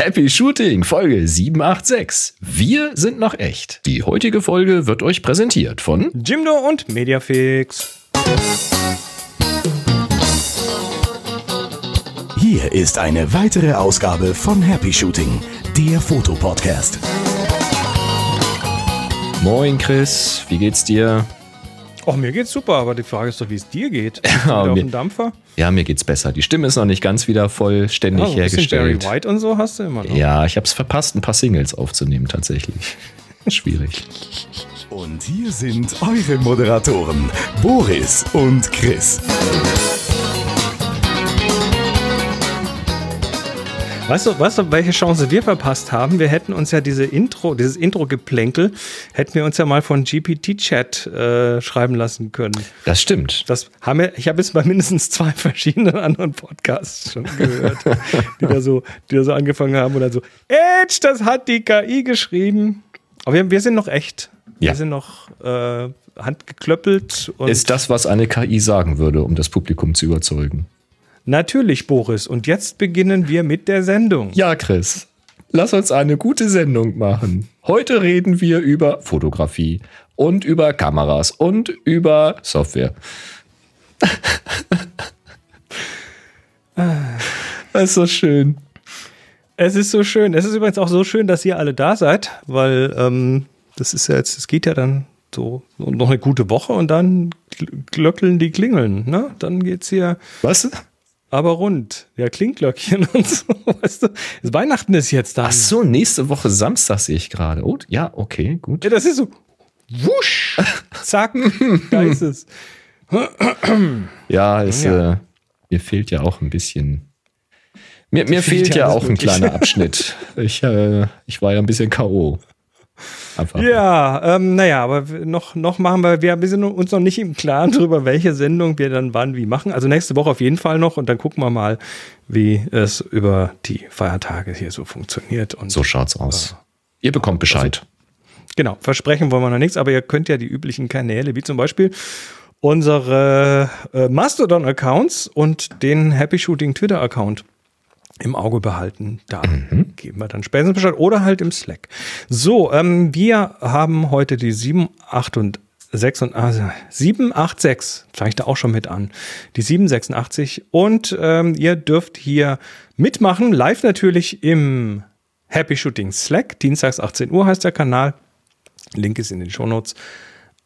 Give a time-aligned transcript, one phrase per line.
[0.00, 2.34] Happy Shooting, Folge 786.
[2.40, 3.80] Wir sind noch echt.
[3.84, 7.98] Die heutige Folge wird euch präsentiert von Jimdo und Mediafix.
[12.38, 15.40] Hier ist eine weitere Ausgabe von Happy Shooting,
[15.76, 17.00] der Fotopodcast.
[19.42, 21.26] Moin Chris, wie geht's dir?
[22.10, 24.22] Oh, mir geht's super, aber die Frage ist doch, wie es dir geht.
[24.26, 25.32] Ja, wieder auf mir- dem Dampfer?
[25.56, 26.32] Ja, mir geht's besser.
[26.32, 29.12] Die Stimme ist noch nicht ganz wieder vollständig Oh, ein bisschen Barry hergestellt.
[29.14, 30.16] White und so hast du immer noch.
[30.16, 32.96] Ja, ich hab's verpasst, ein paar Singles aufzunehmen tatsächlich.
[33.48, 34.04] Schwierig.
[34.88, 37.28] Und hier sind eure Moderatoren,
[37.62, 39.20] Boris und Chris.
[44.08, 46.18] Weißt du, weißt du, welche Chance wir verpasst haben?
[46.18, 48.72] Wir hätten uns ja diese Intro, dieses Intro-Geplänkel,
[49.12, 52.58] hätten wir uns ja mal von GPT-Chat äh, schreiben lassen können.
[52.86, 53.44] Das stimmt.
[53.48, 57.76] Das haben wir, ich habe es bei mindestens zwei verschiedenen anderen Podcasts schon gehört,
[58.40, 61.60] die da so, die da so angefangen haben und dann so, Edge, das hat die
[61.60, 62.84] KI geschrieben.
[63.26, 64.30] Aber wir, wir sind noch echt.
[64.58, 64.70] Ja.
[64.70, 69.94] Wir sind noch äh, handgeklöppelt Ist das, was eine KI sagen würde, um das Publikum
[69.94, 70.66] zu überzeugen?
[71.28, 72.26] Natürlich, Boris.
[72.26, 74.30] Und jetzt beginnen wir mit der Sendung.
[74.32, 75.06] Ja, Chris,
[75.50, 77.48] lass uns eine gute Sendung machen.
[77.66, 79.80] Heute reden wir über Fotografie
[80.16, 82.94] und über Kameras und über Software.
[87.72, 88.56] Das ist so schön.
[89.56, 90.34] Es ist so schön.
[90.34, 94.06] Es ist übrigens auch so schön, dass ihr alle da seid, weil ähm, das ist
[94.08, 98.38] ja jetzt, es geht ja dann so, noch eine gute Woche und dann gl- glöckeln
[98.38, 99.08] die Klingeln.
[99.10, 99.30] Ne?
[99.38, 100.70] Dann geht's hier Was?
[101.30, 102.08] Aber rund.
[102.16, 103.46] Ja, Klingglöckchen und so.
[103.64, 104.08] Weißt du,
[104.42, 105.46] das Weihnachten ist jetzt da.
[105.46, 107.66] Ach so, nächste Woche Samstag sehe ich gerade.
[107.66, 108.84] Oh, ja, okay, gut.
[108.84, 109.28] Ja, das ist so.
[109.90, 110.58] Wusch.
[111.02, 111.34] Zack.
[111.90, 112.46] da ist es.
[114.28, 115.12] Ja, es, Ja.
[115.12, 115.16] Äh,
[115.70, 117.12] mir fehlt ja auch ein bisschen.
[118.10, 120.16] Mir, mir fehlt fehlt ja auch ein kleiner Abschnitt.
[120.36, 122.38] Ich, äh, ich war ja ein bisschen K.O.
[123.38, 123.60] Einfach.
[123.60, 127.34] Ja, ähm, naja, aber noch, noch machen wir, wir, wir sind uns noch nicht im
[127.34, 129.72] Klaren darüber, welche Sendung wir dann wann wie machen.
[129.72, 131.78] Also nächste Woche auf jeden Fall noch und dann gucken wir mal,
[132.26, 135.54] wie es über die Feiertage hier so funktioniert.
[135.54, 136.56] Und So schaut's aus.
[137.00, 137.86] Ihr bekommt Bescheid.
[138.56, 141.56] Genau, versprechen wollen wir noch nichts, aber ihr könnt ja die üblichen Kanäle, wie zum
[141.56, 141.92] Beispiel
[142.60, 147.44] unsere äh, Mastodon-Accounts und den Happy Shooting Twitter-Account
[148.22, 149.20] im Auge behalten.
[149.28, 149.42] Da
[149.96, 151.88] geben wir dann spätestens Bescheid oder halt im Slack.
[152.28, 155.62] So, ähm, wir haben heute die 786
[156.34, 159.10] also 786, fange ich da auch schon mit an,
[159.56, 162.58] die 786 und ähm, ihr dürft hier
[162.96, 165.02] mitmachen, live natürlich im
[165.46, 168.14] Happy Shooting Slack, dienstags 18 Uhr heißt der Kanal.
[168.94, 169.94] Link ist in den Shownotes.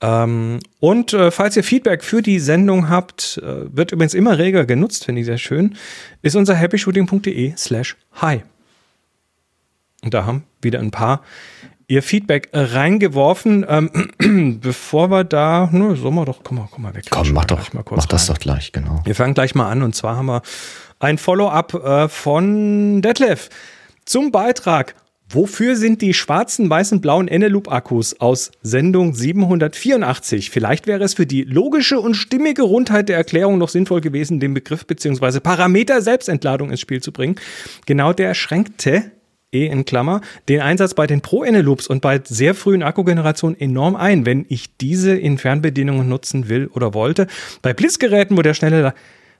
[0.02, 4.66] Ähm, und äh, falls ihr Feedback für die Sendung habt, äh, wird übrigens immer reger
[4.66, 5.76] genutzt, finde ich sehr schön,
[6.22, 8.42] ist unser happyshooting.de slash hi.
[10.02, 11.22] Und da haben wieder ein paar
[11.86, 13.64] ihr Feedback äh, reingeworfen.
[13.68, 17.04] Ähm, bevor wir da, ne, sollen wir doch, komm mal, komm mal weg.
[17.08, 18.34] Komm, mach doch, mal kurz mach das rein.
[18.34, 19.02] doch gleich, genau.
[19.04, 20.42] Wir fangen gleich mal an und zwar haben wir
[20.98, 23.50] ein Follow-up äh, von Detlef
[24.04, 24.96] zum Beitrag.
[25.34, 30.50] Wofür sind die schwarzen, weißen, blauen Eneloop-Akkus aus Sendung 784?
[30.50, 34.52] Vielleicht wäre es für die logische und stimmige Rundheit der Erklärung noch sinnvoll gewesen, den
[34.52, 35.40] Begriff bzw.
[35.40, 37.36] Parameter Selbstentladung ins Spiel zu bringen.
[37.86, 39.10] Genau der schränkte
[39.52, 44.26] E in Klammer, den Einsatz bei den Pro-Eneloops und bei sehr frühen Akkugenerationen enorm ein,
[44.26, 47.26] wenn ich diese in Fernbedienungen nutzen will oder wollte.
[47.62, 48.92] Bei Blitzgeräten, wo der schnelle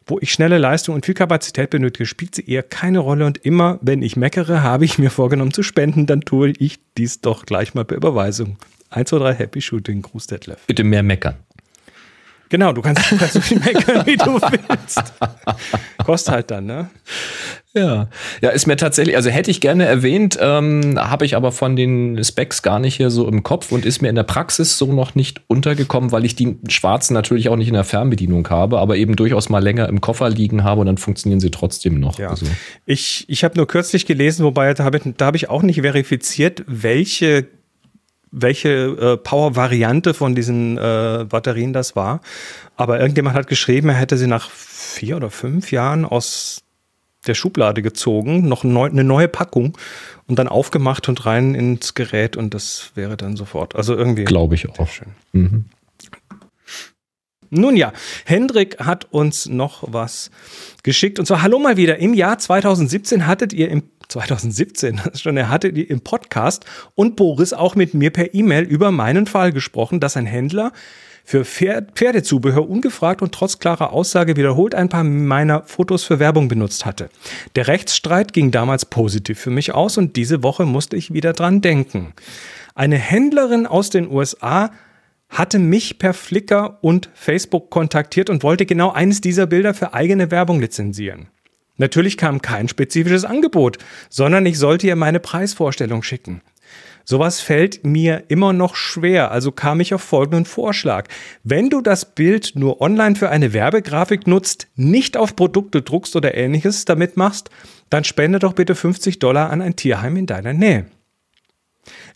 [0.07, 3.79] wo ich schnelle Leistung und viel Kapazität benötige, spielt sie eher keine Rolle und immer,
[3.83, 7.75] wenn ich meckere, habe ich mir vorgenommen zu spenden, dann tue ich dies doch gleich
[7.75, 8.57] mal per Überweisung.
[8.91, 10.59] 1, 2, 3, Happy Shooting, Gruß Detlef.
[10.67, 11.37] Bitte mehr meckern.
[12.53, 15.03] Genau, du kannst, du kannst so viel meckern, wie du willst.
[16.05, 16.91] Kostet halt dann, ne?
[17.73, 18.09] Ja.
[18.43, 22.23] Ja, ist mir tatsächlich, also hätte ich gerne erwähnt, ähm, habe ich aber von den
[22.23, 25.15] Specs gar nicht hier so im Kopf und ist mir in der Praxis so noch
[25.15, 29.17] nicht untergekommen, weil ich die schwarzen natürlich auch nicht in der Fernbedienung habe, aber eben
[29.17, 32.19] durchaus mal länger im Koffer liegen habe und dann funktionieren sie trotzdem noch.
[32.19, 32.29] Ja.
[32.29, 32.45] Also,
[32.85, 35.81] Ich, ich habe nur kürzlich gelesen, wobei da habe ich, da hab ich auch nicht
[35.81, 37.47] verifiziert, welche,
[38.33, 42.21] welche äh, Power-Variante von diesen äh, Batterien das war.
[42.77, 46.63] Aber irgendjemand hat geschrieben, er hätte sie nach vier oder fünf Jahren aus
[47.27, 49.79] der Schublade gezogen, noch neu, eine neue Packung
[50.27, 53.77] und dann aufgemacht und rein ins Gerät und das wäre dann sofort.
[53.77, 54.25] Also irgendwie.
[54.25, 54.89] Glaube ich auch.
[54.89, 55.09] Schön.
[55.33, 55.65] Mhm.
[57.55, 57.93] Nun ja,
[58.25, 60.31] Hendrik hat uns noch was
[60.83, 61.19] geschickt.
[61.19, 61.99] Und zwar, hallo mal wieder.
[61.99, 63.83] Im Jahr 2017 hattet ihr im
[64.13, 66.65] 2017, das schon, er hattet ihr im Podcast
[66.95, 70.73] und Boris auch mit mir per E-Mail über meinen Fall gesprochen, dass ein Händler
[71.25, 76.85] für Pferdezubehör ungefragt und trotz klarer Aussage wiederholt ein paar meiner Fotos für Werbung benutzt
[76.85, 77.11] hatte.
[77.55, 81.61] Der Rechtsstreit ging damals positiv für mich aus und diese Woche musste ich wieder dran
[81.61, 82.13] denken.
[82.75, 84.73] Eine Händlerin aus den USA
[85.29, 90.31] hatte mich per Flickr und Facebook kontaktiert und wollte genau eines dieser Bilder für eigene
[90.31, 91.29] Werbung lizenzieren.
[91.77, 93.79] Natürlich kam kein spezifisches Angebot,
[94.11, 96.43] sondern ich sollte ihr meine Preisvorstellung schicken.
[97.05, 101.09] Sowas fällt mir immer noch schwer, also kam ich auf folgenden Vorschlag.
[101.43, 106.35] Wenn du das Bild nur online für eine Werbegrafik nutzt, nicht auf Produkte druckst oder
[106.35, 107.51] ähnliches damit machst,
[107.91, 110.87] dann spende doch bitte 50 Dollar an ein Tierheim in deiner Nähe.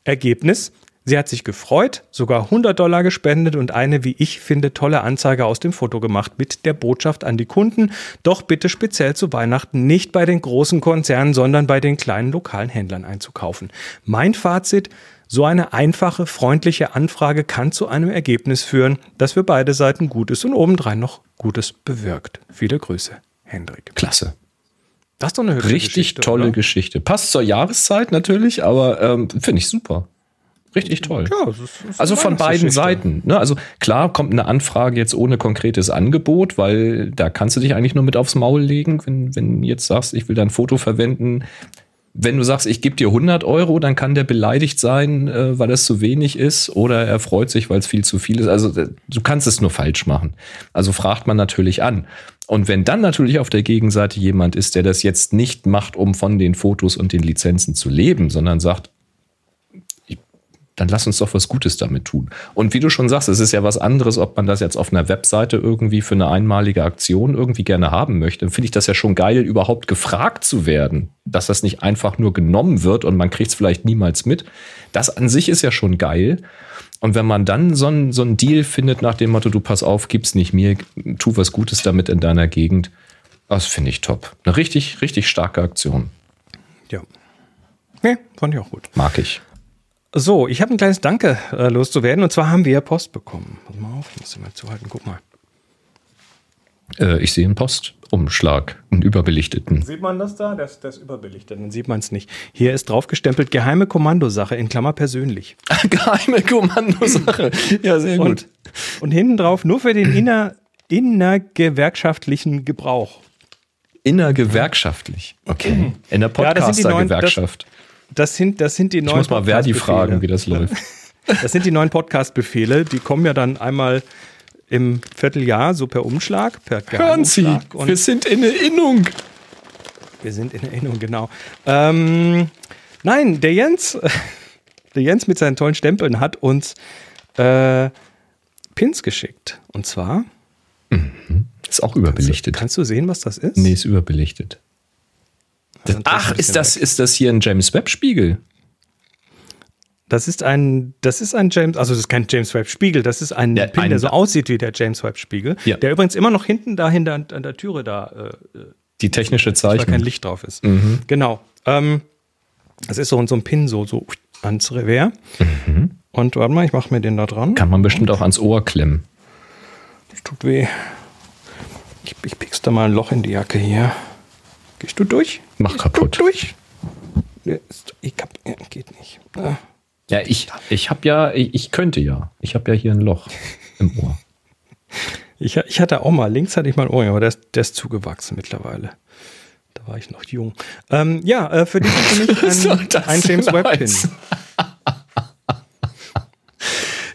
[0.05, 0.73] Ergebnis,
[1.09, 5.45] Sie hat sich gefreut, sogar 100 Dollar gespendet und eine, wie ich finde, tolle Anzeige
[5.45, 7.93] aus dem Foto gemacht mit der Botschaft an die Kunden.
[8.25, 12.69] Doch bitte speziell zu Weihnachten nicht bei den großen Konzernen, sondern bei den kleinen lokalen
[12.69, 13.71] Händlern einzukaufen.
[14.05, 14.91] Mein Fazit,
[15.29, 20.33] so eine einfache, freundliche Anfrage kann zu einem Ergebnis führen, das für beide Seiten gut
[20.33, 22.41] ist und obendrein noch Gutes bewirkt.
[22.53, 23.13] Viele Grüße,
[23.45, 23.95] Hendrik.
[23.95, 24.35] Klasse.
[25.21, 26.53] Das ist doch eine hübsche Richtig Geschichte, tolle oder?
[26.53, 27.01] Geschichte.
[27.01, 30.09] Passt zur Jahreszeit natürlich, aber ähm, finde ich super.
[30.77, 31.25] Richtig toll.
[31.31, 33.23] Ja, das ist, das ist also von beiden Seiten.
[33.25, 33.39] Ne?
[33.39, 37.95] Also klar kommt eine Anfrage jetzt ohne konkretes Angebot, weil da kannst du dich eigentlich
[37.95, 41.45] nur mit aufs Maul legen, wenn, wenn jetzt sagst, ich will dein Foto verwenden.
[42.13, 45.71] Wenn du sagst, ich gebe dir 100 Euro, dann kann der beleidigt sein, äh, weil
[45.71, 48.49] es zu wenig ist, oder er freut sich, weil es viel zu viel ist.
[48.49, 50.35] Also du kannst es nur falsch machen.
[50.75, 52.07] Also fragt man natürlich an.
[52.47, 56.15] Und wenn dann natürlich auf der Gegenseite jemand ist, der das jetzt nicht macht, um
[56.15, 58.91] von den Fotos und den Lizenzen zu leben, sondern sagt,
[60.77, 62.31] dann lass uns doch was Gutes damit tun.
[62.55, 64.93] Und wie du schon sagst, es ist ja was anderes, ob man das jetzt auf
[64.93, 68.45] einer Webseite irgendwie für eine einmalige Aktion irgendwie gerne haben möchte.
[68.45, 72.19] Dann finde ich das ja schon geil, überhaupt gefragt zu werden, dass das nicht einfach
[72.19, 74.45] nur genommen wird und man kriegt es vielleicht niemals mit.
[74.93, 76.43] Das an sich ist ja schon geil.
[77.01, 80.09] Und wenn man dann so einen so Deal findet nach dem Motto, du pass auf,
[80.09, 80.77] gib's nicht mir,
[81.19, 82.91] tu was Gutes damit in deiner Gegend,
[83.49, 84.37] das finde ich top.
[84.45, 86.11] Eine richtig, richtig starke Aktion.
[86.91, 87.01] Ja.
[88.03, 88.89] Nee, fand ich auch gut.
[88.95, 89.41] Mag ich.
[90.19, 93.59] So, ich habe ein kleines Danke äh, loszuwerden und zwar haben wir Post bekommen.
[93.67, 95.19] Pass mal auf, muss ich mal zuhalten, guck mal.
[96.99, 99.83] Äh, ich sehe einen Postumschlag, einen überbelichteten.
[99.83, 100.55] Sieht man das da?
[100.55, 102.31] Das, das ist überbelichtet, dann sieht man es nicht.
[102.55, 105.59] Hier ist draufgestempelt geheime Kommandosache in Klammer persönlich.
[105.91, 107.51] geheime Kommandosache.
[107.83, 108.27] Ja, sehr gut.
[108.27, 108.49] Und,
[109.01, 110.55] und hinten drauf nur für den inner,
[110.89, 113.21] innergewerkschaftlichen Gebrauch.
[114.03, 115.37] Innergewerkschaftlich.
[115.45, 115.93] Okay.
[116.09, 117.65] In der Podcaster-Gewerkschaft.
[117.65, 117.76] Ja,
[118.15, 119.21] das sind, das sind die neuen.
[119.21, 120.75] Ich muss mal Verdi fragen, wie das läuft.
[121.43, 122.85] Das sind die neuen Podcast-Befehle.
[122.85, 124.05] Die kommen ja dann einmal
[124.69, 126.65] im Vierteljahr, so per Umschlag.
[126.65, 129.09] Per Hören Sie, wir sind in Erinnerung.
[130.23, 131.29] Wir sind in Erinnerung, genau.
[131.67, 132.49] Ähm,
[133.03, 133.99] nein, der Jens,
[134.95, 136.75] der Jens mit seinen tollen Stempeln hat uns
[137.37, 137.91] äh,
[138.77, 139.61] Pins geschickt.
[139.73, 140.25] Und zwar.
[140.91, 141.47] Mhm.
[141.69, 142.55] Ist auch überbelichtet.
[142.55, 143.57] Kannst du, kannst du sehen, was das ist?
[143.57, 144.61] Nee, ist überbelichtet.
[146.05, 148.39] Ach, ist das, ist das hier ein James Webb Spiegel?
[150.09, 153.23] Das ist ein, das ist ein James, also das ist kein James Webb Spiegel, das
[153.23, 155.77] ist ein ja, Pin, ein, der so aussieht wie der James Webb Spiegel, ja.
[155.77, 158.61] der übrigens immer noch hinten dahinter an, an der Türe da äh,
[159.01, 160.65] die technische Zeichnung, weil kein Licht drauf ist.
[160.65, 161.01] Mhm.
[161.09, 161.41] Genau.
[161.67, 162.03] Ähm,
[162.87, 164.07] das ist so, so ein Pin so so
[164.43, 165.13] ans Revers.
[165.39, 165.91] Mhm.
[166.13, 167.55] Und warte mal, ich mache mir den da dran.
[167.55, 169.05] Kann man bestimmt auch ans Ohr klemmen.
[170.11, 170.67] Das tut weh.
[172.05, 173.93] Ich, ich piekst da mal ein Loch in die Jacke hier.
[174.79, 175.41] Gehst du durch?
[175.59, 176.19] Mach Gehst kaputt.
[176.19, 176.55] Du durch?
[178.01, 179.21] Ich hab, geht nicht.
[179.37, 179.57] Ah.
[180.11, 182.31] Ja, ich, ich habe ja, ich, ich, könnte ja.
[182.41, 183.29] Ich habe ja hier ein Loch
[183.79, 184.19] im Ohr.
[185.39, 187.61] Ich, ich hatte auch mal, links hatte ich mal ein Ohr, aber der ist, der
[187.63, 188.91] ist zugewachsen mittlerweile.
[189.75, 190.55] Da war ich noch jung.
[190.91, 193.91] Ähm, ja, äh, für dich für mich ein, ein James Webb-Pin.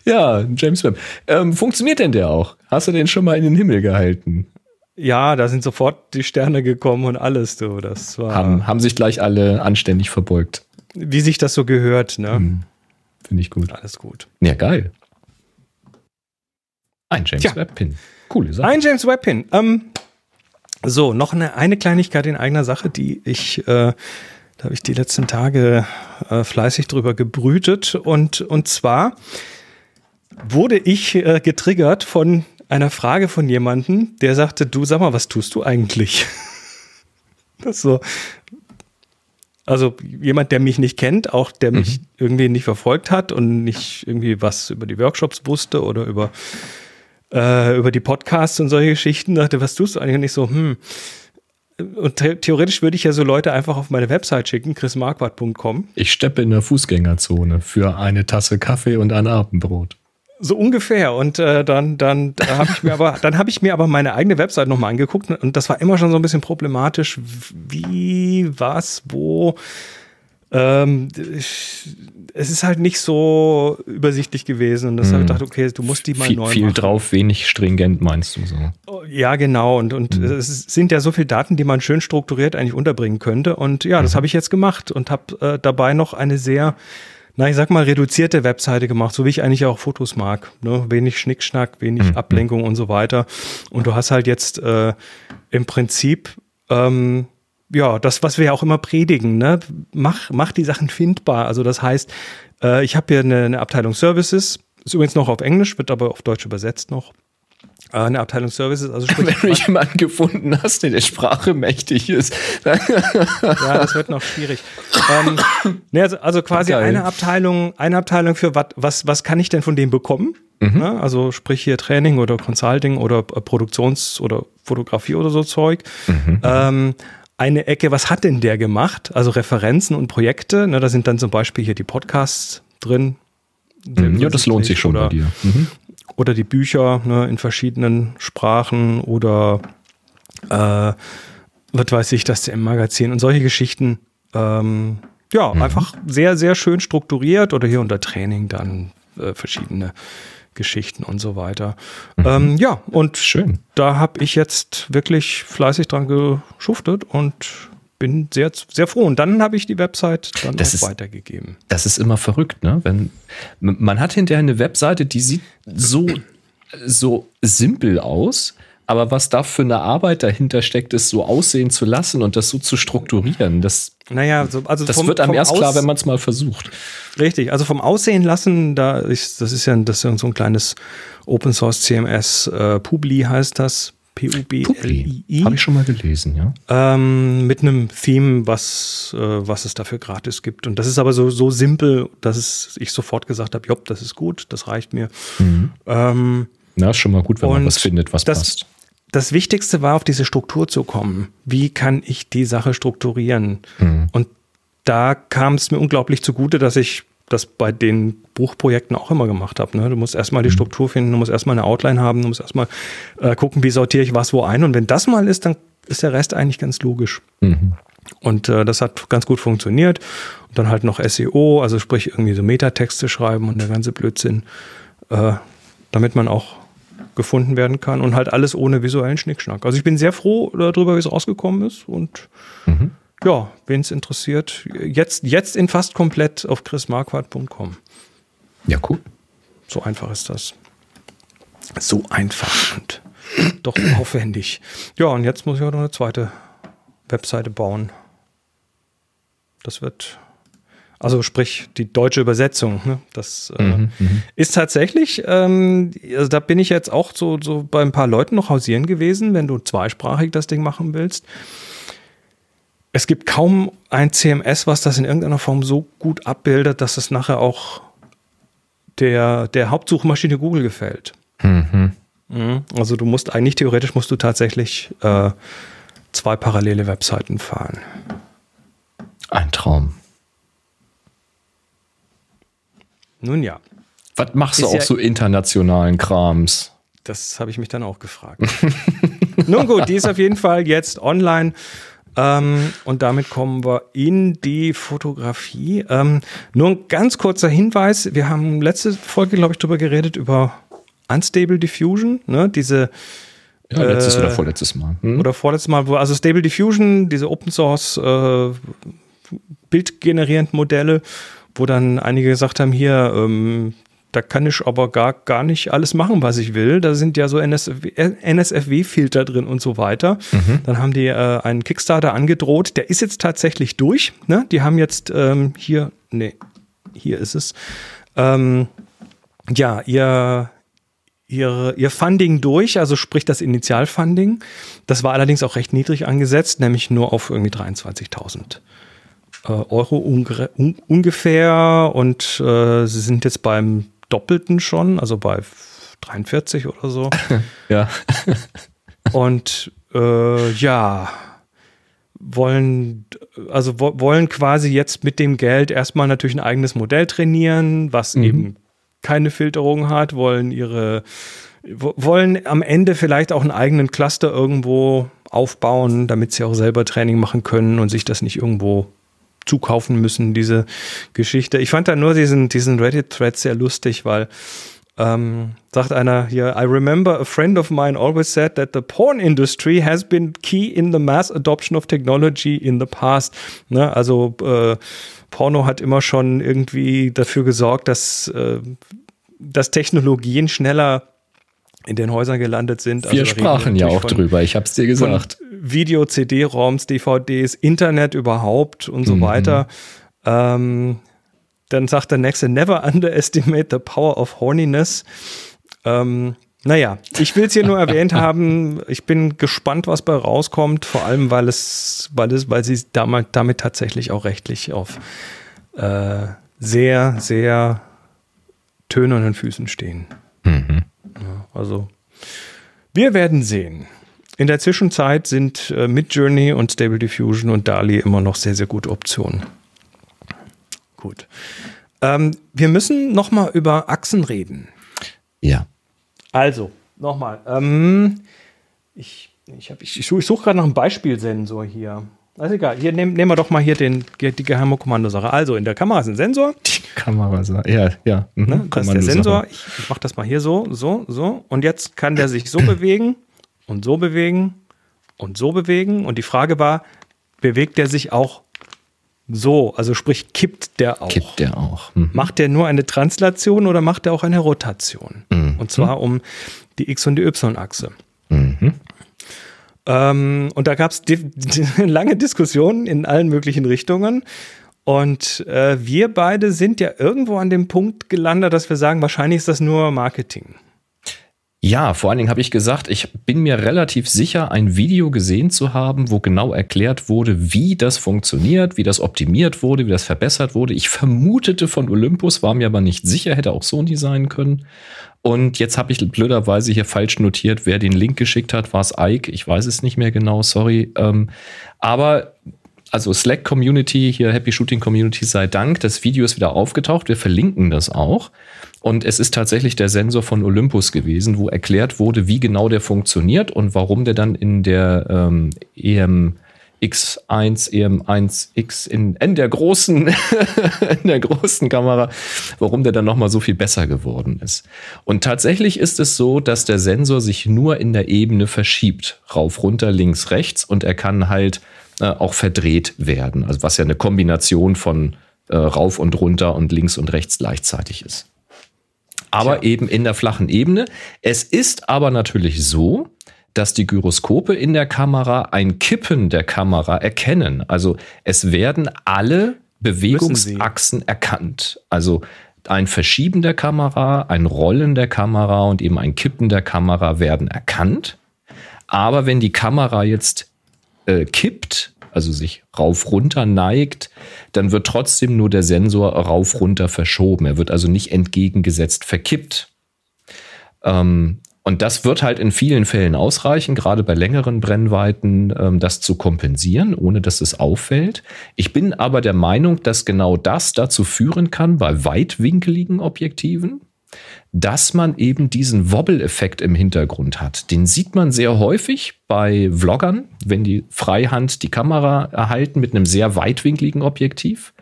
[0.05, 0.99] ja, James Webb.
[1.27, 2.57] Ähm, funktioniert denn der auch?
[2.67, 4.50] Hast du den schon mal in den Himmel gehalten?
[5.01, 7.81] Ja, da sind sofort die Sterne gekommen und alles, du.
[7.81, 8.35] Das war.
[8.35, 10.63] Haben, haben sich gleich alle anständig verbeugt.
[10.93, 12.35] Wie sich das so gehört, ne?
[12.35, 12.63] Hm,
[13.27, 13.71] Finde ich gut.
[13.71, 14.27] Alles gut.
[14.41, 14.91] Ja, geil.
[17.09, 17.55] Ein James Tja.
[17.55, 17.97] Webb-Pin.
[18.27, 18.67] Coole Sache.
[18.67, 19.45] Ein James Webb-Pin.
[19.51, 19.85] Ähm,
[20.85, 23.93] so, noch eine, eine Kleinigkeit in eigener Sache, die ich, äh,
[24.57, 25.87] da habe ich die letzten Tage
[26.29, 27.95] äh, fleißig drüber gebrütet.
[27.95, 29.15] Und, und zwar
[30.47, 35.27] wurde ich äh, getriggert von einer Frage von jemandem, der sagte, du sag mal, was
[35.27, 36.25] tust du eigentlich?
[37.61, 37.99] das so.
[39.65, 42.05] Also jemand, der mich nicht kennt, auch der mich mhm.
[42.17, 46.31] irgendwie nicht verfolgt hat und nicht irgendwie was über die Workshops wusste oder über,
[47.33, 50.15] äh, über die Podcasts und solche Geschichten, dachte, was tust du eigentlich?
[50.15, 50.77] Und ich so, hm.
[51.95, 55.87] Und theoretisch würde ich ja so Leute einfach auf meine Website schicken, chrismarquardt.com.
[55.95, 59.97] Ich steppe in der Fußgängerzone für eine Tasse Kaffee und ein Abendbrot.
[60.41, 61.13] So ungefähr.
[61.13, 64.15] Und äh, dann, dann da habe ich mir aber, dann habe ich mir aber meine
[64.15, 67.19] eigene Website nochmal angeguckt und das war immer schon so ein bisschen problematisch.
[67.69, 69.55] Wie, was, wo.
[70.53, 71.07] Ähm,
[72.33, 75.13] es ist halt nicht so übersichtlich gewesen und das hm.
[75.13, 76.73] habe ich gedacht, okay, du musst die mal viel, neu viel machen.
[76.73, 78.55] drauf, wenig stringent meinst du so.
[78.87, 79.79] Oh, ja, genau.
[79.79, 80.23] Und, und hm.
[80.23, 83.55] es sind ja so viele Daten, die man schön strukturiert eigentlich unterbringen könnte.
[83.55, 84.15] Und ja, das mhm.
[84.17, 86.75] habe ich jetzt gemacht und habe äh, dabei noch eine sehr
[87.35, 90.51] na, ich sag mal, reduzierte Webseite gemacht, so wie ich eigentlich auch Fotos mag.
[90.61, 90.85] Ne?
[90.89, 92.17] Wenig Schnickschnack, wenig mhm.
[92.17, 93.25] Ablenkung und so weiter.
[93.69, 94.93] Und du hast halt jetzt äh,
[95.49, 96.35] im Prinzip
[96.69, 97.27] ähm,
[97.73, 99.59] ja, das, was wir ja auch immer predigen, ne?
[99.93, 101.45] mach, mach die Sachen findbar.
[101.45, 102.11] Also das heißt,
[102.61, 106.09] äh, ich habe hier eine, eine Abteilung Services, ist übrigens noch auf Englisch, wird aber
[106.09, 107.13] auf Deutsch übersetzt noch.
[107.93, 112.09] Äh, eine Abteilung Services, also sprich, Wenn du jemanden gefunden hast, der der Sprache mächtig
[112.09, 112.33] ist.
[112.65, 112.77] ja,
[113.41, 114.59] das wird noch schwierig.
[115.09, 115.37] Ähm,
[115.91, 116.83] ne, also, also quasi Geil.
[116.83, 120.35] eine Abteilung, eine Abteilung für wat, was, was kann ich denn von dem bekommen?
[120.59, 120.79] Mhm.
[120.79, 121.01] Ne?
[121.01, 125.83] Also sprich hier Training oder Consulting oder äh, Produktions- oder Fotografie oder so Zeug.
[126.07, 126.39] Mhm.
[126.43, 126.95] Ähm,
[127.37, 129.15] eine Ecke, was hat denn der gemacht?
[129.15, 130.67] Also Referenzen und Projekte.
[130.67, 133.15] Ne, da sind dann zum Beispiel hier die Podcasts drin.
[133.87, 135.31] Mhm, ja, das lohnt sich schon oder, bei dir.
[135.41, 135.67] Mhm
[136.21, 139.59] oder die Bücher ne, in verschiedenen Sprachen oder
[140.49, 140.93] äh,
[141.73, 143.99] was weiß ich, das im Magazin und solche Geschichten.
[144.33, 144.99] Ähm,
[145.33, 145.61] ja, mhm.
[145.61, 149.93] einfach sehr, sehr schön strukturiert oder hier unter Training dann äh, verschiedene
[150.53, 151.75] Geschichten und so weiter.
[152.17, 152.25] Mhm.
[152.27, 153.59] Ähm, ja, und schön.
[153.73, 157.33] Da habe ich jetzt wirklich fleißig dran geschuftet und
[158.01, 159.03] bin sehr, sehr froh.
[159.03, 161.57] Und dann habe ich die Website dann das ist, weitergegeben.
[161.67, 162.81] Das ist immer verrückt, ne?
[162.81, 163.11] Wenn
[163.59, 166.07] man hat hinterher eine Webseite, die sieht so,
[166.83, 168.55] so simpel aus,
[168.87, 172.49] aber was da für eine Arbeit dahinter steckt, ist so aussehen zu lassen und das
[172.49, 173.61] so zu strukturieren.
[173.61, 176.71] Das, naja, so, also das vom, wird einem erst klar, wenn man es mal versucht.
[177.19, 180.73] Richtig, also vom Aussehen lassen, da ist, das ist ja das ist so ein kleines
[181.27, 183.93] Open Source CMS, äh, Publi heißt das.
[184.15, 185.43] P-U-B-L-I-I.
[185.43, 186.53] Habe ich schon mal gelesen, ja.
[186.67, 190.67] Ähm, mit einem Theme, was, äh, was es dafür gratis gibt.
[190.67, 194.01] Und das ist aber so, so simpel, dass es, ich sofort gesagt habe, jopp, das
[194.01, 195.07] ist gut, das reicht mir.
[195.39, 195.71] Mhm.
[195.85, 198.65] Ähm, Na, ist schon mal gut, wenn man was findet, was das, passt.
[199.11, 201.29] Das Wichtigste war, auf diese Struktur zu kommen.
[201.45, 203.59] Wie kann ich die Sache strukturieren?
[203.79, 204.07] Mhm.
[204.11, 204.27] Und
[204.83, 209.59] da kam es mir unglaublich zugute, dass ich das bei den Buchprojekten auch immer gemacht
[209.59, 209.77] habe.
[209.77, 209.89] Ne?
[209.89, 210.53] Du musst erstmal die mhm.
[210.53, 212.67] Struktur finden, du musst erstmal eine Outline haben, du musst erstmal
[213.19, 214.63] äh, gucken, wie sortiere ich was wo ein.
[214.63, 215.55] Und wenn das mal ist, dann
[215.87, 217.21] ist der Rest eigentlich ganz logisch.
[217.41, 217.73] Mhm.
[218.19, 219.99] Und äh, das hat ganz gut funktioniert.
[220.49, 224.43] Und dann halt noch SEO, also sprich irgendwie so Metatexte schreiben und der ganze Blödsinn,
[225.09, 225.33] äh,
[225.91, 226.55] damit man auch
[227.15, 229.65] gefunden werden kann und halt alles ohne visuellen Schnickschnack.
[229.65, 232.29] Also ich bin sehr froh darüber, wie es rausgekommen ist und
[232.65, 232.91] mhm
[233.23, 237.77] ja, wen es interessiert, jetzt, jetzt in fast komplett auf chrismarquardt.com.
[238.65, 238.99] Ja, cool.
[239.67, 240.53] So einfach ist das.
[241.79, 243.01] So einfach und
[243.63, 244.61] doch aufwendig.
[244.97, 246.31] Ja, und jetzt muss ich auch noch eine zweite
[247.09, 247.91] Webseite bauen.
[249.63, 250.19] Das wird,
[250.97, 252.81] also sprich die deutsche Übersetzung.
[252.85, 252.99] Ne?
[253.13, 254.23] Das äh, mhm, mhm.
[254.35, 258.35] ist tatsächlich, ähm, also da bin ich jetzt auch so, so bei ein paar Leuten
[258.35, 261.25] noch hausieren gewesen, wenn du zweisprachig das Ding machen willst
[262.93, 267.11] es gibt kaum ein CMS, was das in irgendeiner Form so gut abbildet, dass es
[267.11, 267.81] nachher auch
[268.99, 271.13] der, der Hauptsuchmaschine Google gefällt.
[271.41, 271.93] Mhm.
[272.27, 272.63] mhm.
[272.75, 275.31] Also du musst eigentlich theoretisch musst du tatsächlich äh,
[276.11, 277.79] zwei parallele Webseiten fahren.
[279.29, 279.95] Ein Traum.
[283.21, 283.59] Nun ja.
[284.15, 286.71] Was machst du auch ja so internationalen Krams?
[287.03, 288.41] Das habe ich mich dann auch gefragt.
[289.47, 291.53] Nun gut, die ist auf jeden Fall jetzt online
[292.15, 295.85] ähm, und damit kommen wir in die Fotografie.
[295.89, 296.21] Ähm,
[296.53, 298.13] nur ein ganz kurzer Hinweis.
[298.13, 300.53] Wir haben letzte Folge, glaube ich, darüber geredet, über
[301.07, 302.49] Unstable Diffusion, ne?
[302.49, 302.89] diese
[303.71, 304.95] ja, letztes äh, oder vorletztes Mal.
[305.01, 305.19] Hm?
[305.19, 308.49] Oder vorletztes Mal, wo, also Stable Diffusion, diese Open Source äh,
[309.69, 311.01] bildgenerierenden Modelle,
[311.55, 313.73] wo dann einige gesagt haben, hier, ähm,
[314.11, 316.81] da kann ich aber gar, gar nicht alles machen, was ich will.
[316.81, 320.17] Da sind ja so NSFW-Filter drin und so weiter.
[320.31, 320.59] Mhm.
[320.65, 322.75] Dann haben die äh, einen Kickstarter angedroht.
[322.75, 324.11] Der ist jetzt tatsächlich durch.
[324.27, 324.45] Ne?
[324.51, 326.35] Die haben jetzt ähm, hier, nee,
[326.93, 327.53] hier ist es.
[328.17, 328.67] Ähm,
[329.49, 330.49] ja, ihr,
[331.27, 334.43] ihr, ihr Funding durch, also sprich das Initialfunding.
[334.87, 338.57] Das war allerdings auch recht niedrig angesetzt, nämlich nur auf irgendwie 23.000
[339.45, 339.97] äh, Euro
[340.87, 341.91] ungefähr.
[341.93, 345.39] Und äh, sie sind jetzt beim Doppelten schon, also bei
[346.01, 347.09] 43 oder so.
[347.69, 347.89] ja.
[349.13, 351.09] Und äh, ja,
[352.19, 353.05] wollen,
[353.49, 358.23] also wollen quasi jetzt mit dem Geld erstmal natürlich ein eigenes Modell trainieren, was mhm.
[358.23, 358.55] eben
[359.01, 361.03] keine Filterung hat, wollen ihre,
[361.63, 367.17] wollen am Ende vielleicht auch einen eigenen Cluster irgendwo aufbauen, damit sie auch selber Training
[367.17, 368.87] machen können und sich das nicht irgendwo
[369.45, 370.65] zukaufen müssen, diese
[371.13, 371.57] Geschichte.
[371.57, 374.27] Ich fand da nur diesen, diesen Reddit-Thread sehr lustig, weil
[374.97, 379.19] ähm, sagt einer hier, I remember a friend of mine always said that the porn
[379.19, 383.33] industry has been key in the mass adoption of technology in the past.
[383.69, 383.95] Ne?
[383.95, 384.75] Also äh,
[385.31, 388.59] Porno hat immer schon irgendwie dafür gesorgt, dass, äh,
[389.39, 391.07] dass Technologien schneller
[391.87, 393.05] in den Häusern gelandet sind.
[393.11, 395.39] Wir also sprachen ja auch drüber, ich habe es dir gesagt.
[395.61, 399.21] Video, CD-ROMs, DVDs, Internet überhaupt und so mhm.
[399.21, 399.67] weiter.
[400.25, 400.99] Ähm,
[401.69, 405.03] dann sagt der nächste, never underestimate the power of horniness.
[405.85, 408.81] Ähm, naja, ich will es hier nur erwähnt haben.
[408.87, 413.27] Ich bin gespannt, was bei rauskommt, vor allem, weil es, weil es, weil sie damit,
[413.31, 414.99] damit tatsächlich auch rechtlich auf
[415.77, 416.27] äh,
[416.59, 417.81] sehr, sehr
[418.89, 420.07] tönernen Füßen stehen.
[420.43, 420.83] Mhm.
[421.15, 421.87] Ja, also,
[422.93, 423.87] wir werden sehen.
[424.41, 428.65] In der Zwischenzeit sind äh, Midjourney und Stable Diffusion und DALI immer noch sehr, sehr
[428.65, 429.43] gute Optionen.
[430.97, 431.27] Gut.
[432.01, 434.67] Ähm, wir müssen noch mal über Achsen reden.
[435.41, 435.67] Ja.
[436.31, 437.41] Also, nochmal.
[437.45, 438.21] Ähm,
[438.95, 439.29] ich
[439.59, 442.01] ich, ich, ich suche gerade nach einem Beispielsensor hier.
[442.35, 445.31] Also egal, hier nehmen, nehmen wir doch mal hier den, die geheime Kommandosache.
[445.31, 446.55] Also in der Kamera ist ein Sensor.
[446.65, 448.27] Die Kamera, ja, ja.
[448.33, 448.45] Mhm.
[448.45, 449.45] Ne, das ist der Sensor.
[449.51, 451.45] Ich, ich mache das mal hier so, so, so.
[451.47, 453.17] Und jetzt kann der sich so bewegen
[453.71, 454.53] und so bewegen
[455.17, 456.05] und so bewegen.
[456.05, 456.83] Und die Frage war,
[457.39, 458.41] bewegt der sich auch
[459.29, 459.73] so?
[459.75, 461.07] Also sprich, kippt der auch?
[461.07, 461.95] Kippt der auch.
[461.95, 462.09] Mhm.
[462.11, 465.23] Macht der nur eine Translation oder macht der auch eine Rotation?
[465.29, 465.55] Mhm.
[465.57, 466.19] Und zwar um
[466.79, 467.91] die X- und die Y-Achse.
[468.27, 468.73] Mhm.
[469.85, 471.01] Ähm, und da gab es
[471.77, 474.23] lange Diskussionen in allen möglichen Richtungen.
[474.83, 479.37] Und äh, wir beide sind ja irgendwo an dem Punkt gelandet, dass wir sagen, wahrscheinlich
[479.37, 480.55] ist das nur Marketing.
[481.63, 485.51] Ja, vor allen Dingen habe ich gesagt, ich bin mir relativ sicher, ein Video gesehen
[485.51, 490.03] zu haben, wo genau erklärt wurde, wie das funktioniert, wie das optimiert wurde, wie das
[490.03, 490.73] verbessert wurde.
[490.73, 494.65] Ich vermutete von Olympus, war mir aber nicht sicher, hätte auch Sony sein können.
[495.21, 498.95] Und jetzt habe ich blöderweise hier falsch notiert, wer den Link geschickt hat, war es
[498.97, 499.31] Ike.
[499.31, 500.91] Ich weiß es nicht mehr genau, sorry.
[500.97, 501.29] Ähm,
[501.77, 502.33] aber
[502.89, 507.07] also Slack Community, hier Happy Shooting Community sei Dank, das Video ist wieder aufgetaucht.
[507.07, 508.31] Wir verlinken das auch.
[508.81, 512.81] Und es ist tatsächlich der Sensor von Olympus gewesen, wo erklärt wurde, wie genau der
[512.81, 516.37] funktioniert und warum der dann in der ähm, EM
[516.81, 520.07] X1, EM1X in, in der großen,
[521.03, 522.09] in der großen Kamera,
[522.57, 524.67] warum der dann nochmal so viel besser geworden ist.
[525.05, 529.21] Und tatsächlich ist es so, dass der Sensor sich nur in der Ebene verschiebt.
[529.35, 531.61] Rauf, runter, links, rechts und er kann halt
[531.99, 533.43] äh, auch verdreht werden.
[533.45, 535.17] Also was ja eine Kombination von
[535.49, 538.30] äh, rauf und runter und links und rechts gleichzeitig ist.
[539.31, 539.69] Aber Tja.
[539.69, 540.85] eben in der flachen Ebene.
[541.21, 543.07] Es ist aber natürlich so,
[543.53, 547.63] dass die Gyroskope in der Kamera ein Kippen der Kamera erkennen.
[547.67, 551.79] Also es werden alle Bewegungsachsen erkannt.
[551.89, 552.21] Also
[552.67, 557.47] ein Verschieben der Kamera, ein Rollen der Kamera und eben ein Kippen der Kamera werden
[557.47, 558.17] erkannt.
[558.87, 560.51] Aber wenn die Kamera jetzt
[561.05, 564.09] äh, kippt, also sich rauf-runter neigt,
[564.51, 567.45] dann wird trotzdem nur der Sensor rauf-runter verschoben.
[567.45, 569.69] Er wird also nicht entgegengesetzt verkippt.
[570.83, 576.01] Ähm, und das wird halt in vielen Fällen ausreichen, gerade bei längeren Brennweiten, ähm, das
[576.01, 578.23] zu kompensieren, ohne dass es auffällt.
[578.55, 583.81] Ich bin aber der Meinung, dass genau das dazu führen kann, bei weitwinkeligen Objektiven,
[584.51, 587.71] dass man eben diesen Wobble-Effekt im Hintergrund hat.
[587.71, 593.05] Den sieht man sehr häufig bei Vloggern, wenn die Freihand die Kamera erhalten mit einem
[593.05, 594.73] sehr weitwinkligen Objektiv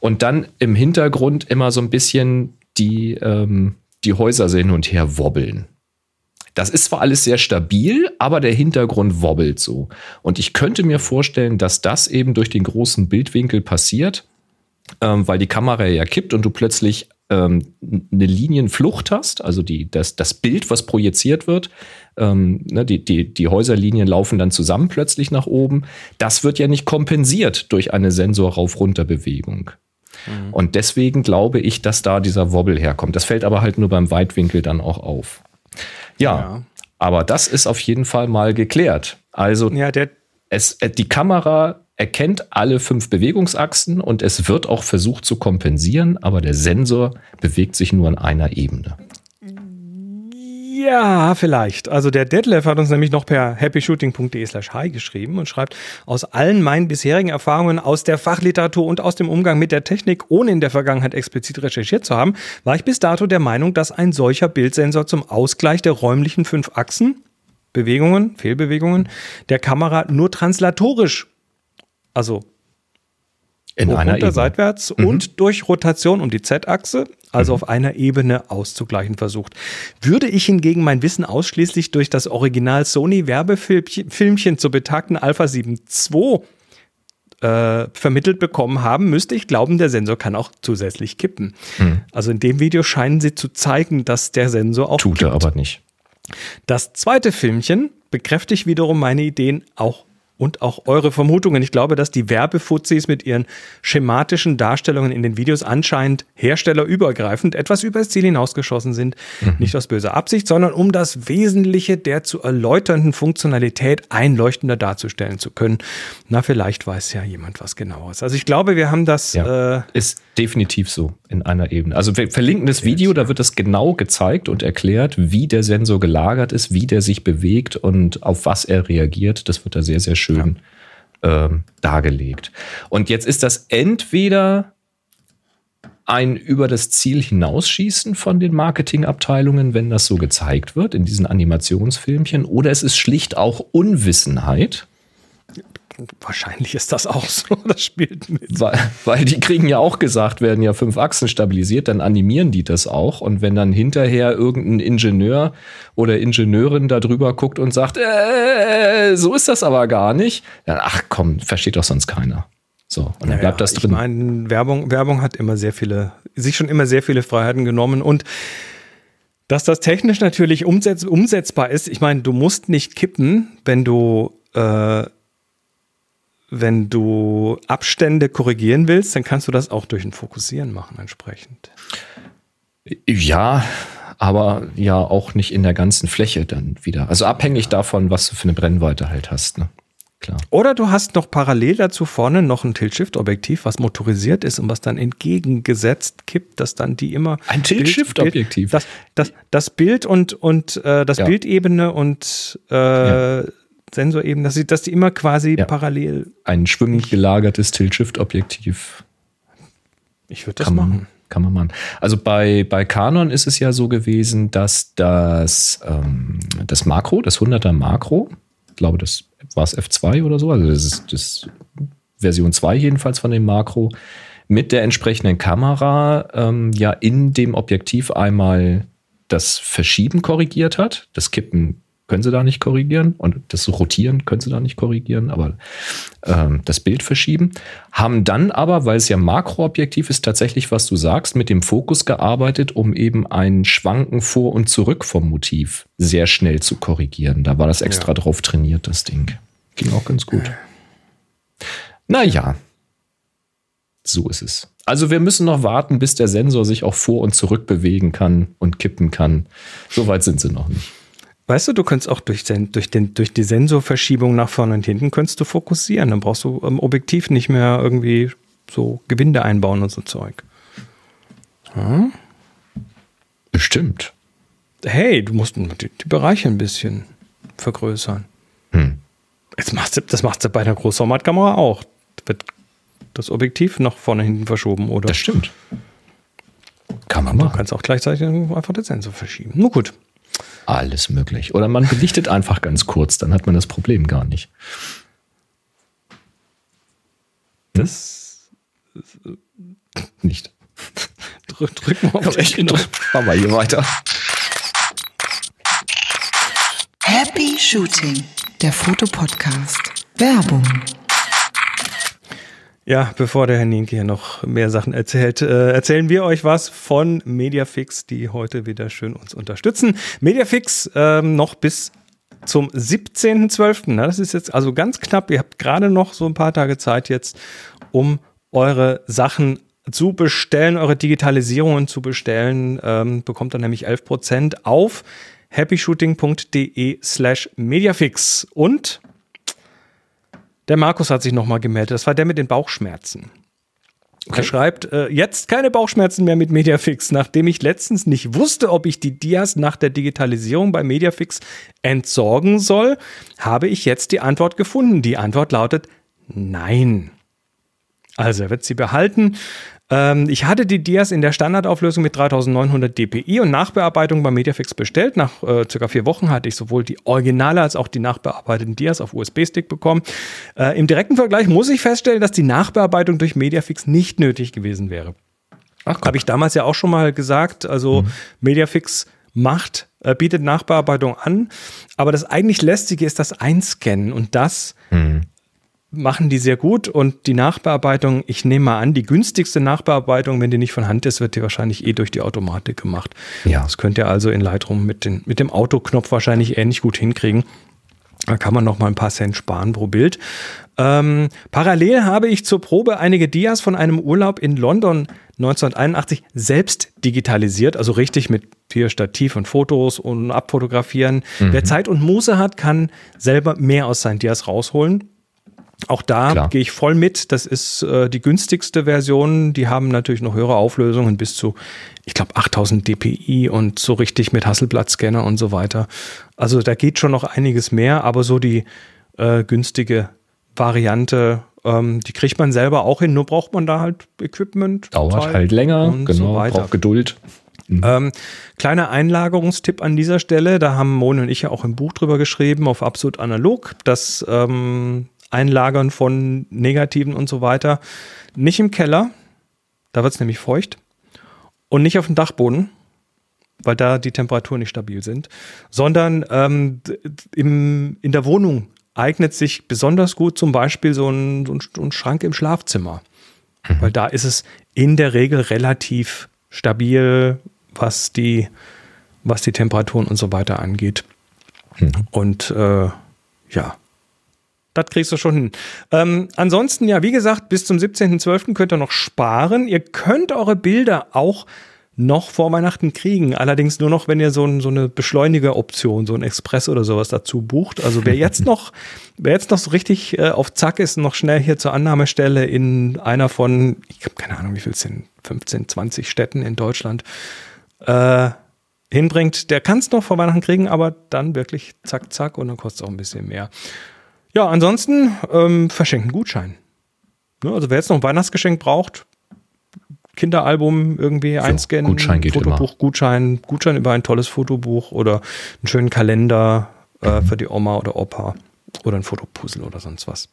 [0.00, 5.16] und dann im Hintergrund immer so ein bisschen die, ähm, die Häuser hin und her
[5.16, 5.66] wobbeln.
[6.54, 9.88] Das ist zwar alles sehr stabil, aber der Hintergrund wobbelt so.
[10.22, 14.24] Und ich könnte mir vorstellen, dass das eben durch den großen Bildwinkel passiert,
[15.00, 19.90] ähm, weil die Kamera ja kippt und du plötzlich ähm, eine Linienflucht hast, also die,
[19.90, 21.70] das, das Bild, was projiziert wird,
[22.16, 25.82] ähm, ne, die, die, die Häuserlinien laufen dann zusammen plötzlich nach oben.
[26.18, 29.70] Das wird ja nicht kompensiert durch eine Sensor-Rauf-Runter-Bewegung.
[30.26, 30.52] Mhm.
[30.52, 33.16] Und deswegen glaube ich, dass da dieser Wobble herkommt.
[33.16, 35.42] Das fällt aber halt nur beim Weitwinkel dann auch auf.
[36.18, 36.62] Ja, ja,
[36.98, 39.18] aber das ist auf jeden Fall mal geklärt.
[39.32, 40.10] Also ja, der
[40.50, 46.18] es, äh, die Kamera erkennt alle fünf Bewegungsachsen und es wird auch versucht zu kompensieren,
[46.18, 48.96] aber der Sensor bewegt sich nur an einer Ebene.
[50.84, 51.88] Ja, vielleicht.
[51.88, 56.24] Also der Detlef hat uns nämlich noch per happyshooting.de slash hi geschrieben und schreibt, aus
[56.24, 60.50] allen meinen bisherigen Erfahrungen aus der Fachliteratur und aus dem Umgang mit der Technik, ohne
[60.50, 64.12] in der Vergangenheit explizit recherchiert zu haben, war ich bis dato der Meinung, dass ein
[64.12, 67.22] solcher Bildsensor zum Ausgleich der räumlichen fünf Achsen,
[67.72, 69.08] Bewegungen, Fehlbewegungen
[69.48, 71.28] der Kamera nur translatorisch,
[72.14, 72.40] also
[73.76, 74.32] In einer runter, Ebene.
[74.32, 75.06] seitwärts Mhm.
[75.06, 79.54] und durch Rotation um die Z-Achse, also auf einer Ebene auszugleichen versucht.
[80.00, 85.80] Würde ich hingegen mein Wissen ausschließlich durch das Original Sony Werbefilmchen zur betagten Alpha 7
[86.12, 86.38] II
[87.40, 91.54] äh, vermittelt bekommen haben, müsste ich glauben, der Sensor kann auch zusätzlich kippen.
[91.78, 92.02] Mhm.
[92.12, 95.50] Also in dem Video scheinen sie zu zeigen, dass der Sensor auch Tut er aber
[95.54, 95.82] nicht.
[96.66, 100.04] das zweite Filmchen bekräftigt wiederum meine Ideen auch
[100.36, 101.62] und auch eure Vermutungen.
[101.62, 103.46] Ich glaube, dass die Werbefuzis mit ihren
[103.82, 109.14] schematischen Darstellungen in den Videos anscheinend herstellerübergreifend etwas übers Ziel hinausgeschossen sind.
[109.58, 115.50] Nicht aus böser Absicht, sondern um das Wesentliche der zu erläuternden Funktionalität einleuchtender darzustellen zu
[115.50, 115.78] können.
[116.28, 118.22] Na, vielleicht weiß ja jemand was genaueres.
[118.22, 119.78] Also ich glaube, wir haben das Ja.
[119.78, 121.94] äh, Ist definitiv so in einer Ebene.
[121.94, 126.00] Also wir verlinken das Video, da wird das genau gezeigt und erklärt, wie der Sensor
[126.00, 129.48] gelagert ist, wie der sich bewegt und auf was er reagiert.
[129.48, 130.33] Das wird da sehr, sehr schön
[131.22, 132.52] ähm, dargelegt.
[132.88, 134.72] Und jetzt ist das entweder
[136.06, 141.26] ein über das Ziel hinausschießen von den Marketingabteilungen, wenn das so gezeigt wird in diesen
[141.26, 144.86] Animationsfilmchen, oder es ist schlicht auch Unwissenheit.
[146.20, 147.56] Wahrscheinlich ist das auch so.
[147.66, 148.60] Das spielt mit.
[148.60, 152.62] Weil, weil die kriegen ja auch gesagt, werden ja fünf Achsen stabilisiert, dann animieren die
[152.62, 153.20] das auch.
[153.20, 155.52] Und wenn dann hinterher irgendein Ingenieur
[155.94, 160.78] oder Ingenieurin da drüber guckt und sagt, äh, so ist das aber gar nicht, dann
[160.80, 162.46] ach komm, versteht doch sonst keiner.
[162.86, 163.92] So, und dann bleibt das ich drin.
[163.92, 168.24] meine, Werbung, Werbung hat immer sehr viele, sich schon immer sehr viele Freiheiten genommen und
[169.48, 171.88] dass das technisch natürlich umsetz, umsetzbar ist.
[171.88, 175.04] Ich meine, du musst nicht kippen, wenn du äh,
[176.50, 181.70] wenn du Abstände korrigieren willst, dann kannst du das auch durch ein Fokussieren machen entsprechend.
[183.08, 183.64] ja,
[184.18, 187.08] aber ja auch nicht in der ganzen Fläche dann wieder.
[187.08, 189.58] Also abhängig davon, was du für eine Brennweite halt hast.
[189.58, 189.68] Ne?
[190.20, 190.38] Klar.
[190.50, 194.80] Oder du hast noch parallel dazu vorne noch ein Tilt-Shift-Objektiv, was motorisiert ist und was
[194.80, 198.70] dann entgegengesetzt kippt, dass dann die immer Ein Tilt-Shift-Objektiv?
[198.70, 201.26] Das, das, das Bild und, und äh, das Ja.
[201.26, 203.44] Bildebene und äh, Ja.
[203.94, 205.64] Sensorebene, dass, sie, dass die immer quasi Ja.
[205.64, 206.32] parallel.
[206.44, 209.04] Ein schwimmend gelagertes Tilt-Shift-Objektiv
[210.28, 210.88] Ich würde das kann machen.
[210.90, 211.68] man, kann man machen.
[212.00, 217.38] Also bei, bei Canon ist es ja so gewesen, dass das, ähm, das Makro, das
[217.38, 218.28] 100er Makro,
[218.70, 221.48] ich glaube, das war es F2 oder so, also das ist das
[222.18, 223.90] Version 2 jedenfalls von dem Makro,
[224.48, 228.86] mit der entsprechenden Kamera ähm, ja in dem Objektiv einmal
[229.28, 231.08] das Verschieben korrigiert hat.
[231.14, 235.30] Das Kippen können sie da nicht korrigieren und das Rotieren können sie da nicht korrigieren,
[235.30, 235.56] aber
[236.24, 237.52] ähm, das Bild verschieben.
[237.92, 242.04] Haben dann aber, weil es ja Makroobjektiv ist, tatsächlich, was du sagst, mit dem Fokus
[242.04, 247.42] gearbeitet, um eben ein Schwanken vor und zurück vom Motiv sehr schnell zu korrigieren.
[247.42, 249.30] Da war das extra drauf trainiert, das Ding.
[249.76, 250.52] Ging auch ganz gut.
[252.06, 252.56] Naja,
[254.06, 254.68] so ist es.
[254.84, 258.48] Also wir müssen noch warten, bis der Sensor sich auch vor und zurück bewegen kann
[258.58, 259.46] und kippen kann.
[259.88, 260.92] So weit sind sie noch nicht.
[261.46, 264.86] Weißt du, du könntest auch durch, den, durch, den, durch die Sensorverschiebung nach vorne und
[264.86, 266.10] hinten könntest du fokussieren.
[266.10, 268.30] Dann brauchst du im Objektiv nicht mehr irgendwie
[268.70, 270.42] so Gewinde einbauen und so Zeug.
[273.52, 274.12] Bestimmt.
[274.84, 277.04] Hey, du musst die, die Bereiche ein bisschen
[277.58, 278.24] vergrößern.
[278.72, 278.98] Hm.
[279.58, 281.84] Jetzt machst du, das machst du bei einer Großformatkamera auch.
[282.16, 282.44] Da wird
[283.12, 285.08] das Objektiv nach vorne hinten verschoben, oder?
[285.08, 285.50] Das stimmt.
[287.08, 287.56] Kann man Du machen.
[287.56, 289.52] kannst auch gleichzeitig einfach den Sensor verschieben.
[289.54, 289.92] Nur gut.
[290.66, 291.54] Alles möglich.
[291.54, 294.50] Oder man belichtet einfach ganz kurz, dann hat man das Problem gar nicht.
[297.74, 298.50] Das
[300.22, 300.52] Nicht.
[301.48, 302.88] drück, drück mal auf den Knopf.
[303.12, 303.84] Machen wir hier weiter.
[307.02, 308.24] Happy Shooting,
[308.62, 309.80] der Fotopodcast.
[310.16, 310.64] Werbung.
[312.86, 316.68] Ja, bevor der Herr Nienke hier noch mehr Sachen erzählt, äh, erzählen wir euch was
[316.68, 319.96] von Mediafix, die heute wieder schön uns unterstützen.
[320.20, 321.92] Mediafix ähm, noch bis
[322.44, 323.84] zum 17.12.
[323.86, 325.30] Na, Das ist jetzt also ganz knapp.
[325.30, 327.38] Ihr habt gerade noch so ein paar Tage Zeit jetzt,
[327.90, 328.18] um
[328.52, 332.78] eure Sachen zu bestellen, eure Digitalisierungen zu bestellen.
[332.82, 335.04] Ähm, bekommt dann nämlich 11% auf
[335.48, 338.46] happyshooting.de slash mediafix.
[338.52, 339.00] Und
[340.68, 341.92] der Markus hat sich nochmal gemeldet.
[341.92, 343.30] Das war der mit den Bauchschmerzen.
[344.32, 347.12] Er schreibt, äh, jetzt keine Bauchschmerzen mehr mit Mediafix.
[347.12, 351.40] Nachdem ich letztens nicht wusste, ob ich die Dias nach der Digitalisierung bei Mediafix
[351.82, 352.96] entsorgen soll,
[353.38, 355.02] habe ich jetzt die Antwort gefunden.
[355.02, 355.88] Die Antwort lautet
[356.28, 357.10] nein.
[358.16, 359.36] Also er wird sie behalten.
[359.90, 364.74] Ähm, ich hatte die Dias in der Standardauflösung mit 3900 dpi und Nachbearbeitung bei Mediafix
[364.74, 365.16] bestellt.
[365.16, 369.00] Nach äh, circa vier Wochen hatte ich sowohl die Originale als auch die nachbearbeiteten Dias
[369.00, 370.02] auf USB-Stick bekommen.
[370.56, 374.88] Äh, Im direkten Vergleich muss ich feststellen, dass die Nachbearbeitung durch Mediafix nicht nötig gewesen
[374.88, 375.14] wäre.
[375.84, 377.66] Habe ich damals ja auch schon mal gesagt.
[377.66, 378.08] Also mhm.
[378.40, 381.50] Mediafix macht, äh, bietet Nachbearbeitung an.
[381.98, 385.22] Aber das eigentlich lästige ist das Einscannen und das mhm
[385.94, 390.50] machen die sehr gut und die Nachbearbeitung, ich nehme mal an, die günstigste Nachbearbeitung, wenn
[390.50, 393.14] die nicht von Hand ist, wird die wahrscheinlich eh durch die Automatik gemacht.
[393.44, 393.62] Ja.
[393.62, 397.44] Das könnt ihr also in Lightroom mit, den, mit dem Autoknopf wahrscheinlich ähnlich gut hinkriegen.
[398.26, 400.18] Da kann man noch mal ein paar Cent sparen pro Bild.
[400.76, 405.06] Ähm, parallel habe ich zur Probe einige Dias von einem Urlaub in London
[405.38, 411.22] 1981 selbst digitalisiert, also richtig mit hier Stativ und Fotos und abfotografieren.
[411.38, 411.52] Mhm.
[411.52, 415.13] Wer Zeit und Muße hat, kann selber mehr aus seinen Dias rausholen.
[415.88, 417.32] Auch da gehe ich voll mit.
[417.32, 419.52] Das ist äh, die günstigste Version.
[419.52, 421.54] Die haben natürlich noch höhere Auflösungen bis zu,
[422.04, 425.88] ich glaube, 8000 dpi und so richtig mit Hasselblatt-Scanner und so weiter.
[426.36, 428.64] Also da geht schon noch einiges mehr, aber so die
[429.18, 430.10] äh, günstige
[430.56, 433.12] Variante, ähm, die kriegt man selber auch hin.
[433.12, 434.94] Nur braucht man da halt Equipment.
[434.94, 437.16] Dauert halt länger, genau, so braucht Geduld.
[437.66, 437.80] Mhm.
[437.84, 438.12] Ähm,
[438.58, 442.18] kleiner Einlagerungstipp an dieser Stelle, da haben Mone und ich ja auch im Buch drüber
[442.18, 447.80] geschrieben, auf absolut analog, dass ähm, Einlagern von Negativen und so weiter.
[448.36, 449.10] Nicht im Keller,
[449.92, 450.78] da wird es nämlich feucht.
[451.68, 452.70] Und nicht auf dem Dachboden,
[453.62, 455.28] weil da die Temperaturen nicht stabil sind,
[455.70, 456.80] sondern ähm,
[457.34, 462.22] im, in der Wohnung eignet sich besonders gut zum Beispiel so ein, so ein, Schrank
[462.22, 463.02] im Schlafzimmer.
[463.68, 463.80] Mhm.
[463.80, 467.40] Weil da ist es in der Regel relativ stabil,
[467.74, 468.48] was die,
[469.24, 471.04] was die Temperaturen und so weiter angeht.
[471.78, 471.92] Mhm.
[472.10, 472.88] Und äh,
[473.50, 473.76] ja,
[474.74, 475.52] das kriegst du schon hin.
[475.90, 478.54] Ähm, ansonsten, ja, wie gesagt, bis zum 17.12.
[478.54, 479.68] könnt ihr noch sparen.
[479.68, 481.46] Ihr könnt eure Bilder auch
[481.96, 483.34] noch vor Weihnachten kriegen.
[483.34, 487.08] Allerdings nur noch, wenn ihr so, ein, so eine Beschleuniger-Option, so ein Express oder sowas
[487.08, 487.84] dazu bucht.
[487.84, 488.72] Also wer jetzt noch,
[489.16, 492.98] wer jetzt noch so richtig äh, auf Zack ist, noch schnell hier zur Annahmestelle in
[492.98, 497.04] einer von, ich habe keine Ahnung, wie viel es sind, 15, 20 Städten in Deutschland,
[497.80, 498.30] äh,
[498.92, 502.56] hinbringt, der kann es noch vor Weihnachten kriegen, aber dann wirklich zack, zack und dann
[502.56, 503.50] kostet es auch ein bisschen mehr.
[504.34, 506.56] Ja, ansonsten ähm, verschenken Gutschein.
[507.42, 509.06] Ne, also wer jetzt noch ein Weihnachtsgeschenk braucht,
[510.16, 512.78] Kinderalbum irgendwie einscannen, Gutschein geht Fotobuch, immer.
[512.78, 516.70] Gutschein, Gutschein über ein tolles Fotobuch oder einen schönen Kalender
[517.00, 518.34] äh, für die Oma oder Opa
[518.84, 520.28] oder ein Fotopuzzle oder sonst was.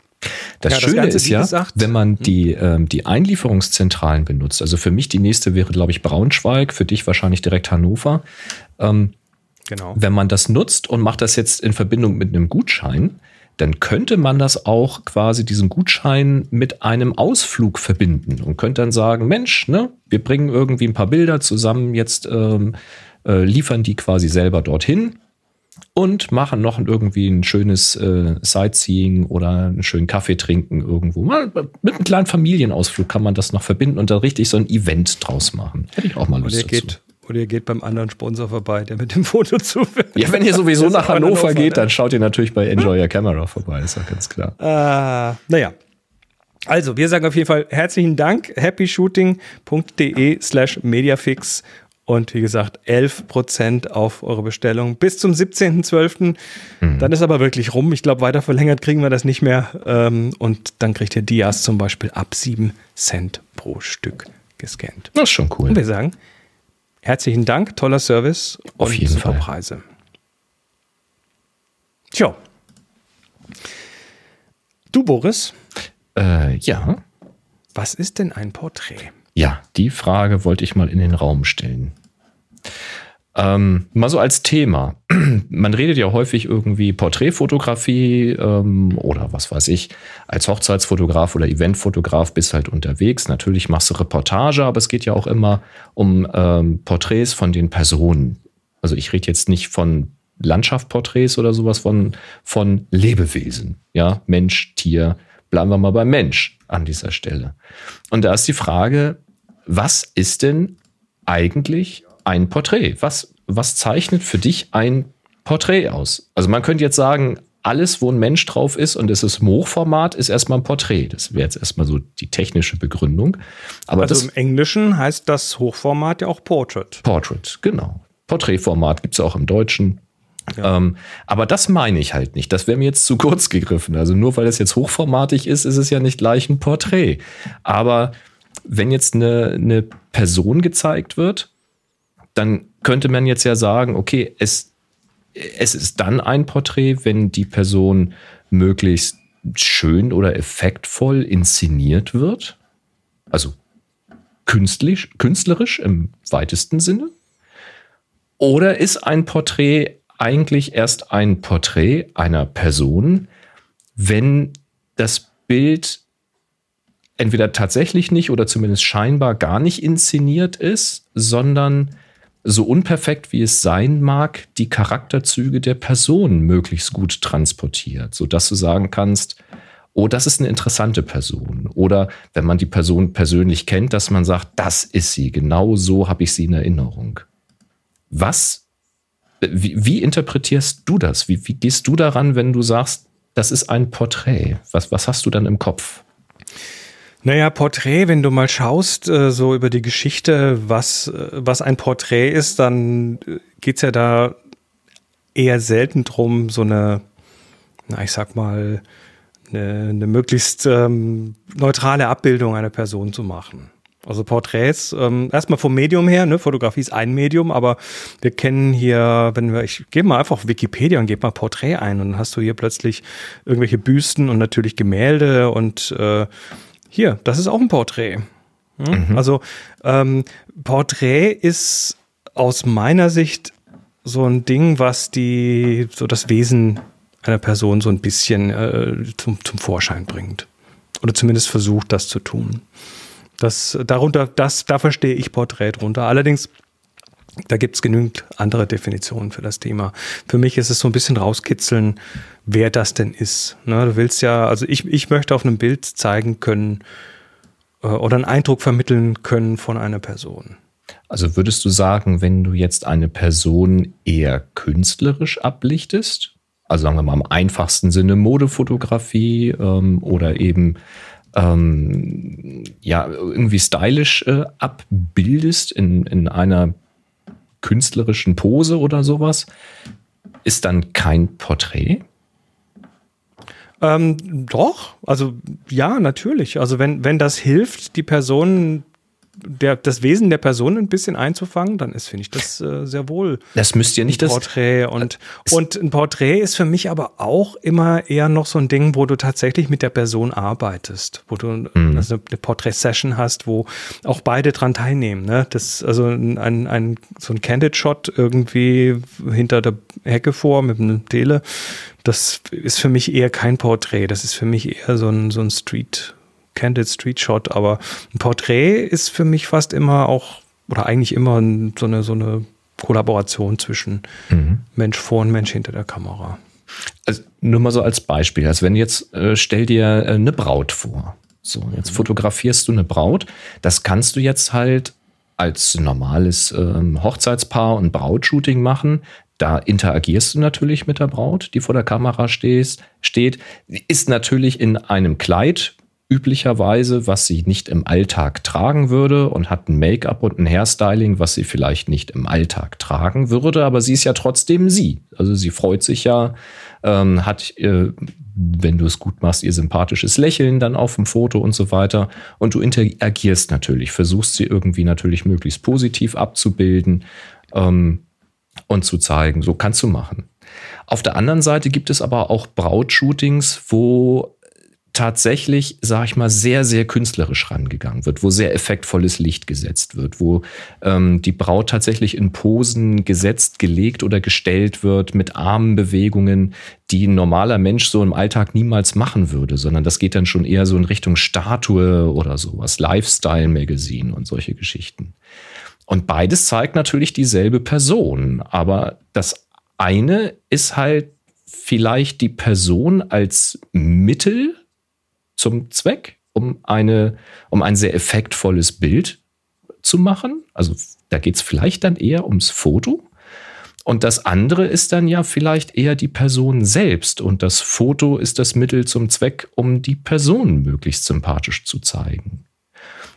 [0.59, 2.19] Das ja, Schöne das ist ja, gesagt, wenn man hm?
[2.19, 6.85] die, ähm, die Einlieferungszentralen benutzt, also für mich die nächste wäre, glaube ich, Braunschweig, für
[6.85, 8.21] dich wahrscheinlich direkt Hannover.
[8.77, 9.13] Ähm,
[9.67, 9.95] genau.
[9.95, 13.19] Wenn man das nutzt und macht das jetzt in Verbindung mit einem Gutschein,
[13.61, 18.91] dann könnte man das auch quasi diesen Gutschein mit einem Ausflug verbinden und könnte dann
[18.91, 22.75] sagen, Mensch, ne, wir bringen irgendwie ein paar Bilder zusammen, jetzt ähm,
[23.23, 25.19] äh, liefern die quasi selber dorthin
[25.93, 31.23] und machen noch irgendwie ein schönes äh, Sightseeing oder einen schönen Kaffee trinken irgendwo.
[31.23, 31.51] Mal,
[31.83, 35.17] mit einem kleinen Familienausflug kann man das noch verbinden und da richtig so ein Event
[35.21, 35.87] draus machen.
[35.93, 36.67] Hätte ich auch mal Lust dazu.
[36.67, 39.81] Geht, oder ihr geht beim anderen Sponsor vorbei, der mit dem Foto zu.
[40.15, 43.07] Ja, wenn ihr sowieso nach Hannover, Hannover geht, dann schaut ihr natürlich bei Enjoy Your
[43.07, 44.53] Camera vorbei, ist ja ganz klar.
[44.59, 45.73] Äh, naja.
[46.67, 48.53] Also, wir sagen auf jeden Fall herzlichen Dank.
[48.55, 51.63] happyshooting.de slash mediafix
[52.05, 56.35] und wie gesagt, 11% auf eure Bestellung bis zum 17.12.
[56.81, 56.99] Mhm.
[56.99, 57.93] Dann ist aber wirklich rum.
[57.93, 59.69] Ich glaube, weiter verlängert kriegen wir das nicht mehr.
[59.85, 64.25] Ähm, und dann kriegt ihr Dias zum Beispiel ab 7 Cent pro Stück
[64.57, 65.09] gescannt.
[65.13, 65.69] Das ist schon cool.
[65.69, 66.11] Und wir sagen
[67.01, 69.39] Herzlichen Dank, toller Service und Auf jeden super Fall.
[69.39, 69.83] Preise.
[72.11, 72.35] Tja.
[74.91, 75.53] Du, Boris?
[76.17, 76.97] Äh, ja.
[77.73, 79.11] Was ist denn ein Porträt?
[79.33, 81.93] Ja, die Frage wollte ich mal in den Raum stellen.
[83.33, 84.95] Ähm, mal so als Thema.
[85.49, 89.89] Man redet ja häufig irgendwie Porträtfotografie ähm, oder was weiß ich,
[90.27, 93.29] als Hochzeitsfotograf oder Eventfotograf bist halt unterwegs.
[93.29, 95.61] Natürlich machst du Reportage, aber es geht ja auch immer
[95.93, 98.39] um ähm, Porträts von den Personen.
[98.81, 102.13] Also ich rede jetzt nicht von Landschaftporträts oder sowas, von,
[102.43, 103.77] von Lebewesen.
[103.93, 105.17] Ja, Mensch, Tier.
[105.49, 107.55] Bleiben wir mal beim Mensch an dieser Stelle.
[108.09, 109.19] Und da ist die Frage,
[109.65, 110.77] was ist denn
[111.25, 112.95] eigentlich ein Porträt?
[112.99, 115.05] Was, was zeichnet für dich ein
[115.43, 116.31] Porträt aus?
[116.35, 119.47] Also man könnte jetzt sagen, alles, wo ein Mensch drauf ist und es ist im
[119.47, 121.09] Hochformat, ist erstmal ein Porträt.
[121.09, 123.37] Das wäre jetzt erstmal so die technische Begründung.
[123.87, 127.01] Aber also das, im Englischen heißt das Hochformat ja auch Portrait.
[127.03, 128.01] Portrait, genau.
[128.27, 130.01] Porträtformat gibt es auch im Deutschen.
[130.57, 130.77] Ja.
[130.77, 132.51] Ähm, aber das meine ich halt nicht.
[132.51, 133.95] Das wäre mir jetzt zu kurz gegriffen.
[133.95, 137.19] Also nur weil es jetzt hochformatig ist, ist es ja nicht gleich ein Porträt.
[137.63, 138.13] Aber
[138.63, 141.51] wenn jetzt eine, eine Person gezeigt wird,
[142.33, 144.73] dann könnte man jetzt ja sagen, okay, es,
[145.33, 148.13] es ist dann ein Porträt, wenn die Person
[148.49, 149.17] möglichst
[149.55, 152.57] schön oder effektvoll inszeniert wird.
[153.29, 153.53] Also
[154.45, 157.09] künstlich, künstlerisch im weitesten Sinne.
[158.37, 163.27] Oder ist ein Porträt eigentlich erst ein Porträt einer Person,
[163.95, 164.53] wenn
[164.95, 166.01] das Bild
[167.17, 171.95] entweder tatsächlich nicht oder zumindest scheinbar gar nicht inszeniert ist, sondern
[172.43, 178.55] so unperfekt wie es sein mag, die Charakterzüge der Person möglichst gut transportiert, sodass du
[178.55, 179.35] sagen kannst,
[179.93, 181.69] oh, das ist eine interessante Person.
[181.73, 186.07] Oder wenn man die Person persönlich kennt, dass man sagt, das ist sie, genau so
[186.07, 187.19] habe ich sie in Erinnerung.
[188.09, 188.67] Was,
[189.39, 191.27] wie, wie interpretierst du das?
[191.27, 194.57] Wie, wie, gehst du daran, wenn du sagst, das ist ein Porträt?
[194.71, 196.03] Was, was hast du dann im Kopf?
[197.23, 201.77] Naja, Porträt, wenn du mal schaust, äh, so über die Geschichte, was, äh, was ein
[201.77, 204.35] Porträt ist, dann äh, geht's ja da
[205.35, 207.01] eher selten drum, so eine,
[207.87, 208.81] na, ich sag mal,
[209.49, 213.69] eine, eine möglichst ähm, neutrale Abbildung einer Person zu machen.
[214.03, 217.77] Also Porträts, ähm, erstmal vom Medium her, ne, Fotografie ist ein Medium, aber
[218.21, 221.75] wir kennen hier, wenn wir, ich gebe mal einfach auf Wikipedia und gebe mal Porträt
[221.75, 223.03] ein und dann hast du hier plötzlich
[223.45, 226.25] irgendwelche Büsten und natürlich Gemälde und äh,
[226.91, 228.17] hier, das ist auch ein Porträt.
[228.77, 229.07] Hm?
[229.09, 229.17] Mhm.
[229.17, 229.39] Also
[229.83, 230.25] ähm,
[230.63, 231.97] Porträt ist
[232.33, 233.53] aus meiner Sicht
[234.03, 236.81] so ein Ding, was die so das Wesen
[237.23, 240.47] einer Person so ein bisschen äh, zum, zum Vorschein bringt.
[241.01, 242.61] Oder zumindest versucht, das zu tun.
[243.37, 246.03] Das, darunter, das, da verstehe ich Porträt drunter.
[246.03, 246.49] Allerdings,
[247.47, 249.93] da gibt es genügend andere Definitionen für das Thema.
[250.27, 251.99] Für mich ist es so ein bisschen rauskitzeln,
[252.45, 253.57] wer das denn ist.
[253.65, 256.83] Ne, du willst ja, also ich, ich möchte auf einem Bild zeigen können
[257.83, 260.57] äh, oder einen Eindruck vermitteln können von einer Person.
[261.07, 266.35] Also würdest du sagen, wenn du jetzt eine Person eher künstlerisch ablichtest,
[266.67, 270.75] also sagen wir mal im einfachsten Sinne Modefotografie ähm, oder eben
[271.35, 276.73] ähm, ja irgendwie stylisch äh, abbildest in, in einer
[277.61, 279.45] künstlerischen Pose oder sowas,
[280.43, 282.01] ist dann kein Porträt?
[283.81, 285.33] Ähm, doch, also
[285.69, 286.59] ja, natürlich.
[286.59, 288.83] Also wenn, wenn das hilft, die Person
[289.35, 293.07] der, das Wesen der Person ein bisschen einzufangen, dann ist, finde ich, das äh, sehr
[293.07, 293.39] wohl.
[293.55, 294.83] Das müsst ihr nicht ein Porträt.
[294.83, 295.19] Das, und,
[295.53, 299.05] und ein Porträt ist für mich aber auch immer eher noch so ein Ding, wo
[299.05, 301.95] du tatsächlich mit der Person arbeitest, wo du mhm.
[301.95, 303.65] also eine Porträt-Session hast, wo
[304.03, 305.25] auch beide dran teilnehmen.
[305.25, 305.47] Ne?
[305.49, 308.97] Das, also ein, ein, so ein Candid-Shot irgendwie
[309.31, 311.41] hinter der Hecke vor mit einem Tele,
[312.03, 314.07] das ist für mich eher kein Porträt.
[314.07, 316.15] Das ist für mich eher so ein, so ein Street-
[316.53, 317.79] Candid Street Shot, aber
[318.13, 321.41] ein Porträt ist für mich fast immer auch, oder eigentlich immer
[321.77, 322.45] so eine, so eine
[322.81, 324.59] Kollaboration zwischen mhm.
[324.75, 326.37] Mensch vor und Mensch hinter der Kamera.
[327.05, 328.47] Also nur mal so als Beispiel.
[328.47, 331.15] Also wenn jetzt, äh, stell dir äh, eine Braut vor.
[331.41, 331.95] So, jetzt mhm.
[331.95, 333.25] fotografierst du eine Braut.
[333.61, 334.93] Das kannst du jetzt halt
[335.37, 339.01] als normales ähm, Hochzeitspaar und Brautshooting machen.
[339.37, 343.39] Da interagierst du natürlich mit der Braut, die vor der Kamera stehst, steht.
[343.87, 345.75] Ist natürlich in einem Kleid
[346.11, 351.19] üblicherweise, was sie nicht im Alltag tragen würde und hat ein Make-up und ein Hairstyling,
[351.19, 354.99] was sie vielleicht nicht im Alltag tragen würde, aber sie ist ja trotzdem sie.
[355.15, 356.35] Also sie freut sich ja,
[356.83, 357.93] ähm, hat, äh,
[358.35, 362.09] wenn du es gut machst, ihr sympathisches Lächeln dann auf dem Foto und so weiter.
[362.39, 367.05] Und du interagierst natürlich, versuchst sie irgendwie natürlich möglichst positiv abzubilden
[367.53, 368.03] ähm,
[368.67, 369.43] und zu zeigen.
[369.43, 370.25] So kannst du machen.
[370.87, 374.35] Auf der anderen Seite gibt es aber auch Brautshootings, wo
[374.93, 380.19] tatsächlich, sag ich mal, sehr, sehr künstlerisch rangegangen wird, wo sehr effektvolles Licht gesetzt wird,
[380.19, 380.41] wo
[380.81, 386.53] ähm, die Braut tatsächlich in Posen gesetzt, gelegt oder gestellt wird mit Armenbewegungen,
[386.91, 390.43] die ein normaler Mensch so im Alltag niemals machen würde, sondern das geht dann schon
[390.43, 395.13] eher so in Richtung Statue oder sowas, Lifestyle-Magazin und solche Geschichten.
[395.85, 401.11] Und beides zeigt natürlich dieselbe Person, aber das eine ist halt
[401.45, 404.55] vielleicht die Person als Mittel
[405.41, 407.17] zum Zweck, um, eine,
[407.49, 409.19] um ein sehr effektvolles Bild
[409.81, 410.43] zu machen.
[410.53, 410.75] Also
[411.09, 413.03] da geht es vielleicht dann eher ums Foto.
[413.83, 417.19] Und das andere ist dann ja vielleicht eher die Person selbst.
[417.19, 422.45] Und das Foto ist das Mittel zum Zweck, um die Person möglichst sympathisch zu zeigen.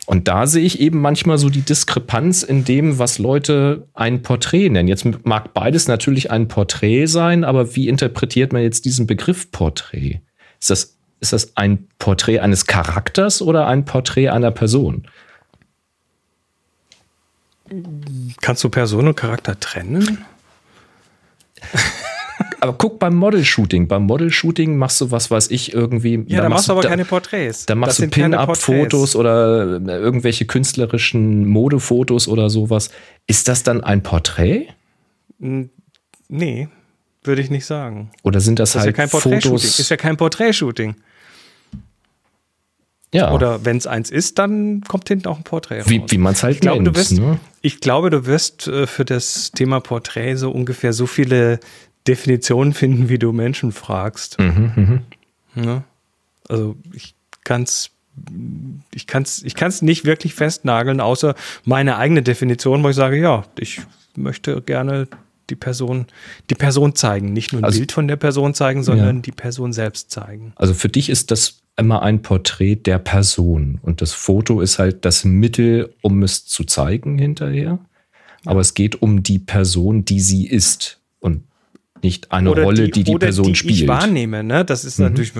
[0.07, 4.69] Und da sehe ich eben manchmal so die Diskrepanz in dem, was Leute ein Porträt
[4.69, 4.87] nennen.
[4.87, 10.21] Jetzt mag beides natürlich ein Porträt sein, aber wie interpretiert man jetzt diesen Begriff Porträt?
[10.59, 10.94] Ist das,
[11.25, 15.07] ist das ein Porträt eines Charakters oder ein Porträt einer Person?
[18.41, 20.25] Kannst du Person und Charakter trennen?
[22.59, 23.87] aber guck beim Model-Shooting.
[23.87, 26.23] Beim Model-Shooting machst du was weiß ich irgendwie.
[26.27, 27.65] Ja, da, machst du aber da, keine Porträts.
[27.65, 32.91] Da machst du Pin-Up-Fotos oder äh, irgendwelche künstlerischen Modefotos oder sowas.
[33.25, 34.67] Ist das dann ein Porträt?
[35.39, 36.67] Nee,
[37.23, 38.11] würde ich nicht sagen.
[38.23, 39.79] Oder sind das, das halt ist ja kein Fotos?
[39.79, 40.95] Ist ja kein Porträtshooting.
[43.15, 43.31] Ja.
[43.33, 45.89] Oder wenn es eins ist, dann kommt hinten auch ein Porträt raus.
[45.89, 46.95] Wie, wie man es halt ich glaube, nennt.
[46.95, 47.39] Du wirst, ne?
[47.61, 51.59] Ich glaube, du wirst äh, für das Thema Porträt so ungefähr so viele
[52.07, 54.37] Definitionen finden, wie du Menschen fragst.
[54.39, 55.01] Mhm,
[55.55, 55.63] mh.
[55.65, 55.83] ja?
[56.47, 57.91] Also ich kann es
[58.93, 61.35] ich kann's, ich kann's nicht wirklich festnageln, außer
[61.65, 63.81] meine eigene Definition, wo ich sage, ja, ich
[64.15, 65.09] möchte gerne
[65.49, 66.05] die Person,
[66.49, 69.21] die Person zeigen, nicht nur ein Also- Bild von der Person zeigen, sondern Ja.
[69.21, 70.53] die Person selbst zeigen.
[70.55, 75.03] Also für dich ist das immer ein Porträt der Person und das Foto ist halt
[75.05, 77.79] das Mittel, um es zu zeigen hinterher.
[78.45, 81.43] Aber es geht um die Person, die sie ist und
[82.03, 83.87] nicht eine Rolle, die die, oder Person die ich spielt.
[83.87, 84.63] wahrnehme, ne?
[84.63, 85.05] Das ist Mhm.
[85.05, 85.33] natürlich,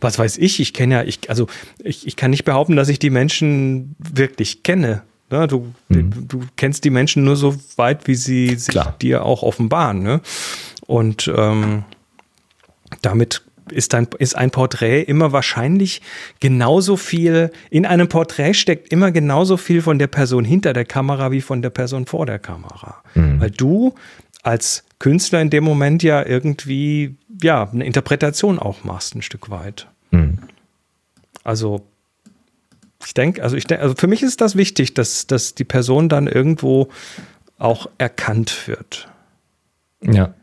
[0.00, 1.48] was weiß ich, ich kenne ja, ich, also
[1.82, 5.02] ich, ich kann nicht behaupten, dass ich die Menschen wirklich kenne.
[5.30, 5.48] Ne?
[5.48, 8.70] Du, du kennst die Menschen nur so weit, wie sie sich Mhm.
[8.80, 8.96] Klar.
[9.02, 10.02] dir auch offenbaren.
[10.04, 10.20] Ne?
[10.86, 11.82] Und ähm,
[13.02, 16.02] damit ist ein, ist ein Porträt immer wahrscheinlich
[16.40, 21.30] genauso viel, in einem Porträt steckt immer genauso viel von der Person hinter der Kamera
[21.30, 23.02] wie von der Person vor der Kamera.
[23.14, 23.40] Mhm.
[23.40, 23.94] Weil du
[24.42, 29.88] als Künstler in dem Moment ja irgendwie, ja, eine Interpretation auch machst, ein Stück weit.
[30.10, 30.38] Mhm.
[31.42, 31.86] Also,
[33.04, 36.08] ich denke, also ich denke, also für mich ist das wichtig, dass, dass die Person
[36.08, 36.88] dann irgendwo
[37.58, 39.08] auch erkannt wird.
[40.02, 40.34] Ja.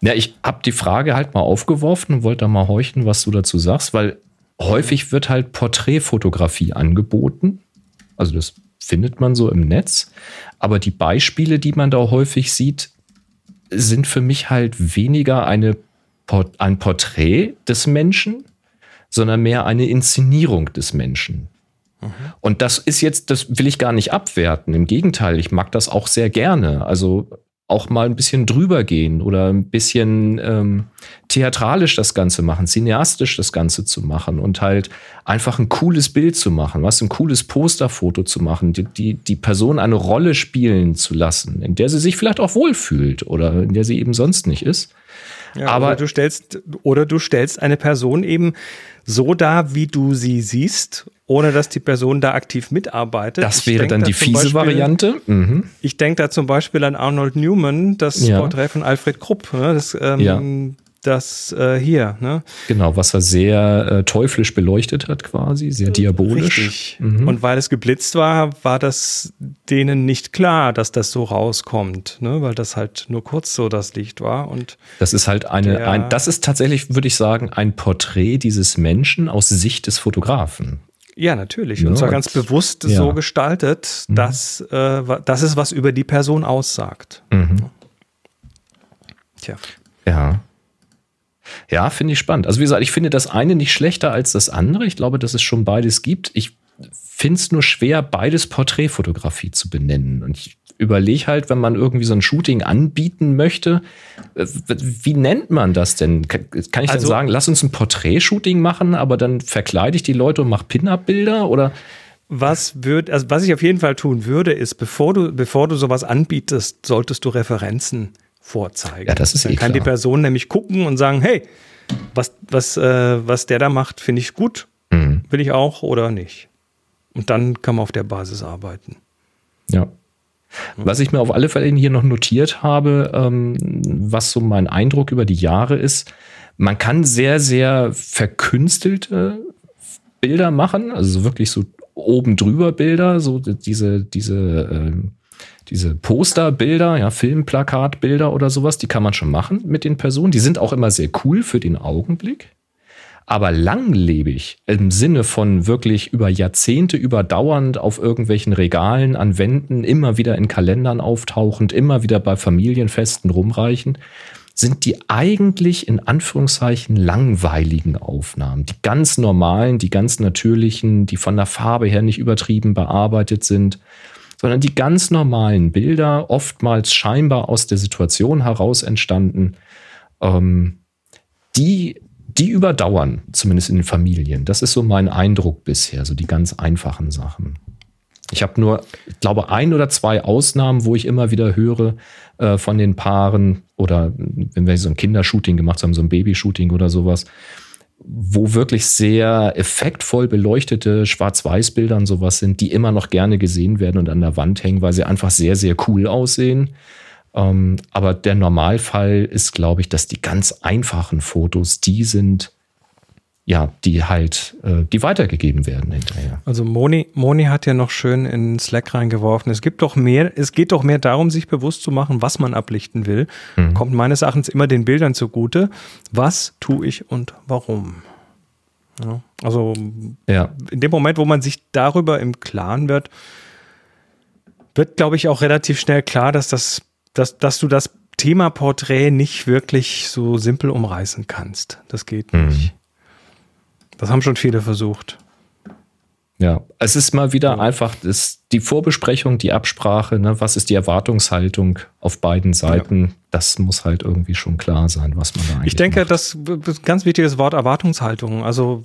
[0.00, 3.30] Ja, ich habe die Frage halt mal aufgeworfen und wollte da mal horchen, was du
[3.30, 4.18] dazu sagst, weil
[4.60, 7.60] häufig wird halt Porträtfotografie angeboten.
[8.16, 10.10] Also das findet man so im Netz.
[10.58, 12.90] Aber die Beispiele, die man da häufig sieht,
[13.70, 15.76] sind für mich halt weniger eine,
[16.58, 18.44] ein Porträt des Menschen,
[19.10, 21.48] sondern mehr eine Inszenierung des Menschen.
[22.40, 24.72] Und das ist jetzt, das will ich gar nicht abwerten.
[24.72, 26.86] Im Gegenteil, ich mag das auch sehr gerne.
[26.86, 27.28] Also
[27.70, 30.84] auch mal ein bisschen drüber gehen oder ein bisschen ähm,
[31.28, 34.90] theatralisch das Ganze machen, cineastisch das Ganze zu machen und halt
[35.24, 39.36] einfach ein cooles Bild zu machen, was ein cooles Posterfoto zu machen, die, die, die
[39.36, 43.72] Person eine Rolle spielen zu lassen, in der sie sich vielleicht auch wohlfühlt oder in
[43.72, 44.92] der sie eben sonst nicht ist.
[45.54, 48.54] Ja, Aber- oder du stellst oder du stellst eine Person eben
[49.04, 53.44] so dar, wie du sie siehst, ohne dass die Person da aktiv mitarbeitet.
[53.44, 55.20] Das wäre dann da die fiese Beispiel- Variante.
[55.26, 55.64] Mhm.
[55.80, 58.40] Ich denke da zum Beispiel an Arnold Newman, das Ja.
[58.40, 59.72] Porträt von Alfred Krupp, ne?
[59.74, 60.42] das, ähm, Ja.
[61.04, 62.16] das äh, hier.
[62.18, 62.42] Ne?
[62.66, 66.58] Genau, was er sehr äh, teuflisch beleuchtet hat, quasi, sehr diabolisch.
[66.58, 66.96] Richtig.
[66.98, 67.28] Mhm.
[67.28, 69.32] Und weil es geblitzt war, war das
[69.70, 72.42] denen nicht klar, dass das so rauskommt, ne?
[72.42, 74.48] weil das halt nur kurz so das Licht war.
[74.50, 78.38] Und Das ist halt eine, Der- ein, das ist tatsächlich, würde ich sagen, ein Porträt
[78.38, 80.80] dieses Menschen aus Sicht des Fotografen.
[81.16, 81.80] Ja, natürlich.
[81.80, 82.96] Ja, und zwar und- ganz bewusst ja.
[82.96, 87.22] so gestaltet, dass, äh, dass es was über die Person aussagt.
[87.30, 87.70] Mhm.
[89.40, 89.56] Tja.
[90.06, 90.40] Ja.
[91.68, 92.46] Ja, finde ich spannend.
[92.46, 94.84] Also wie gesagt, ich finde das eine nicht schlechter als das andere.
[94.86, 96.30] Ich glaube, dass es schon beides gibt.
[96.34, 96.56] Ich
[97.20, 100.22] finde es nur schwer, beides Porträtfotografie zu benennen.
[100.22, 103.82] Und ich überlege halt, wenn man irgendwie so ein Shooting anbieten möchte,
[104.34, 106.26] äh, wie nennt man das denn?
[106.28, 110.14] Kann ich Also- dann sagen, lass uns ein Porträtshooting machen, aber dann verkleide ich die
[110.14, 111.48] Leute und mache Pin-Up-Bilder?
[111.48, 111.72] Oder
[112.32, 115.74] Was würd, also was ich auf jeden Fall tun würde, ist, bevor du, bevor du
[115.74, 118.10] sowas anbietest, solltest du Referenzen
[118.40, 119.08] vorzeigen.
[119.08, 119.94] Ja, das ist Dann eh kann die klar.
[119.94, 121.42] Person nämlich gucken und sagen, hey,
[122.14, 125.22] was, was, äh, was der da macht, finde ich gut, Mhm.
[125.28, 126.48] will ich auch oder nicht.
[127.14, 128.96] Und dann kann man auf der Basis arbeiten.
[129.70, 129.88] Ja.
[130.76, 133.56] Was ich mir auf alle Fälle hier noch notiert habe, ähm,
[133.86, 136.12] was so mein Eindruck über die Jahre ist,
[136.56, 139.38] man kann sehr, sehr verkünstelte
[140.20, 145.12] Bilder machen, also so wirklich so oben drüber Bilder, so diese, diese, ähm,
[145.68, 150.32] diese Posterbilder, ja, Filmplakatbilder oder sowas, die kann man schon machen mit den Personen.
[150.32, 152.48] Die sind auch immer sehr cool für den Augenblick.
[153.30, 160.16] Aber langlebig im Sinne von wirklich über Jahrzehnte überdauernd auf irgendwelchen Regalen an Wänden, immer
[160.16, 163.98] wieder in Kalendern auftauchend, immer wieder bei Familienfesten rumreichen,
[164.52, 168.66] sind die eigentlich in Anführungszeichen langweiligen Aufnahmen.
[168.66, 173.78] Die ganz normalen, die ganz natürlichen, die von der Farbe her nicht übertrieben bearbeitet sind,
[174.38, 179.54] sondern die ganz normalen Bilder, oftmals scheinbar aus der Situation heraus entstanden,
[180.20, 180.80] ähm,
[181.54, 182.09] die
[182.40, 184.44] die überdauern, zumindest in den Familien.
[184.46, 187.58] Das ist so mein Eindruck bisher, so die ganz einfachen Sachen.
[188.32, 191.96] Ich habe nur, ich glaube, ein oder zwei Ausnahmen, wo ich immer wieder höre
[192.38, 196.70] äh, von den Paaren oder wenn wir so ein Kindershooting gemacht haben, so ein Babyshooting
[196.70, 197.26] oder sowas,
[197.98, 203.98] wo wirklich sehr effektvoll beleuchtete Schwarz-Weiß-Bilder und sowas sind, die immer noch gerne gesehen werden
[203.98, 206.70] und an der Wand hängen, weil sie einfach sehr, sehr cool aussehen.
[207.34, 212.52] Ähm, aber der Normalfall ist, glaube ich, dass die ganz einfachen Fotos die sind,
[213.44, 216.40] ja, die halt, äh, die weitergegeben werden hinterher.
[216.44, 219.50] Also Moni, Moni hat ja noch schön in Slack reingeworfen.
[219.50, 222.54] Es gibt doch mehr, es geht doch mehr darum, sich bewusst zu machen, was man
[222.54, 223.26] ablichten will.
[223.56, 223.74] Mhm.
[223.74, 225.70] Kommt meines Erachtens immer den Bildern zugute.
[226.12, 228.02] Was tue ich und warum?
[229.04, 229.74] Ja, also
[230.28, 230.50] ja.
[230.70, 233.08] in dem Moment, wo man sich darüber im Klaren wird,
[234.74, 236.82] wird, glaube ich, auch relativ schnell klar, dass das
[237.14, 241.78] dass, dass du das Thema Porträt nicht wirklich so simpel umreißen kannst.
[241.88, 242.48] Das geht mhm.
[242.48, 242.74] nicht.
[243.96, 245.18] Das haben schon viele versucht.
[246.40, 250.74] Ja, es ist mal wieder einfach das, die Vorbesprechung, die Absprache, ne, was ist die
[250.74, 253.12] Erwartungshaltung auf beiden Seiten, ja.
[253.30, 256.10] das muss halt irgendwie schon klar sein, was man da eigentlich Ich denke, macht.
[256.10, 258.42] das ist ein ganz wichtiges Wort Erwartungshaltung.
[258.42, 258.84] Also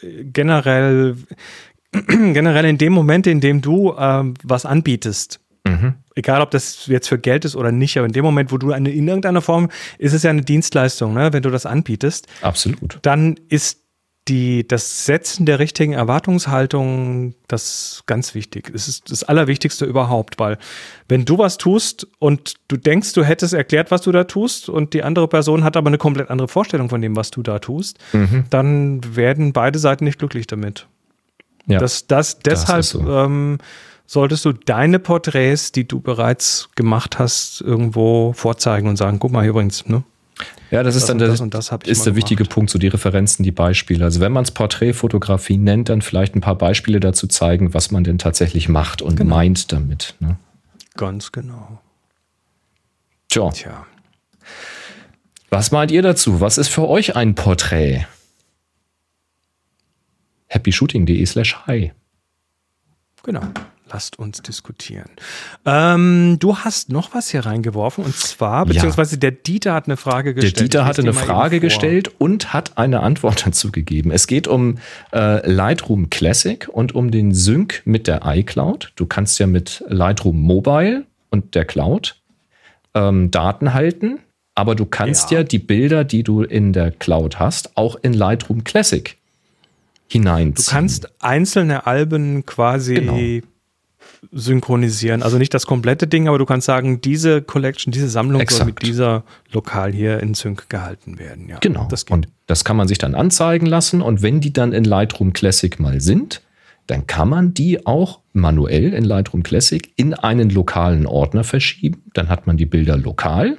[0.00, 1.16] äh, generell,
[1.92, 5.40] generell in dem Moment, in dem du äh, was anbietest,
[5.74, 8.58] mhm egal ob das jetzt für Geld ist oder nicht, aber in dem Moment, wo
[8.58, 9.68] du eine, in irgendeiner Form,
[9.98, 11.32] ist es ja eine Dienstleistung, ne?
[11.32, 12.26] wenn du das anbietest.
[12.42, 12.98] Absolut.
[13.02, 13.80] Dann ist
[14.26, 18.70] die, das Setzen der richtigen Erwartungshaltung, das ganz wichtig.
[18.74, 20.56] Es ist das Allerwichtigste überhaupt, weil
[21.08, 24.94] wenn du was tust und du denkst, du hättest erklärt, was du da tust und
[24.94, 27.98] die andere Person hat aber eine komplett andere Vorstellung von dem, was du da tust,
[28.14, 28.44] mhm.
[28.48, 30.86] dann werden beide Seiten nicht glücklich damit.
[31.66, 33.06] Ja, das, das deshalb das so.
[33.06, 33.58] ähm,
[34.06, 39.42] solltest du deine Porträts, die du bereits gemacht hast, irgendwo vorzeigen und sagen, guck mal
[39.42, 40.04] hier übrigens, ne?
[40.70, 43.44] Ja, das, das ist dann der, das das ist der wichtige Punkt, so die Referenzen,
[43.44, 44.04] die Beispiele.
[44.04, 48.02] Also wenn man es Porträtfotografie nennt, dann vielleicht ein paar Beispiele dazu zeigen, was man
[48.02, 49.36] denn tatsächlich macht und genau.
[49.36, 50.16] meint damit.
[50.18, 50.36] Ne?
[50.96, 51.80] Ganz genau.
[53.28, 53.50] Tja.
[53.50, 53.86] Tja.
[55.50, 56.40] Was meint ihr dazu?
[56.40, 58.06] Was ist für euch ein Porträt?
[60.48, 61.92] happyshooting.de slash hi.
[63.22, 63.42] Genau
[63.94, 65.08] lasst uns diskutieren.
[65.64, 69.20] Ähm, du hast noch was hier reingeworfen und zwar, beziehungsweise ja.
[69.20, 70.56] der Dieter hat eine Frage gestellt.
[70.56, 74.10] Der Dieter hatte eine Frage gestellt und hat eine Antwort dazu gegeben.
[74.10, 74.78] Es geht um
[75.12, 78.92] äh, Lightroom Classic und um den Sync mit der iCloud.
[78.96, 82.16] Du kannst ja mit Lightroom Mobile und der Cloud
[82.94, 84.18] ähm, Daten halten,
[84.56, 85.38] aber du kannst ja.
[85.38, 89.16] ja die Bilder, die du in der Cloud hast, auch in Lightroom Classic
[90.08, 90.66] hineinziehen.
[90.66, 93.16] Du kannst einzelne Alben quasi genau
[94.32, 95.22] synchronisieren.
[95.22, 98.58] Also nicht das komplette Ding, aber du kannst sagen, diese Collection, diese Sammlung Exakt.
[98.58, 101.48] soll mit dieser lokal hier in Sync gehalten werden.
[101.48, 101.86] Ja, genau.
[101.90, 104.02] Das und das kann man sich dann anzeigen lassen.
[104.02, 106.42] Und wenn die dann in Lightroom Classic mal sind,
[106.86, 112.02] dann kann man die auch manuell in Lightroom Classic in einen lokalen Ordner verschieben.
[112.12, 113.58] Dann hat man die Bilder lokal.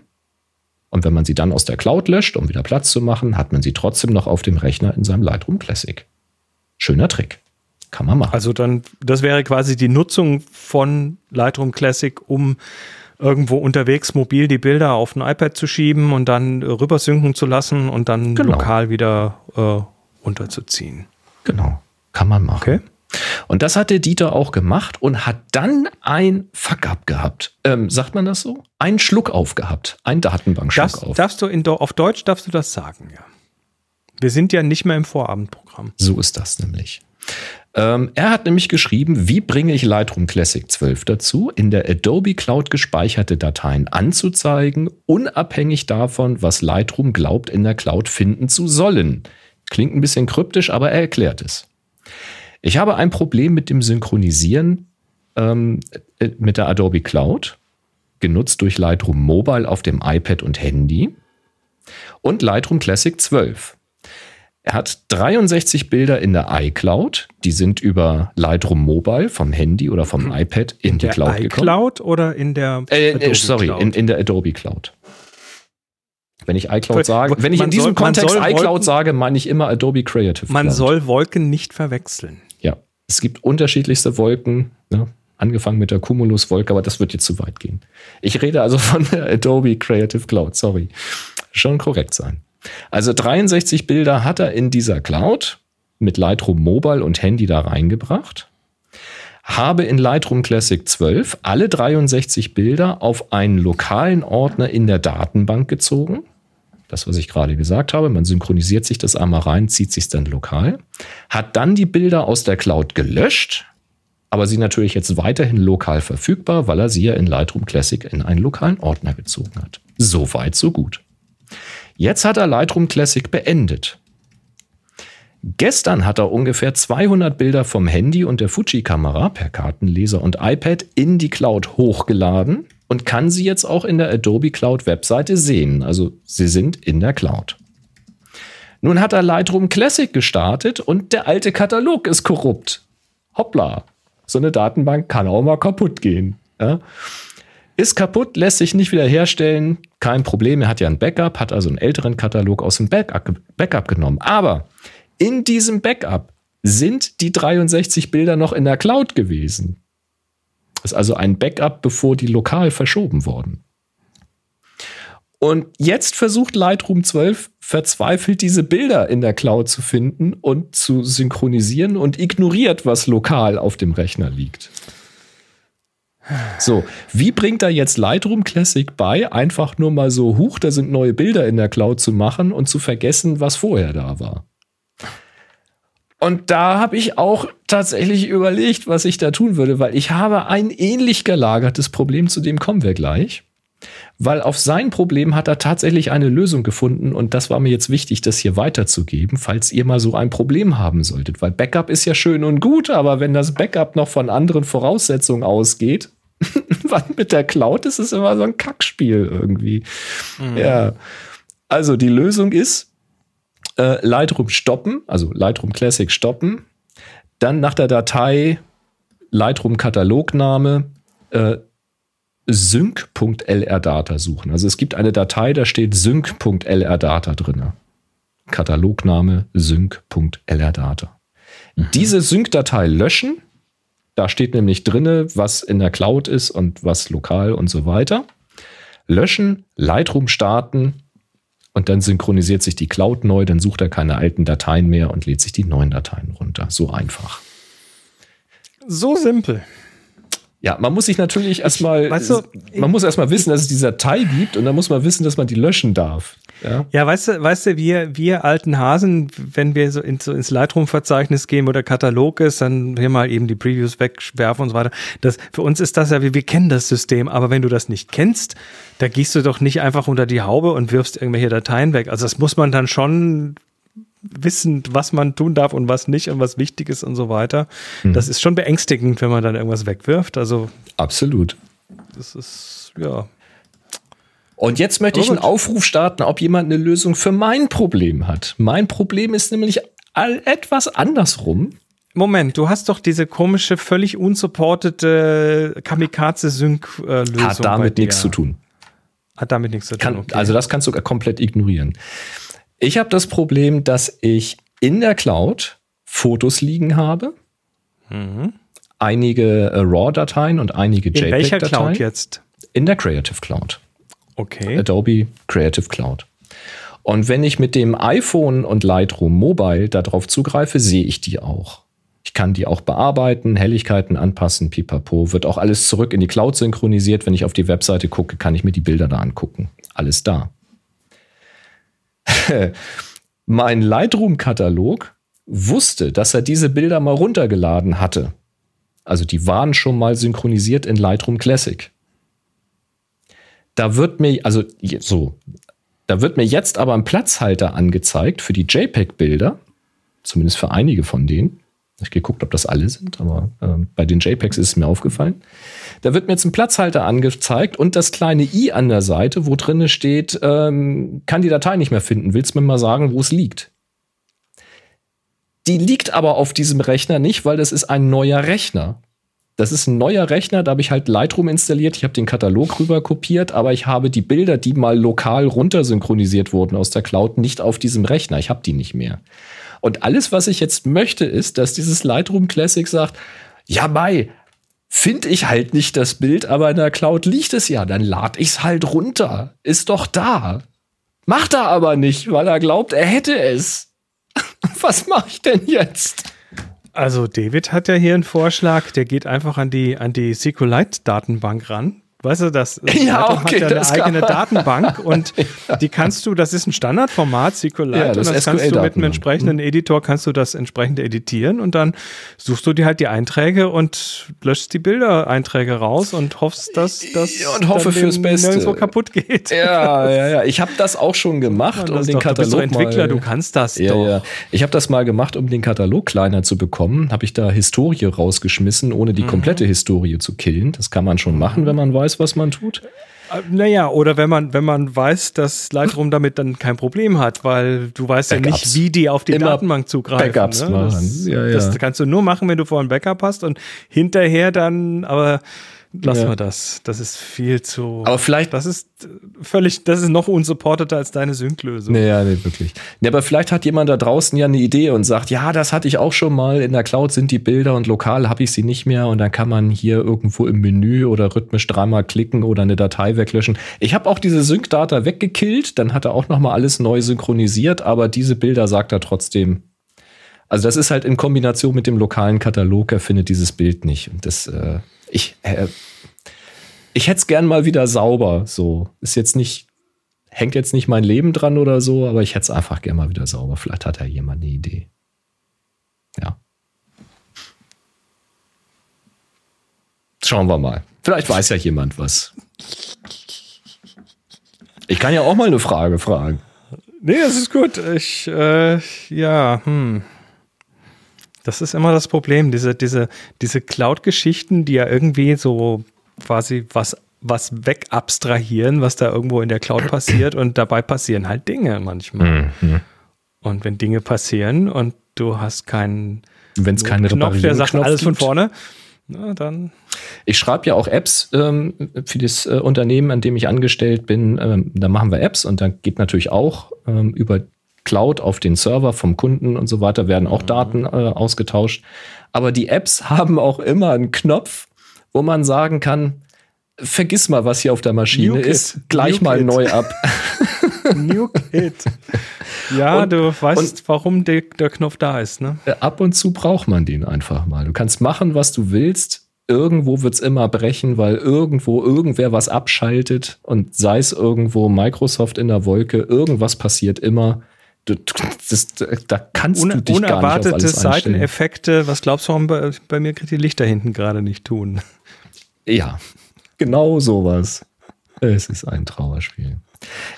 [0.89, 3.51] Und wenn man sie dann aus der Cloud löscht, um wieder Platz zu machen, hat
[3.51, 6.05] man sie trotzdem noch auf dem Rechner in seinem Lightroom Classic.
[6.78, 7.39] Schöner Trick.
[7.96, 8.34] Kann man machen.
[8.34, 12.58] Also dann, das wäre quasi die Nutzung von Lightroom Classic, um
[13.20, 17.46] irgendwo unterwegs mobil die Bilder auf ein iPad zu schieben und dann rüber synken zu
[17.46, 18.52] lassen und dann genau.
[18.52, 21.06] lokal wieder äh, runterzuziehen.
[21.46, 21.82] Genau,
[22.12, 22.58] kann man machen.
[22.58, 22.80] Okay.
[23.48, 27.56] Und das hat der Dieter auch gemacht und hat dann ein Fuck-up gehabt.
[27.64, 28.62] Ähm, sagt man das so?
[28.78, 29.96] Ein Schluck aufgehabt.
[30.04, 31.16] Ein Datenbankschluck das, auf.
[31.16, 33.24] Darfst du in, auf Deutsch darfst du das sagen, ja.
[34.20, 35.93] Wir sind ja nicht mehr im Vorabendprogramm.
[35.96, 37.02] So ist das nämlich.
[37.78, 42.34] Ähm, er hat nämlich geschrieben, wie bringe ich Lightroom Classic 12 dazu, in der Adobe
[42.34, 49.23] Cloud gespeicherte Dateien anzuzeigen, unabhängig davon, was Lightroom glaubt, in der Cloud finden zu sollen.
[49.69, 51.67] Klingt ein bisschen kryptisch, aber er erklärt es.
[52.61, 54.88] Ich habe ein Problem mit dem Synchronisieren
[55.36, 55.82] ähm,
[56.19, 57.59] äh, mit der Adobe Cloud,
[58.21, 61.13] genutzt durch Lightroom Mobile auf dem iPad und Handy
[62.21, 63.76] und Lightroom Classic 12.
[64.68, 67.28] Er hat 63 Bilder in der iCloud.
[67.43, 71.68] Die sind über Lightroom Mobile vom Handy oder vom iPad in, in die Cloud gekommen.
[71.68, 74.91] iCloud oder in der äh, äh, Sorry, in, in der Adobe Cloud.
[76.47, 79.38] Wenn ich iCloud sage, wenn ich Man in diesem soll- Kontext iCloud Wolken- sage, meine
[79.38, 80.76] ich immer Adobe Creative Man Cloud.
[80.76, 82.41] soll Wolken nicht verwechseln.
[82.59, 85.07] Ja, es gibt unterschiedlichste Wolken, ne?
[85.38, 87.82] angefangen mit der Cumulus-Wolke, aber das wird jetzt zu weit gehen.
[88.22, 90.89] Ich rede also von der Adobe Creative Cloud, sorry.
[91.51, 92.41] Schon korrekt sein.
[92.91, 95.59] Also 63 Bilder hat er in dieser Cloud
[95.99, 98.49] mit Lightroom Mobile und Handy da reingebracht.
[99.43, 105.68] Habe in Lightroom Classic 12 alle 63 Bilder auf einen lokalen Ordner in der Datenbank
[105.68, 106.24] gezogen.
[106.88, 110.26] Das, was ich gerade gesagt habe, man synchronisiert sich das einmal rein, zieht sich dann
[110.26, 110.80] lokal,
[111.30, 113.66] hat dann die Bilder aus der Cloud gelöscht,
[114.30, 118.22] aber sie natürlich jetzt weiterhin lokal verfügbar, weil er sie ja in Lightroom Classic in
[118.22, 119.80] einen lokalen Ordner gezogen hat.
[119.97, 121.01] So weit, so gut.
[121.98, 124.00] Jetzt hat er Lightroom Classic beendet.
[125.58, 130.86] Gestern hat er ungefähr 200 Bilder vom Handy und der Fuji-Kamera per Kartenleser und iPad
[130.96, 135.84] in die Cloud hochgeladen und kann sie jetzt auch in der Adobe Cloud Webseite sehen.
[135.84, 137.58] Also sie sind in der Cloud.
[138.82, 142.84] Nun hat er Lightroom Classic gestartet und der alte Katalog ist korrupt.
[143.36, 143.86] Hoppla.
[144.26, 146.38] So eine Datenbank kann auch mal kaputt gehen.
[146.60, 146.80] Ja?
[147.78, 149.80] Ist kaputt, lässt sich nicht wieder herstellen.
[149.99, 153.41] Kein Problem, er hat ja ein Backup, hat also einen älteren Katalog aus dem Backup,
[153.57, 154.19] Backup genommen.
[154.21, 154.69] Aber
[155.17, 159.84] in diesem Backup sind die 63 Bilder noch in der Cloud gewesen.
[160.76, 163.63] Das ist also ein Backup, bevor die lokal verschoben wurden.
[165.39, 171.03] Und jetzt versucht Lightroom 12 verzweifelt diese Bilder in der Cloud zu finden und zu
[171.03, 174.69] synchronisieren und ignoriert, was lokal auf dem Rechner liegt.
[176.57, 180.91] So, wie bringt er jetzt Lightroom Classic bei, einfach nur mal so, huch, da sind
[180.91, 184.45] neue Bilder in der Cloud zu machen und zu vergessen, was vorher da war?
[186.19, 190.47] Und da habe ich auch tatsächlich überlegt, was ich da tun würde, weil ich habe
[190.47, 193.43] ein ähnlich gelagertes Problem, zu dem kommen wir gleich.
[194.17, 197.89] Weil auf sein Problem hat er tatsächlich eine Lösung gefunden und das war mir jetzt
[197.89, 201.41] wichtig, das hier weiterzugeben, falls ihr mal so ein Problem haben solltet.
[201.41, 205.43] Weil Backup ist ja schön und gut, aber wenn das Backup noch von anderen Voraussetzungen
[205.43, 206.09] ausgeht,
[206.84, 209.84] was mit der Cloud ist es immer so ein Kackspiel irgendwie.
[210.56, 210.94] Ja.
[211.68, 212.92] Also die Lösung ist,
[213.78, 216.66] äh, Lightroom stoppen, also Lightroom Classic stoppen,
[217.40, 218.60] dann nach der Datei
[219.32, 220.92] Lightroom Katalogname
[221.32, 221.58] äh,
[222.48, 224.52] sync.lrdata suchen.
[224.52, 227.74] Also es gibt eine Datei, da steht sync.lrdata drin.
[228.52, 231.20] Katalogname sync.lrdata.
[231.94, 233.42] Diese Sync-Datei löschen.
[234.16, 238.26] Da steht nämlich drinne, was in der Cloud ist und was lokal und so weiter.
[239.07, 240.95] Löschen, Lightroom starten
[241.74, 245.26] und dann synchronisiert sich die Cloud neu, dann sucht er keine alten Dateien mehr und
[245.26, 246.68] lädt sich die neuen Dateien runter.
[246.70, 247.41] So einfach.
[248.88, 249.61] So simpel.
[250.61, 252.41] Ja, man muss sich natürlich erstmal, weißt du,
[252.76, 255.38] man muss erstmal wissen, dass es diese Datei gibt und dann muss man wissen, dass
[255.38, 256.38] man die löschen darf.
[256.64, 260.32] Ja, Ja, weißt du, weißt du, wir, wir alten Hasen, wenn wir so, in, so
[260.34, 264.70] ins Lightroom-Verzeichnis gehen, wo der Katalog ist, dann hier mal eben die Previews wegwerfen und
[264.70, 264.91] so weiter.
[265.22, 267.89] Das, für uns ist das ja, wir, wir kennen das System, aber wenn du das
[267.89, 268.56] nicht kennst,
[268.99, 272.08] da gehst du doch nicht einfach unter die Haube und wirfst irgendwelche Dateien weg.
[272.08, 273.56] Also das muss man dann schon
[274.22, 277.68] wissen, was man tun darf und was nicht und was wichtig ist und so weiter.
[278.03, 280.38] Das ist schon beängstigend, wenn man dann irgendwas wegwirft.
[280.38, 281.56] Also absolut.
[282.16, 283.28] das ist, ja.
[284.56, 285.39] Und jetzt möchte ich einen.
[285.39, 288.56] Aufruf starten, ob jemand eine Lösung für mein Problem hat.
[288.58, 289.82] Mein Problem ist nämlich
[290.14, 291.72] all etwas andersrum.
[292.14, 297.43] Moment, du hast doch diese komische, völlig unsupportete Kamikaze-Sync-Lösung.
[297.43, 298.56] Hat damit nichts zu tun.
[299.36, 299.99] Hat damit nichts zu tun.
[299.99, 300.34] Kann, okay.
[300.34, 301.97] Also das kannst du komplett ignorieren.
[302.80, 307.34] Ich habe das Problem, dass ich in der Cloud Fotos liegen habe,
[308.99, 311.95] einige äh, RAW-Dateien und einige In welcher Cloud JPEG-Dateien.
[311.95, 312.41] jetzt?
[312.72, 313.82] In der Creative Cloud.
[314.36, 314.78] Okay.
[314.78, 316.26] Adobe Creative Cloud.
[317.04, 321.84] Und wenn ich mit dem iPhone und Lightroom Mobile darauf zugreife, sehe ich die auch.
[322.24, 325.32] Ich kann die auch bearbeiten, Helligkeiten anpassen, pipapo.
[325.32, 327.26] Wird auch alles zurück in die Cloud synchronisiert.
[327.28, 329.70] Wenn ich auf die Webseite gucke, kann ich mir die Bilder da angucken.
[329.94, 330.50] Alles da.
[333.46, 335.16] mein Lightroom-Katalog
[335.46, 338.34] wusste, dass er diese Bilder mal runtergeladen hatte.
[339.04, 341.92] Also die waren schon mal synchronisiert in Lightroom Classic.
[343.76, 344.63] Da wird mir, also
[344.99, 345.38] so,
[346.07, 349.59] da wird mir jetzt aber ein Platzhalter angezeigt für die JPEG-Bilder,
[350.23, 351.59] zumindest für einige von denen.
[352.01, 355.41] Ich geguckt, ob das alle sind, aber ähm, bei den JPEGs ist es mir aufgefallen.
[356.01, 359.55] Da wird mir jetzt ein Platzhalter angezeigt und das kleine i an der Seite, wo
[359.55, 362.34] drinne steht, ähm, kann die Datei nicht mehr finden.
[362.34, 363.71] Willst du mir mal sagen, wo es liegt?
[365.67, 369.01] Die liegt aber auf diesem Rechner nicht, weil das ist ein neuer Rechner.
[369.58, 372.78] Das ist ein neuer Rechner, da habe ich halt Lightroom installiert, ich habe den Katalog
[372.80, 377.38] rüber kopiert, aber ich habe die Bilder, die mal lokal runtersynchronisiert wurden aus der Cloud,
[377.38, 378.38] nicht auf diesem Rechner.
[378.38, 379.22] Ich habe die nicht mehr.
[379.80, 383.18] Und alles, was ich jetzt möchte, ist, dass dieses Lightroom Classic sagt,
[383.66, 384.30] ja, Mai,
[384.89, 388.39] finde ich halt nicht das Bild, aber in der Cloud liegt es ja, dann lade
[388.39, 389.56] ich es halt runter.
[389.64, 390.64] Ist doch da.
[391.26, 393.93] Macht er aber nicht, weil er glaubt, er hätte es.
[394.82, 396.24] Was mache ich denn jetzt?
[396.96, 401.70] Also David hat ja hier einen Vorschlag, der geht einfach an die, an die SQLite-Datenbank
[401.70, 402.02] ran.
[402.26, 405.34] Weißt du, das ja, okay, hat ja eine eigene Datenbank und
[405.67, 405.76] ja.
[405.78, 408.95] die kannst du, das ist ein Standardformat, SQLite, Ja, das und das kannst du mit
[408.95, 411.93] einem entsprechenden Editor kannst du das entsprechend editieren und dann
[412.38, 417.39] suchst du dir halt die Einträge und löschst die Bildereinträge raus und hoffst, dass das
[417.39, 418.49] Ja, und hoffe fürs Beste.
[418.49, 419.51] nirgendwo kaputt geht.
[419.51, 420.43] Ja, ja, ja.
[420.43, 423.19] Ich habe das auch schon gemacht, um den doch, du bist Katalog Entwickler, mal, du
[423.19, 424.05] kannst das Ja, doch.
[424.07, 424.21] ja.
[424.51, 427.11] Ich habe das mal gemacht, um den Katalog kleiner zu bekommen.
[427.11, 429.15] Habe ich da Historie rausgeschmissen, ohne Mhm.
[429.15, 430.71] die komplette Historie zu killen.
[430.71, 432.82] Das kann man schon machen, wenn man weiß, was man tut.
[433.32, 437.43] Äh, Naja, oder wenn man, wenn man weiß, dass Lightroom damit dann kein Problem hat,
[437.43, 438.66] weil du weißt ja Backups.
[438.66, 440.32] nicht, wie die auf die Immer Datenbank zugreifen.
[440.32, 440.70] Backups ne?
[440.70, 440.91] machen.
[440.91, 441.53] Das, Ja, ja.
[441.53, 443.59] das kannst du nur machen, wenn du vorher ein Backup hast und
[443.89, 445.41] hinterher dann, aber
[446.04, 446.30] lassen Ja.
[446.30, 446.82] wir das.
[446.84, 448.04] Das ist viel zu.
[448.06, 449.08] Aber vielleicht das ist äh,
[449.41, 451.93] völlig, das ist noch unsupporteter als deine Sync-Lösung.
[451.93, 452.74] Naja, nee, wirklich.
[453.02, 455.88] Nee, aber vielleicht hat jemand da draußen ja eine Idee und sagt, ja, das hatte
[455.88, 456.62] ich auch schon mal.
[456.62, 459.08] In der Cloud sind die Bilder und lokal habe ich sie nicht mehr.
[459.08, 463.16] Und dann kann man hier irgendwo im Menü oder rhythmisch dreimal klicken oder eine Datei
[463.16, 463.58] weglöschen.
[463.80, 465.78] Ich habe auch diese Sync-Data weggekillt.
[465.80, 467.82] Dann hat er auch noch mal alles neu synchronisiert.
[467.82, 469.64] Aber diese Bilder sagt er trotzdem.
[470.48, 472.91] Also das ist halt in Kombination mit dem lokalen Katalog.
[472.91, 474.12] Er findet dieses Bild nicht.
[474.12, 474.80] Und das, äh,
[475.16, 475.68] ich, äh,
[476.93, 478.45] ich hätte es gern mal wieder sauber.
[478.45, 479.68] So ist jetzt nicht
[480.30, 483.09] hängt jetzt nicht mein Leben dran oder so, aber ich hätte es einfach gerne mal
[483.09, 483.55] wieder sauber.
[483.55, 484.89] Vielleicht hat ja jemand eine Idee.
[486.22, 486.38] Ja.
[490.22, 490.84] Schauen wir mal.
[491.03, 492.34] Vielleicht weiß ja jemand was.
[494.88, 496.41] Ich kann ja auch mal eine Frage fragen.
[497.01, 497.78] Nee, das ist gut.
[497.78, 500.03] Ich, äh, ja, hm.
[501.46, 503.08] Das ist immer das Problem, diese, diese,
[503.41, 505.86] diese Cloud-Geschichten, die ja irgendwie so
[506.26, 511.48] quasi was, was wegabstrahieren, was da irgendwo in der Cloud passiert und dabei passieren halt
[511.48, 512.52] Dinge manchmal.
[512.62, 512.82] Mhm.
[513.41, 516.24] Und wenn Dinge passieren und du hast keinen
[516.56, 518.50] Wenn es keine Knopf, der sagt Reparierung-Knopf alles von vorne,
[519.08, 519.72] na, dann
[520.26, 521.76] Ich schreibe ja auch Apps ähm,
[522.06, 524.39] für das äh, Unternehmen, an dem ich angestellt bin.
[524.41, 527.41] Ähm, da machen wir Apps und dann geht natürlich auch ähm, über
[527.86, 531.84] Cloud auf den Server vom Kunden und so weiter, werden auch Daten äh, ausgetauscht.
[532.34, 534.68] Aber die Apps haben auch immer einen Knopf,
[535.14, 536.22] wo man sagen kann,
[536.78, 538.46] vergiss mal, was hier auf der Maschine it.
[538.46, 539.46] ist, gleich Nuke mal it.
[539.46, 539.90] neu ab.
[540.96, 541.74] New Kid.
[542.78, 545.58] Ja, Und- du weißt, warum der, der Knopf da ist, ne?
[545.66, 547.66] Äh, Ab und zu braucht man den einfach mal.
[547.66, 549.22] Du kannst machen, was du willst.
[549.48, 555.48] Irgendwo wird's immer brechen, weil irgendwo irgendwer was abschaltet und sei es irgendwo Microsoft in
[555.50, 557.42] der Wolke, irgendwas passiert immer.
[557.86, 558.68] Das,
[559.08, 560.68] da kannst Un du dich gar nicht auf unerwartete.
[560.68, 561.88] Seiteneffekte.
[561.88, 564.82] Was glaubst du, warum bei, bei mir die Lichter hinten gerade nicht tun?
[565.68, 566.00] Ja,
[566.58, 567.66] genau sowas.
[568.22, 569.58] Es ist ein Trauerspiel.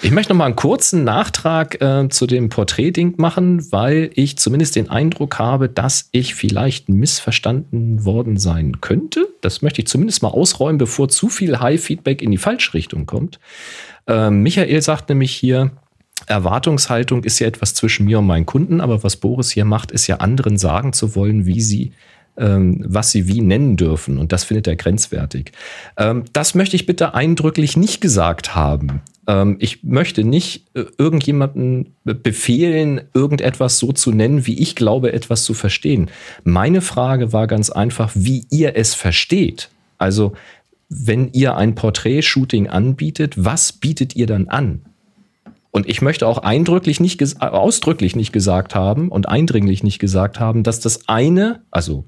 [0.02, 4.76] Ich möchte noch mal einen kurzen Nachtrag äh, zu dem Porträt-Ding machen, weil ich zumindest
[4.76, 9.28] den Eindruck habe, dass ich vielleicht missverstanden worden sein könnte.
[9.42, 13.40] Das möchte ich zumindest mal ausräumen, bevor zu viel High-Feedback in die falsche Richtung kommt.
[14.06, 15.72] Ähm, Michael sagt nämlich hier,
[16.26, 20.08] Erwartungshaltung ist ja etwas zwischen mir und meinen Kunden, aber was Boris hier macht, ist
[20.08, 21.92] ja anderen sagen zu wollen, wie sie
[22.38, 24.18] ähm, was sie wie nennen dürfen.
[24.18, 25.52] Und das findet er grenzwertig.
[25.98, 29.02] Ähm, das möchte ich bitte eindrücklich nicht gesagt haben.
[29.28, 35.44] Ähm, ich möchte nicht äh, irgendjemanden befehlen, irgendetwas so zu nennen, wie ich glaube, etwas
[35.44, 36.10] zu verstehen.
[36.44, 39.70] Meine Frage war ganz einfach, wie ihr es versteht.
[39.98, 40.34] Also,
[40.90, 44.82] wenn ihr ein Porträt-Shooting anbietet, was bietet ihr dann an?
[45.78, 50.40] Und ich möchte auch eindrücklich nicht, äh, ausdrücklich nicht gesagt haben und eindringlich nicht gesagt
[50.40, 52.06] haben, dass das eine, also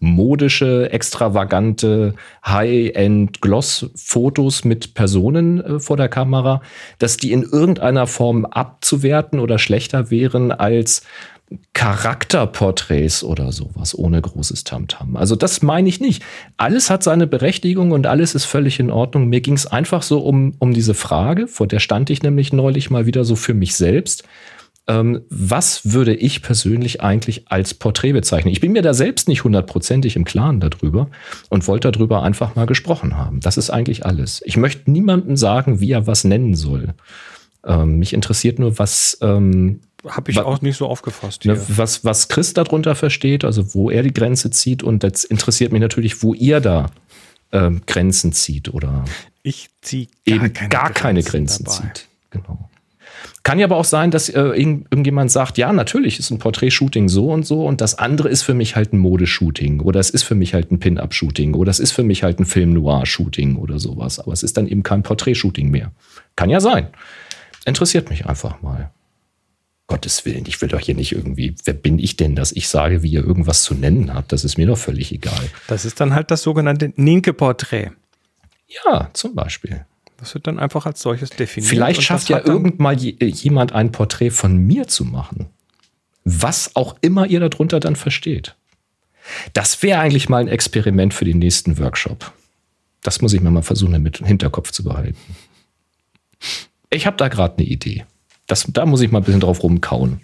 [0.00, 2.12] modische, extravagante,
[2.44, 6.60] High-End Gloss-Fotos mit Personen äh, vor der Kamera,
[6.98, 11.00] dass die in irgendeiner Form abzuwerten oder schlechter wären als
[11.74, 15.16] Charakterporträts oder sowas ohne großes Tamtam.
[15.16, 16.22] Also das meine ich nicht.
[16.56, 19.28] Alles hat seine Berechtigung und alles ist völlig in Ordnung.
[19.28, 22.90] Mir ging es einfach so um, um diese Frage, vor der stand ich nämlich neulich
[22.90, 24.24] mal wieder so für mich selbst.
[24.88, 28.52] Ähm, was würde ich persönlich eigentlich als Porträt bezeichnen?
[28.52, 31.08] Ich bin mir da selbst nicht hundertprozentig im Klaren darüber
[31.48, 33.40] und wollte darüber einfach mal gesprochen haben.
[33.40, 34.42] Das ist eigentlich alles.
[34.44, 36.94] Ich möchte niemandem sagen, wie er was nennen soll.
[37.66, 41.44] Ähm, mich interessiert nur, was, ähm, habe ich Wa- auch nicht so aufgefasst.
[41.44, 44.82] Ne, was, was Chris darunter versteht, also wo er die Grenze zieht.
[44.82, 46.90] Und das interessiert mich natürlich, wo ihr da
[47.52, 49.04] ähm, Grenzen zieht oder
[49.42, 51.76] Ich ziehe eben gar keine Grenzen dabei.
[51.76, 52.08] zieht.
[52.30, 52.68] Genau.
[53.44, 57.08] Kann ja aber auch sein, dass äh, irgend, irgendjemand sagt, ja, natürlich ist ein Porträtshooting
[57.08, 60.24] so und so und das andere ist für mich halt ein Modeshooting oder es ist
[60.24, 64.18] für mich halt ein Pin-Up-Shooting oder es ist für mich halt ein Film-Noir-Shooting oder sowas.
[64.18, 65.92] Aber es ist dann eben kein Porträtshooting mehr.
[66.34, 66.88] Kann ja sein.
[67.64, 68.90] Interessiert mich einfach mal.
[69.88, 73.02] Gottes Willen, ich will doch hier nicht irgendwie, wer bin ich denn, dass ich sage,
[73.04, 74.32] wie ihr irgendwas zu nennen habt?
[74.32, 75.48] Das ist mir doch völlig egal.
[75.68, 77.90] Das ist dann halt das sogenannte Ninke-Porträt.
[78.84, 79.86] Ja, zum Beispiel.
[80.16, 81.70] Das wird dann einfach als solches definiert.
[81.70, 85.04] Vielleicht schafft ja hat dann- irgend mal je, äh, jemand ein Porträt von mir zu
[85.04, 85.46] machen.
[86.24, 88.56] Was auch immer ihr darunter dann versteht.
[89.52, 92.32] Das wäre eigentlich mal ein Experiment für den nächsten Workshop.
[93.02, 95.16] Das muss ich mir mal versuchen, im Hinterkopf zu behalten.
[96.90, 98.04] Ich habe da gerade eine Idee.
[98.46, 100.20] Das, da muss ich mal ein bisschen drauf rumkauen.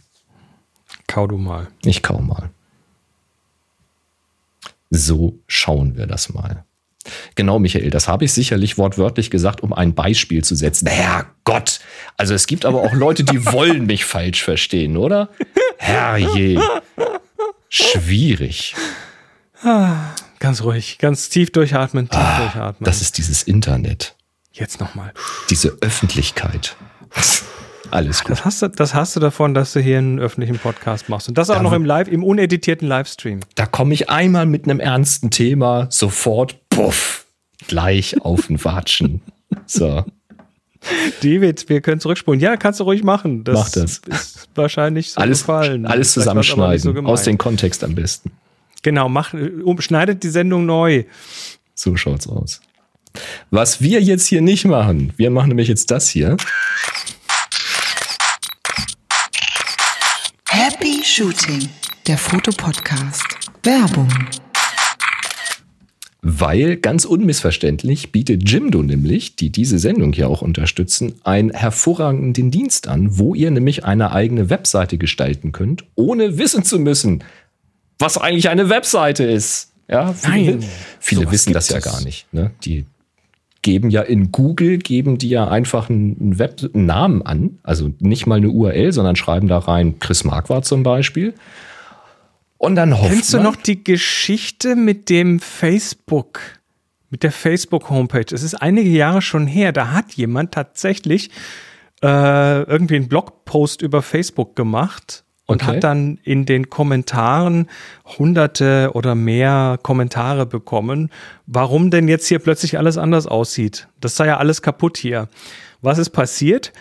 [1.07, 1.69] Kau du mal.
[1.85, 2.51] Ich kau mal.
[4.91, 6.65] So schauen wir das mal.
[7.35, 10.87] Genau, Michael, das habe ich sicherlich wortwörtlich gesagt, um ein Beispiel zu setzen.
[10.87, 11.81] Herr Gott,
[12.17, 15.29] also es gibt aber auch Leute, die wollen mich falsch verstehen, oder?
[15.79, 16.61] Herrje.
[17.69, 18.77] Schwierig.
[20.39, 22.77] Ganz ruhig, ganz tief durchatmen, tief durchatmen.
[22.83, 24.15] Ah, Das ist dieses Internet,
[24.53, 25.13] Jetzt nochmal.
[25.51, 26.77] diese Öffentlichkeit.
[27.93, 28.31] Alles gut.
[28.31, 31.29] Das hast, du, das hast du davon, dass du hier einen öffentlichen Podcast machst.
[31.29, 33.41] Und das auch Da noch im Live, im uneditierten Livestream.
[33.55, 37.27] Da komme ich einmal mit einem ernsten Thema, sofort, puff,
[37.69, 39.21] gleich auf den Watschen.
[39.67, 40.03] So.
[41.21, 42.41] David, wir können zurückspulen.
[42.41, 43.45] Ja, kannst du ruhig machen.
[43.45, 44.01] Das, Mach das.
[44.07, 45.85] ist wahrscheinlich so alles, gefallen.
[45.85, 46.95] alles zusammenschneiden.
[46.95, 48.33] so aus dem Kontext am besten.
[48.83, 51.05] Genau, mach, umschneidet die Sendung neu.
[51.75, 52.63] So schaut's aus.
[53.51, 56.39] Was wir jetzt hier nicht machen, wir machen nämlich jetzt das hier.
[61.15, 61.69] Shooting,
[62.07, 63.51] der Fotopodcast.
[63.65, 64.09] Werbung.
[66.23, 72.89] Weil ganz unmissverständlich bietet Jimdo nämlich, die diese Sendung hier auch unterstützen, einen hervorragenden Dienst
[72.89, 77.23] an, wo ihr nämlich eine eigene Webseite gestalten könnt, ohne wissen zu müssen,
[77.99, 79.73] was eigentlich eine Webseite ist.
[79.89, 80.65] Ja, viele, Nein,
[80.99, 81.85] viele wissen das ja es.
[81.85, 82.33] gar nicht.
[82.33, 82.53] Ne?
[82.65, 82.87] Die
[83.63, 88.27] geben ja in Google, geben die ja einfach einen Web einen Namen an, also nicht
[88.27, 91.35] mal eine URL, sondern schreiben da rein Chris Marquardt zum Beispiel.
[92.59, 96.41] Und dann hofft Kennst du man, noch die Geschichte mit dem Facebook,
[97.11, 98.33] mit der Facebook-Homepage?
[98.33, 99.73] Es ist einige Jahre schon her.
[99.73, 101.31] Da hat jemand tatsächlich
[102.03, 105.77] äh, irgendwie einen Blogpost über Facebook gemacht und Okay.
[105.77, 107.69] hat dann in den Kommentaren
[108.19, 111.11] hunderte oder mehr Kommentare bekommen,
[111.47, 113.89] warum denn jetzt hier plötzlich alles anders aussieht.
[114.01, 115.29] Das sei ja alles kaputt hier.
[115.81, 116.73] Was ist passiert?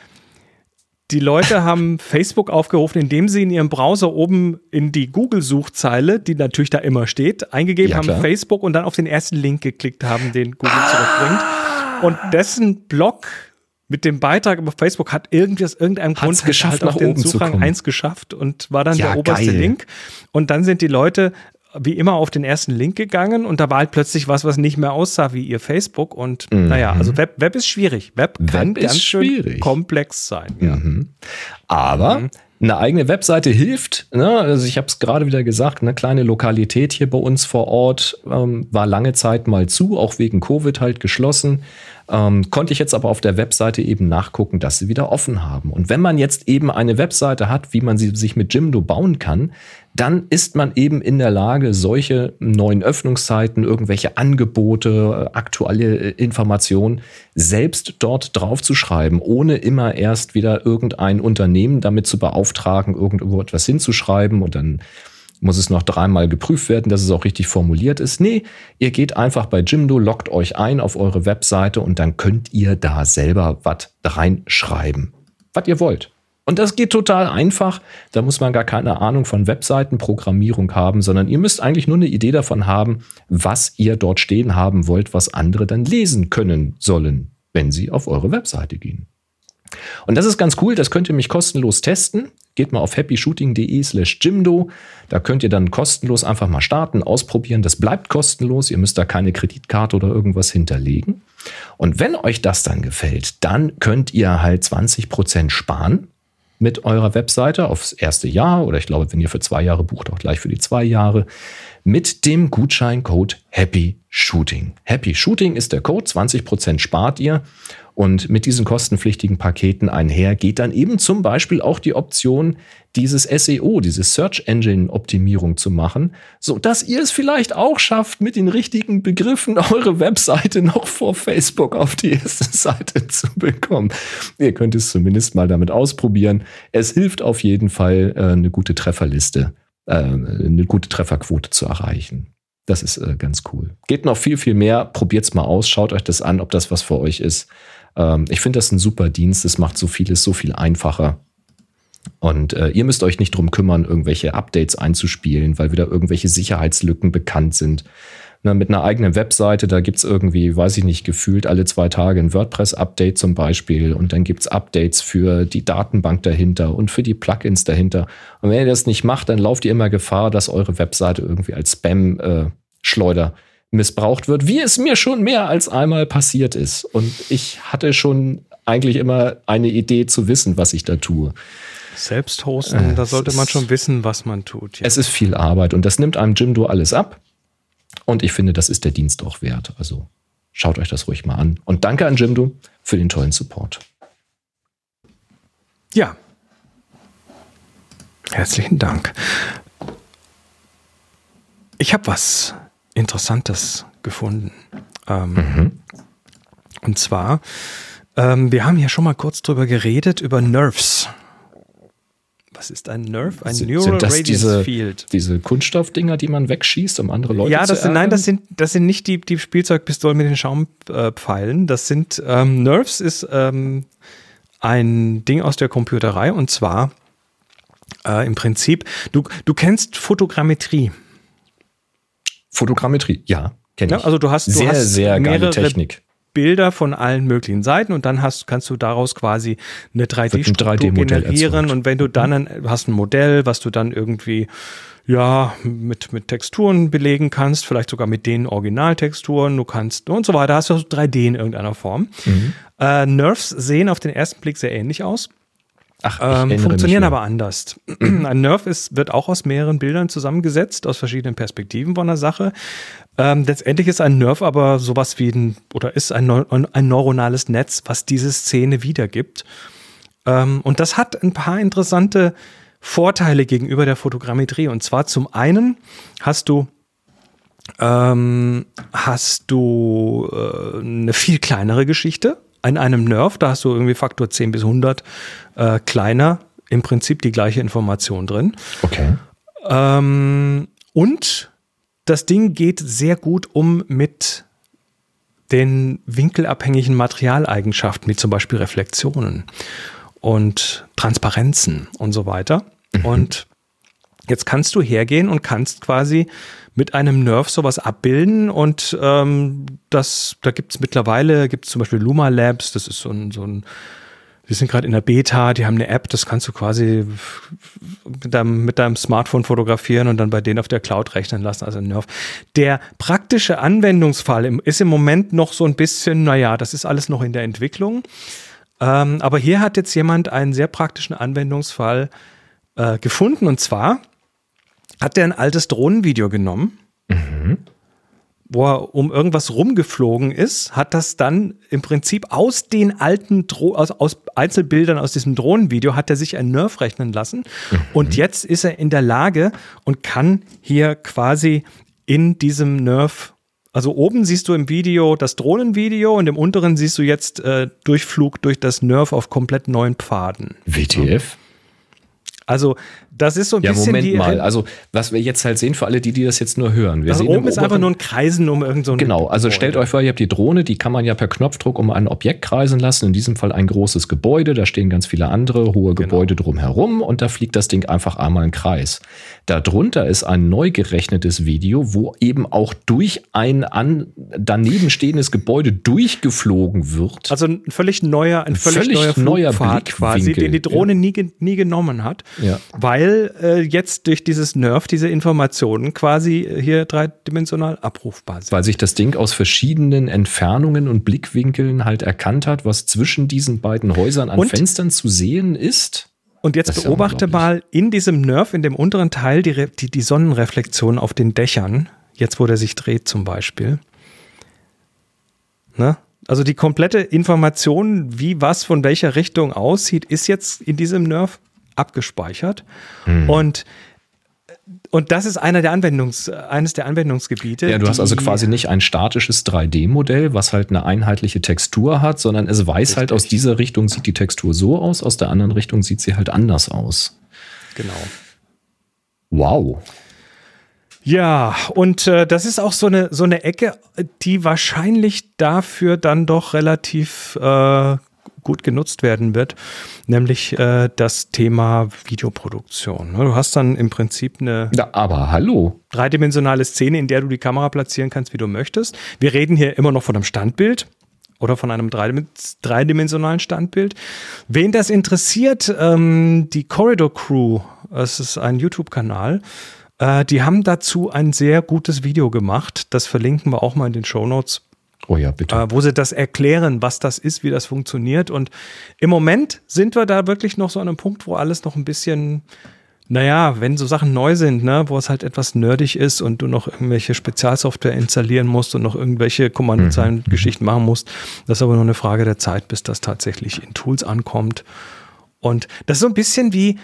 [1.11, 6.36] Die Leute haben Facebook aufgerufen, indem sie in ihrem Browser oben in die Google-Suchzeile, die
[6.36, 8.22] natürlich da immer steht, eingegeben Ja, haben klar.
[8.22, 11.41] Facebook und dann auf den ersten Link geklickt haben, den Google zurückbringt.
[12.03, 13.28] Und dessen Blog
[13.91, 16.97] mit dem Beitrag über Facebook hat irgendwie aus irgendeinem Hat's Grund halt geschafft, auf nach
[16.97, 17.63] den oben zu Suchrang kommen.
[17.63, 19.55] 1 geschafft und war dann Ja, der oberste geil.
[19.55, 19.85] Link.
[20.31, 21.33] Und dann sind die Leute
[21.79, 24.77] wie immer auf den ersten Link gegangen und da war halt plötzlich was, was nicht
[24.77, 26.13] mehr aussah wie ihr Facebook.
[26.13, 28.11] Und naja, also Web, Web ist schwierig.
[28.15, 28.75] Web kann Mhm.
[28.75, 30.55] Web ganz schön komplex sein.
[30.59, 30.77] Ja.
[31.72, 32.30] Aber
[32.61, 34.07] eine eigene Webseite hilft.
[34.13, 34.39] Ne?
[34.39, 38.19] Also ich habe es gerade wieder gesagt, eine kleine Lokalität hier bei uns vor Ort
[38.30, 41.63] ähm, war lange Zeit mal zu, auch wegen Covid halt geschlossen.
[42.09, 45.72] Ähm, konnte ich jetzt aber auf der Webseite eben nachgucken, dass sie wieder offen haben.
[45.72, 49.17] Und wenn man jetzt eben eine Webseite hat, wie man sie sich mit Jimdo bauen
[49.17, 49.53] kann,
[49.93, 56.09] dann ist man eben in der Lage, solche neuen Öffnungszeiten, irgendwelche Angebote, äh, aktuelle äh,
[56.11, 57.01] Informationen
[57.34, 64.41] selbst dort draufzuschreiben, ohne immer erst wieder irgendein Unternehmen damit zu beauftragen, irgendwo etwas hinzuschreiben
[64.41, 64.82] und dann
[65.41, 68.22] muss es noch dreimal geprüft werden, dass es auch richtig formuliert ist.
[68.22, 68.43] Nee,
[68.78, 72.76] ihr geht einfach bei Jimdo, loggt euch ein auf eure Webseite und dann könnt ihr
[72.76, 75.14] da selber was reinschreiben,
[75.53, 76.12] was ihr wollt.
[76.45, 77.82] Und das geht total einfach.
[78.12, 82.07] Da muss man gar keine Ahnung von Webseitenprogrammierung haben, sondern ihr müsst eigentlich nur eine
[82.07, 82.99] Idee davon haben,
[83.30, 88.07] was ihr dort stehen haben wollt, was andere dann lesen können sollen, wenn sie auf
[88.07, 89.07] eure Webseite gehen.
[90.07, 92.32] Und das ist ganz cool, das könnt ihr mich kostenlos testen.
[92.55, 94.69] Geht mal auf happyshooting.de slash Jimdo.
[95.07, 97.61] Da könnt ihr dann kostenlos einfach mal starten, ausprobieren.
[97.61, 98.72] Das bleibt kostenlos.
[98.72, 101.22] Ihr müsst da keine Kreditkarte oder irgendwas hinterlegen.
[101.78, 106.07] Und wenn euch das dann gefällt, dann könnt ihr halt 20% sparen
[106.61, 110.11] mit eurer Webseite aufs erste Jahr oder ich glaube, wenn ihr für zwei Jahre bucht,
[110.11, 111.26] auch gleich für die zwei Jahre.
[111.84, 114.74] mit dem Gutscheincode Happy Shooting.
[114.84, 117.41] Happy Shooting ist der Code, 20% spart ihr.
[117.93, 122.57] Und mit diesen kostenpflichtigen Paketen einher geht dann eben zum Beispiel auch die Option,
[122.95, 128.21] dieses SEO, diese Search Engine Optimierung zu machen, so dass ihr es vielleicht auch schafft,
[128.21, 133.93] mit den richtigen Begriffen eure Webseite noch vor Facebook auf die erste Seite zu bekommen.
[134.37, 136.43] Ihr könnt es zumindest mal damit ausprobieren.
[136.71, 139.53] Es hilft auf jeden Fall, äh, eine gute Trefferliste,
[139.85, 142.33] äh, eine gute Trefferquote zu erreichen.
[142.65, 143.71] Das ist äh, ganz cool.
[143.87, 144.85] Geht noch viel, viel mehr.
[144.85, 145.67] Probiert's mal aus.
[145.67, 147.47] Schaut euch das an, ob das was für euch ist.
[147.95, 149.45] Ähm, ich finde das ein super Dienst.
[149.45, 151.19] Es macht so vieles so viel einfacher.
[152.19, 157.11] Und äh, ihr müsst euch nicht drum kümmern, irgendwelche Updates einzuspielen, weil wieder irgendwelche Sicherheitslücken
[157.11, 157.83] bekannt sind.
[158.43, 162.19] Na, mit einer eigenen Webseite, da gibt's irgendwie, weiß ich nicht, gefühlt alle zwei Tage
[162.19, 163.93] ein WordPress-Update zum Beispiel.
[163.93, 168.07] Und dann gibt's Updates für die Datenbank dahinter und für die Plugins dahinter.
[168.41, 171.53] Und wenn ihr das nicht macht, dann lauft ihr immer Gefahr, dass eure Webseite irgendwie
[171.53, 176.84] als Spam-Schleuder äh, missbraucht wird, wie es mir schon mehr als einmal passiert ist.
[176.84, 181.34] Und ich hatte schon eigentlich immer eine Idee zu wissen, was ich da tue.
[181.95, 184.80] Selbst hosten, äh, da sollte man schon wissen, was man tut.
[184.80, 184.86] Ja.
[184.86, 187.19] Es ist viel Arbeit und das nimmt einem Jimdo alles ab.
[188.05, 189.74] Und ich finde, das ist der Dienst auch wert.
[189.78, 190.07] Also
[190.51, 191.59] schaut euch das ruhig mal an.
[191.65, 192.51] Und danke an Jimdo
[192.84, 193.80] für den tollen Support.
[195.93, 196.15] Ja.
[198.32, 199.13] Herzlichen Dank.
[201.78, 202.53] Ich habe was
[202.93, 204.51] Interessantes gefunden.
[205.07, 205.71] Ähm, mhm.
[206.81, 207.41] Und zwar,
[208.17, 211.07] ähm, wir haben ja schon mal kurz drüber geredet, über Nerves.
[212.53, 213.45] Was ist ein Nerve?
[213.45, 215.05] Ein sind, Neural sind das Radius diese, Field.
[215.13, 218.73] Diese Kunststoffdinger, die man wegschießt, um andere Leute ja, zu Ja, nein, das sind, das
[218.73, 221.65] sind nicht die, die Spielzeugpistolen mit den Schaumpfeilen.
[221.65, 223.85] Das sind ähm, Nerves ist ähm,
[224.59, 226.91] ein Ding aus der Computerei und zwar
[228.05, 230.91] äh, im Prinzip, du, du kennst Fotogrammetrie.
[232.52, 233.99] Fotogrammetrie, ja, kenne ich.
[233.99, 236.04] Ja, also du hast, du sehr, hast sehr geile Technik.
[236.34, 239.58] Bilder von allen möglichen Seiten und dann hast, kannst du daraus quasi
[239.93, 244.47] eine 3D-Struktur generieren und wenn du dann ein, hast ein Modell, was du dann irgendwie
[245.06, 250.34] ja mit, mit Texturen belegen kannst, vielleicht sogar mit den Originaltexturen, du kannst und so
[250.34, 252.08] weiter, hast du 3D in irgendeiner Form.
[252.26, 252.54] Mhm.
[252.80, 255.30] Äh, Nerves sehen auf den ersten Blick sehr ähnlich aus.
[256.04, 257.80] Ach, ähm, funktionieren aber anders.
[257.99, 262.54] Ein Nerf ist, wird auch aus mehreren Bildern zusammengesetzt, aus verschiedenen Perspektiven von der Sache.
[263.18, 267.84] Ähm, letztendlich ist ein Nerf aber sowas wie ein, oder ist ein, ein neuronales Netz,
[267.86, 269.43] was diese Szene wiedergibt.
[270.26, 272.34] Ähm, und das hat ein paar interessante
[272.80, 274.68] Vorteile gegenüber der Fotogrammetrie.
[274.68, 275.78] Und zwar zum einen
[276.22, 276.68] hast du
[277.80, 283.95] ähm, hast du äh, eine viel kleinere Geschichte an einem Nerf, da hast du irgendwie
[283.95, 285.03] Faktor 10 bis 100
[285.55, 286.39] äh, kleiner,
[286.70, 288.55] im Prinzip die gleiche Information drin.
[288.82, 289.16] Okay.
[289.68, 291.51] Ähm, und
[292.05, 294.45] das Ding geht sehr gut um mit
[295.51, 299.43] den winkelabhängigen Materialeigenschaften, wie zum Beispiel Reflexionen
[300.22, 302.66] und Transparenzen und so weiter.
[302.95, 303.05] Mhm.
[303.05, 303.47] Und
[304.30, 306.28] jetzt kannst du hergehen und kannst quasi
[306.76, 311.80] mit einem Nerf sowas abbilden und ähm, das, da gibt es mittlerweile, gibt es zum
[311.80, 313.65] Beispiel Luma Labs, das ist so ein, so ein
[314.51, 317.05] wir sind gerade in der Beta, die haben eine App, das kannst du quasi
[318.03, 321.63] mit deinem, mit deinem Smartphone fotografieren und dann bei denen auf der Cloud rechnen lassen,
[321.63, 322.05] also Nerf.
[322.57, 327.22] Der praktische Anwendungsfall ist im Moment noch so ein bisschen, naja, das ist alles noch
[327.22, 328.03] in der Entwicklung.
[328.82, 332.09] Ähm, aber hier hat jetzt jemand einen sehr praktischen Anwendungsfall
[332.76, 334.01] äh, gefunden und zwar
[335.02, 336.78] hat der ein altes Drohnenvideo genommen,
[337.10, 337.58] mhm.
[338.47, 343.76] wo er um irgendwas rumgeflogen ist, hat das dann im Prinzip aus den alten Dro
[343.76, 347.80] aus, aus Einzelbildern aus diesem Drohnenvideo hat er sich ein Nerf rechnen lassen mhm.
[347.93, 349.52] und jetzt ist er in der Lage
[349.84, 351.64] und kann hier quasi
[352.06, 353.34] in diesem Nerf
[353.74, 357.70] also oben siehst du im Video das Drohnenvideo und im unteren siehst du jetzt äh,
[357.86, 360.56] Durchflug durch das Nerf auf komplett neuen Pfaden.
[360.66, 361.38] WTF?
[362.45, 362.76] Also
[363.14, 364.39] das ist so ein ja, bisschen Moment mal.
[364.39, 367.03] Also was wir jetzt halt sehen für alle, die, die das jetzt nur hören.
[367.03, 369.28] Wir also sehen oben ist einfach nur ein Kreisen um irgend so Genau.
[369.28, 369.55] Also Gebäude.
[369.55, 372.07] stellt euch vor, ihr habt die Drohne, die kann man ja per Knopfdruck um ein
[372.07, 373.07] Objekt kreisen lassen.
[373.07, 374.53] In diesem Fall ein großes Gebäude.
[374.53, 376.07] Da stehen ganz viele andere hohe genau.
[376.07, 379.01] Gebäude drumherum und da fliegt das Ding einfach einmal im Kreis.
[379.45, 385.74] Darunter ist ein neu gerechnetes Video, wo eben auch durch ein an, daneben stehendes Gebäude
[385.74, 387.30] durchgeflogen wird.
[387.30, 390.99] Also ein völlig neuer, ein völlig, völlig neuer, neuer Blick quasi, den die Drohne ja.
[390.99, 392.59] nie, nie genommen hat, ja.
[392.78, 398.52] weil äh, jetzt durch dieses Nerf diese Informationen quasi hier dreidimensional abrufbar sind.
[398.52, 403.62] Weil sich das Ding aus verschiedenen Entfernungen und Blickwinkeln halt erkannt hat, was zwischen diesen
[403.62, 406.10] beiden Häusern an und Fenstern zu sehen ist.
[406.41, 409.68] Und jetzt Das ist ja beobachte mal in diesem Nerv, in dem unteren Teil, die,
[409.80, 411.89] die, die Sonnenreflexion auf den Dächern.
[412.14, 413.80] Jetzt, wo der sich dreht, zum Beispiel.
[415.78, 415.97] Ne?
[416.28, 421.39] Also die komplette Information, wie was von welcher Richtung aussieht, ist jetzt in diesem Nerv
[421.82, 422.63] abgespeichert.
[423.27, 423.65] Und,
[424.89, 427.69] und das ist einer der Anwendungs, eines der Anwendungsgebiete.
[427.69, 432.19] Ja, du hast also quasi nicht ein statisches 3D-Modell, was halt eine einheitliche Textur hat,
[432.19, 435.51] sondern es weiß halt, aus dieser Richtung sieht die Textur so aus, aus der anderen
[435.51, 437.19] Richtung sieht sie halt anders aus.
[437.75, 437.93] Genau.
[439.29, 439.82] Wow.
[441.03, 443.79] Ja, und äh, das ist auch so eine, so eine Ecke,
[444.21, 447.97] die wahrscheinlich dafür dann doch relativ äh,
[448.43, 449.55] gut genutzt werden wird,
[450.07, 453.11] nämlich äh, das Thema Videoproduktion.
[453.13, 453.23] ne?
[453.25, 455.79] Du hast dann im Prinzip eine Ja, aber hallo.
[455.91, 458.97] dreidimensionale Szene, in der du die Kamera platzieren kannst, wie du möchtest.
[459.19, 460.87] Wir reden hier immer noch von einem Standbild
[461.39, 462.27] oder von einem dreidim-
[462.61, 463.95] dreidimensionalen Standbild.
[464.47, 467.59] Wen das interessiert, ähm, die Corridor Crew,
[467.93, 469.41] es ist ein YouTube-Kanal,
[469.97, 472.87] äh, die haben dazu ein sehr gutes Video gemacht.
[472.93, 474.61] Das verlinken wir auch mal in den Show Notes
[475.08, 475.56] Oh ja, bitte.
[475.56, 478.30] äh, wo sie das erklären, was das ist, wie das funktioniert.
[478.30, 478.49] Und
[478.99, 481.86] im Moment sind wir da wirklich noch so an einem Punkt, wo alles noch ein
[481.86, 482.43] bisschen,
[483.08, 486.47] naja, wenn so Sachen neu sind, ne, wo es halt etwas nerdig ist und du
[486.47, 491.10] noch irgendwelche Spezialsoftware installieren musst und noch irgendwelche Kommandozeilen-Geschichten machen musst,
[491.47, 494.64] das ist aber nur eine Frage der Zeit, bis das tatsächlich in Tools ankommt.
[495.41, 496.78] Und das ist so ein bisschen wie,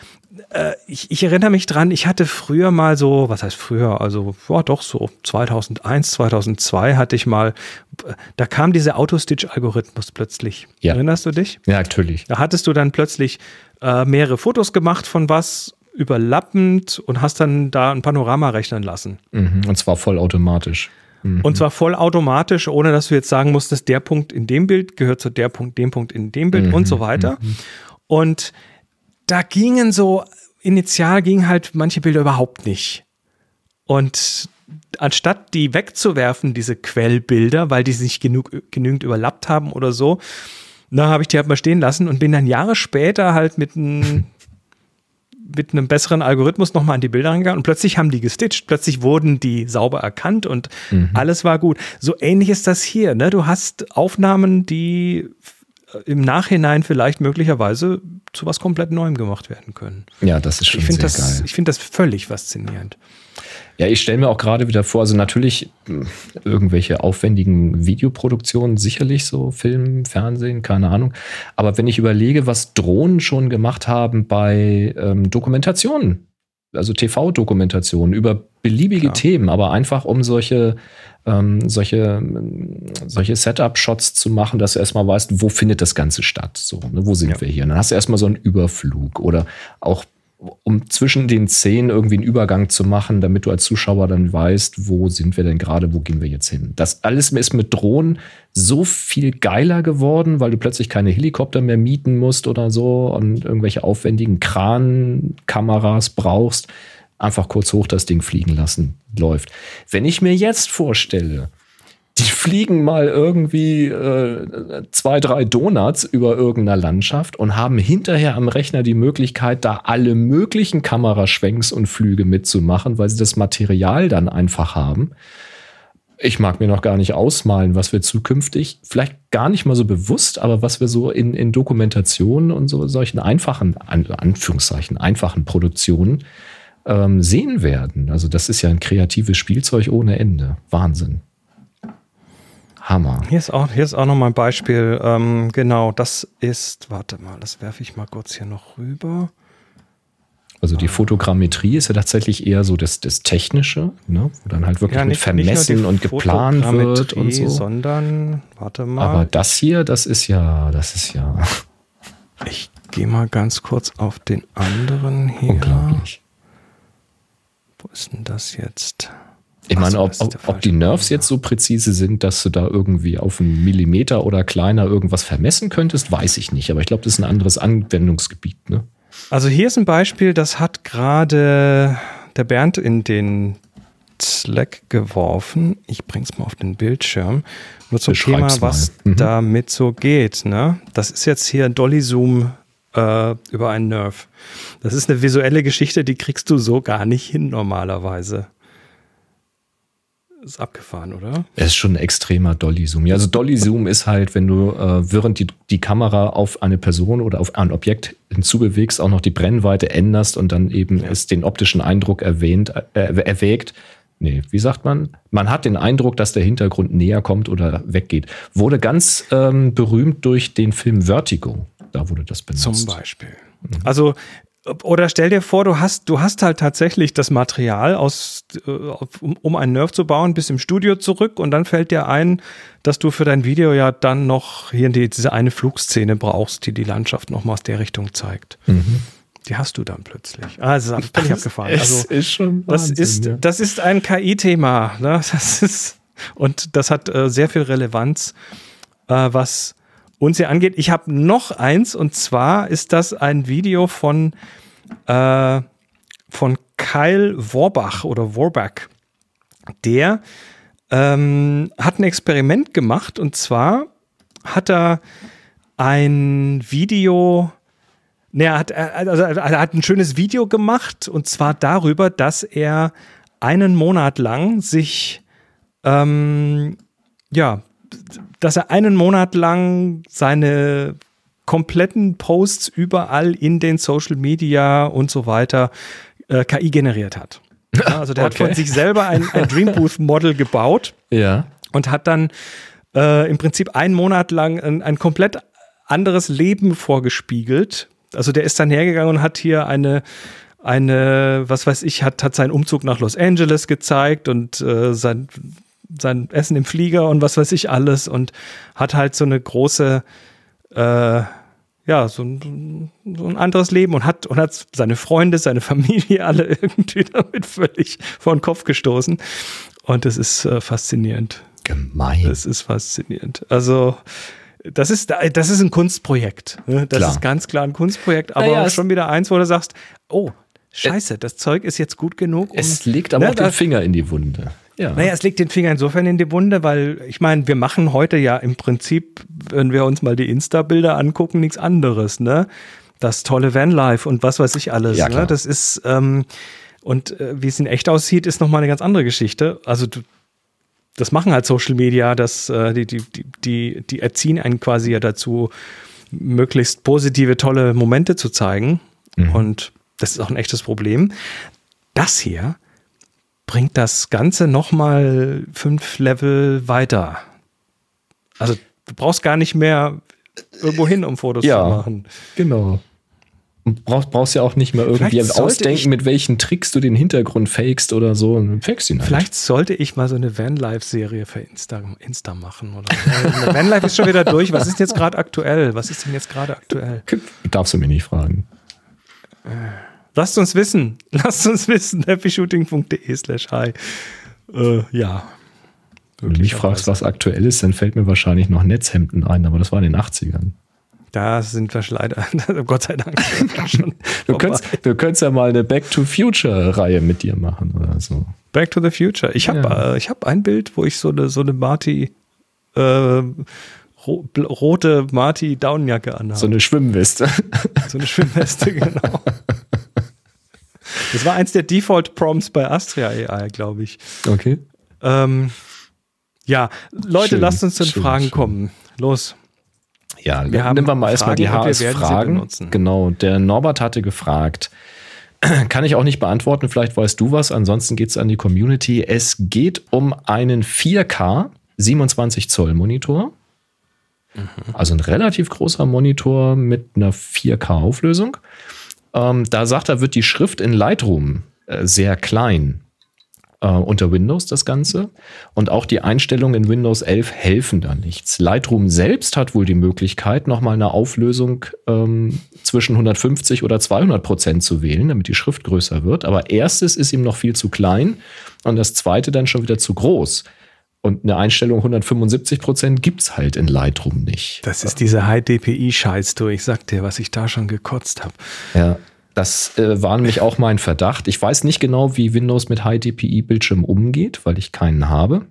[0.49, 4.35] äh, ich, ich erinnere mich dran, ich hatte früher mal so, was heißt früher, also
[4.49, 7.53] ja, doch so 2001, 2002 hatte ich mal,
[8.35, 10.67] da kam dieser Autostitch-Algorithmus plötzlich.
[10.81, 10.93] Ja.
[10.93, 11.59] Erinnerst du dich?
[11.65, 12.25] Ja, natürlich.
[12.25, 13.39] Da hattest du dann plötzlich
[13.81, 19.19] äh, mehrere Fotos gemacht von was überlappend und hast dann da ein Panorama rechnen lassen.
[19.31, 19.61] Mhm.
[19.67, 20.91] Und zwar vollautomatisch.
[21.43, 25.19] Und zwar vollautomatisch, ohne dass du jetzt sagen musstest, der Punkt in dem Bild gehört
[25.19, 27.37] zu der Punkt, dem Punkt in dem Bild und so weiter.
[28.07, 28.53] Und
[29.27, 30.23] da gingen so,
[30.61, 33.05] initial gingen halt manche Bilder überhaupt nicht.
[33.85, 34.49] Und
[34.97, 40.19] anstatt die wegzuwerfen, diese Quellbilder, weil die sich genug, genügend überlappt haben oder so,
[40.89, 43.75] na, habe ich die halt mal stehen lassen und bin dann Jahre später halt mit
[43.75, 44.25] einem
[45.55, 49.01] mit einem besseren Algorithmus nochmal an die Bilder rangegangen und plötzlich haben die gestitcht, plötzlich
[49.01, 50.67] wurden die sauber erkannt und
[51.13, 51.77] alles war gut.
[52.01, 53.15] So ähnlich ist das hier.
[53.15, 53.29] Ne?
[53.29, 55.29] Du hast Aufnahmen, die
[56.05, 58.01] im Nachhinein vielleicht möglicherweise
[58.33, 60.05] zu was komplett Neuem gemacht werden können.
[60.21, 61.41] Ja, das ist schon Ich sehr das, geil.
[61.45, 62.97] ich finde das völlig faszinierend.
[63.77, 66.07] Ja, ich stelle mir auch gerade wieder vor, also natürlich mh,
[66.43, 71.13] irgendwelche aufwendigen Videoproduktionen, sicherlich so Film, Fernsehen, keine Ahnung.
[71.55, 76.27] Aber wenn ich überlege, was Drohnen schon gemacht haben bei ähm, Dokumentationen,
[76.73, 79.13] also TV-Dokumentationen über beliebige Klar.
[79.13, 80.75] Themen, aber einfach um solche,
[81.27, 82.23] ähm, solche,
[83.05, 86.57] solche Setup-Shots zu machen, dass du erstmal weißt, wo findet das Ganze statt?
[86.57, 87.41] So, ne, wo sind Ja.
[87.41, 87.63] wir hier?
[87.63, 89.45] Und dann hast du erstmal so einen Überflug oder
[89.79, 90.05] auch
[90.63, 94.87] um zwischen den Szenen irgendwie einen Übergang zu machen, damit du als Zuschauer dann weißt,
[94.87, 96.73] wo sind wir denn gerade, wo gehen wir jetzt hin.
[96.75, 98.19] Das alles ist mit Drohnen
[98.53, 103.45] so viel geiler geworden, weil du plötzlich keine Helikopter mehr mieten musst oder so und
[103.45, 106.67] irgendwelche aufwendigen Krankameras brauchst.
[107.17, 109.51] Einfach kurz hoch das Ding fliegen lassen, läuft.
[109.89, 111.49] Wenn ich mir jetzt vorstelle,
[112.17, 118.47] die fliegen mal irgendwie äh, zwei, drei Donuts über irgendeiner Landschaft und haben hinterher am
[118.47, 124.29] Rechner die Möglichkeit, da alle möglichen Kameraschwenks und Flüge mitzumachen, weil sie das Material dann
[124.29, 125.11] einfach haben.
[126.19, 129.85] Ich mag mir noch gar nicht ausmalen, was wir zukünftig, vielleicht gar nicht mal so
[129.85, 135.45] bewusst, aber was wir so in, in Dokumentationen und so solchen einfachen, an, Anführungszeichen, einfachen
[135.45, 136.23] Produktionen
[136.87, 138.09] ähm, sehen werden.
[138.09, 140.57] Also das ist ja ein kreatives Spielzeug ohne Ende.
[140.69, 141.21] Wahnsinn.
[142.81, 143.21] Hammer.
[143.27, 144.99] Hier ist auch, hier ist auch noch mal ein Beispiel.
[145.03, 149.29] Ähm, genau, das ist, warte mal, das werfe ich mal kurz hier noch rüber.
[150.59, 154.31] Also die Fotogrammetrie ist ja tatsächlich eher so das, das Technische, ne?
[154.43, 157.47] wo dann halt wirklich mit vermessen und geplant wird und so.
[157.47, 161.35] Sondern, warte mal, Aber das hier, das ist ja, das ist ja
[162.45, 165.49] ich gehe mal ganz kurz auf den anderen hier.
[165.49, 166.21] unglaublich.
[167.87, 169.09] Wo ist denn das jetzt?
[169.69, 173.17] Ich meine, ob, ob, ob die Nerves jetzt so präzise sind, dass du da irgendwie
[173.17, 176.71] auf einen Millimeter oder kleiner irgendwas vermessen könntest, weiß ich nicht.
[176.71, 178.69] Aber ich glaube, das ist ein anderes Anwendungsgebiet.
[178.69, 178.83] Ne?
[179.29, 181.97] Also hier ist ein Beispiel, das hat gerade
[182.37, 183.57] der Bernd in den
[184.21, 185.77] Slack geworfen.
[185.85, 187.43] Ich bring's mal auf den Bildschirm.
[187.91, 189.15] Nur zum Thema, was Mhm.
[189.17, 190.43] damit so geht.
[190.45, 190.79] Ne?
[190.93, 192.51] Das ist jetzt hier Dolly Zoom
[192.97, 194.27] äh, über einen Nerv.
[194.81, 198.47] Das ist eine visuelle Geschichte, die kriegst du so gar nicht hin normalerweise.
[200.43, 201.45] ist abgefahren, oder?
[201.55, 203.05] Es ist schon ein extremer Dolly-Zoom.
[203.05, 207.21] Ja, also Dolly-Zoom ist halt, wenn du, äh, während die, die Kamera auf eine Person
[207.21, 211.09] oder auf ein Objekt hinzubewegst, auch noch die Brennweite änderst und dann eben Ja.
[211.09, 213.73] es den optischen Eindruck erwähnt, äh, erwägt.
[214.19, 215.09] Nee, wie sagt man?
[215.29, 218.25] Man hat den Eindruck, dass der Hintergrund näher kommt oder weggeht.
[218.53, 221.67] Wurde ganz ähm, berühmt durch den Film Vertigo.
[221.91, 222.63] Da wurde das benutzt.
[222.63, 223.29] Zum Beispiel.
[223.83, 224.15] Also,
[224.83, 229.37] oder stell dir vor, du hast, du hast halt tatsächlich das Material aus, äh, um,
[229.41, 232.41] um einen Nerf zu bauen, bis im Studio zurück und dann fällt dir ein,
[232.83, 236.73] dass du für dein Video ja dann noch hier die, diese eine Flugszene brauchst, die
[236.73, 238.57] die Landschaft nochmal aus der Richtung zeigt.
[239.47, 240.61] Die hast du dann plötzlich.
[240.61, 241.71] Also, völlig abgefahren.
[241.71, 243.37] Es Also, ist schon das Wahnsinn, ist, ja.
[243.37, 244.97] das ist ein KI-Thema.
[244.99, 245.21] Ne?
[245.31, 245.99] Das ist,
[246.35, 248.33] und das hat äh, sehr viel Relevanz,
[249.07, 249.75] äh, was
[250.19, 250.73] uns hier angeht.
[250.77, 254.33] Ich habe noch eins und zwar ist das ein Video von,
[255.05, 255.61] äh,
[256.29, 258.87] von Kyle Worbach oder Worbach.
[259.85, 260.21] Der
[260.89, 263.87] ähm, hat ein Experiment gemacht und zwar
[264.43, 265.01] hat er
[265.75, 267.51] ein Video
[268.31, 272.91] Ne, er hat, also er hat ein schönes Video gemacht und zwar darüber, dass er
[273.39, 275.21] einen Monat lang sich,
[275.83, 276.77] ähm,
[277.31, 277.61] ja,
[278.39, 280.95] dass er einen Monat lang seine
[281.45, 285.71] kompletten Posts überall in den Social Media und so weiter
[286.27, 287.39] äh, KI generiert hat.
[287.73, 288.45] Ja, also der hat Okay.
[288.47, 291.47] von sich selber ein, ein Dream Booth Model gebaut Ja.
[291.71, 292.29] und hat dann
[292.93, 295.37] äh, im Prinzip einen Monat lang ein, ein komplett
[295.85, 297.87] anderes Leben vorgespiegelt.
[298.13, 300.03] Also der ist dann hergegangen und hat hier eine,
[300.61, 305.27] eine, was weiß ich, hat, hat seinen Umzug nach Los Angeles gezeigt und äh, sein,
[305.99, 308.31] sein Essen im Flieger und was weiß ich alles und
[308.75, 310.03] hat halt so eine große,
[310.71, 311.21] äh,
[311.87, 316.25] ja, so ein, so ein anderes Leben und hat, und hat seine Freunde, seine Familie
[316.25, 319.17] alle irgendwie damit völlig vor den Kopf gestoßen.
[319.83, 321.43] Und das ist äh, faszinierend.
[321.63, 322.23] Gemein.
[322.23, 323.45] Das ist faszinierend.
[323.49, 323.97] Also,
[324.73, 326.57] das ist, das ist ein Kunstprojekt.
[326.67, 326.85] ne?
[326.87, 327.11] Das Klar.
[327.11, 329.73] ist ganz klar ein Kunstprojekt, aber Naja, schon wieder eins, wo du sagst,
[330.09, 330.31] oh,
[330.71, 332.51] scheiße, das Zeug ist jetzt gut genug.
[332.51, 334.51] um- es legt aber Ne, auch den Finger in die Wunde.
[334.77, 334.93] Ja.
[334.93, 338.15] Naja, es legt den Finger insofern in die Wunde, weil ich meine, wir machen heute
[338.17, 339.21] ja im Prinzip,
[339.51, 342.47] wenn wir uns mal die Insta-Bilder angucken, nichts anderes, ne?
[342.99, 344.97] Das tolle Vanlife und was weiß ich alles.
[344.97, 345.25] Ja, ne?
[345.25, 346.25] Das ist, ähm,
[346.83, 349.59] und äh, wie es in echt aussieht, ist nochmal eine ganz andere Geschichte.
[349.65, 350.01] Also du,
[350.97, 353.03] das machen halt Social Media, das, äh, die, die,
[353.45, 355.49] die, die, erziehen einen quasi ja dazu,
[356.11, 358.81] möglichst positive, tolle Momente zu zeigen.
[359.33, 361.11] Und das ist auch ein echtes Problem.
[361.95, 362.55] Das hier
[363.47, 367.17] bringt das Ganze nochmal fünf Level weiter.
[368.37, 368.53] Also
[368.85, 369.99] du brauchst gar nicht mehr
[370.61, 371.63] irgendwo hin, um Fotos Ja.
[371.63, 372.05] zu machen.
[372.35, 372.79] Genau.
[373.75, 377.93] Brauchst, brauchst ja auch nicht mehr irgendwie ausdenken, mit welchen Tricks du den Hintergrund fakest
[377.93, 378.43] oder so.
[378.61, 379.07] Fakest ihn halt.
[379.07, 382.75] Vielleicht sollte ich mal so eine Vanlife-Serie für Insta, Insta machen.
[382.75, 383.53] Oder so.
[383.53, 384.51] Vanlife ist schon wieder durch.
[384.51, 385.73] Was ist jetzt gerade aktuell?
[385.75, 387.03] Was ist denn jetzt gerade aktuell?
[387.49, 388.47] Darfst du mich nicht fragen.
[390.15, 390.97] Lasst uns wissen.
[391.11, 392.03] Lasst uns wissen.
[392.05, 393.73] happyshooting.de slash hi.
[394.53, 395.23] Äh, ja.
[396.19, 399.59] Wenn du mich fragst, was aktuell ist, dann fällt mir wahrscheinlich noch Netzhemden ein, aber
[399.59, 400.53] das war in den 80ern.
[401.11, 402.25] Da sind wir leider,
[402.65, 403.19] Gott sei Dank,
[403.67, 403.95] schon
[404.27, 408.25] Du könntest, du könntest ja mal eine Back to Future-Reihe mit dir machen oder so.
[408.51, 409.31] Back to the Future.
[409.33, 409.93] Ich habe Ja.
[409.93, 412.13] äh, ich hab ein Bild, wo ich so eine, so eine Marty,
[412.75, 416.39] äh, ro rote Marty Daunenjacke anhabe.
[416.39, 417.27] So eine Schwimmweste.
[417.87, 419.21] so eine Schwimmweste, genau.
[421.13, 423.97] Das war eins der Default-Prompts bei Astria AI, glaube ich.
[424.27, 424.59] Okay.
[425.01, 425.51] Ähm,
[426.45, 428.31] ja, Leute, Schön, lasst uns zu den schön, Fragen schön.
[428.31, 428.71] kommen.
[428.99, 429.35] Los.
[430.27, 432.45] Ja, Wir haben nehmen wir mal erstmal die HS-Fragen.
[432.69, 434.69] Genau, der Norbert hatte gefragt,
[435.69, 439.03] kann ich auch nicht beantworten, vielleicht weißt du was, ansonsten geht es an die Community.
[439.03, 443.31] Es geht um einen 4K 27 Zoll Monitor.
[444.35, 444.47] Mhm.
[444.73, 448.35] Also ein relativ großer Monitor mit einer 4K Auflösung.
[449.13, 452.81] Ähm, da sagt er, wird die Schrift in Lightroom äh, sehr klein
[453.61, 455.09] äh, unter Windows das Ganze.
[455.53, 458.39] Und auch die Einstellungen in Windows 11 helfen da nichts.
[458.39, 464.63] Lightroom selbst hat wohl die Möglichkeit, nochmal eine Auflösung ähm, zwischen 150 oder 200 Prozent
[464.63, 466.25] zu wählen, damit die Schrift größer wird.
[466.25, 468.17] Aber erstes ist ihm noch viel zu klein
[468.63, 470.43] und das zweite dann schon wieder zu groß.
[471.01, 474.61] Und eine Einstellung 175 Prozent gibt es halt in Lightroom nicht.
[474.65, 476.49] Das ist diese High-DPI-Scheiß, du.
[476.49, 478.33] Ich sag dir, was ich da schon gekotzt habe.
[478.73, 478.97] Ja,
[479.37, 481.27] das äh, war nämlich auch mein Verdacht.
[481.27, 485.45] Ich weiß nicht genau, wie Windows mit High-DPI-Bildschirm umgeht, weil ich keinen habe.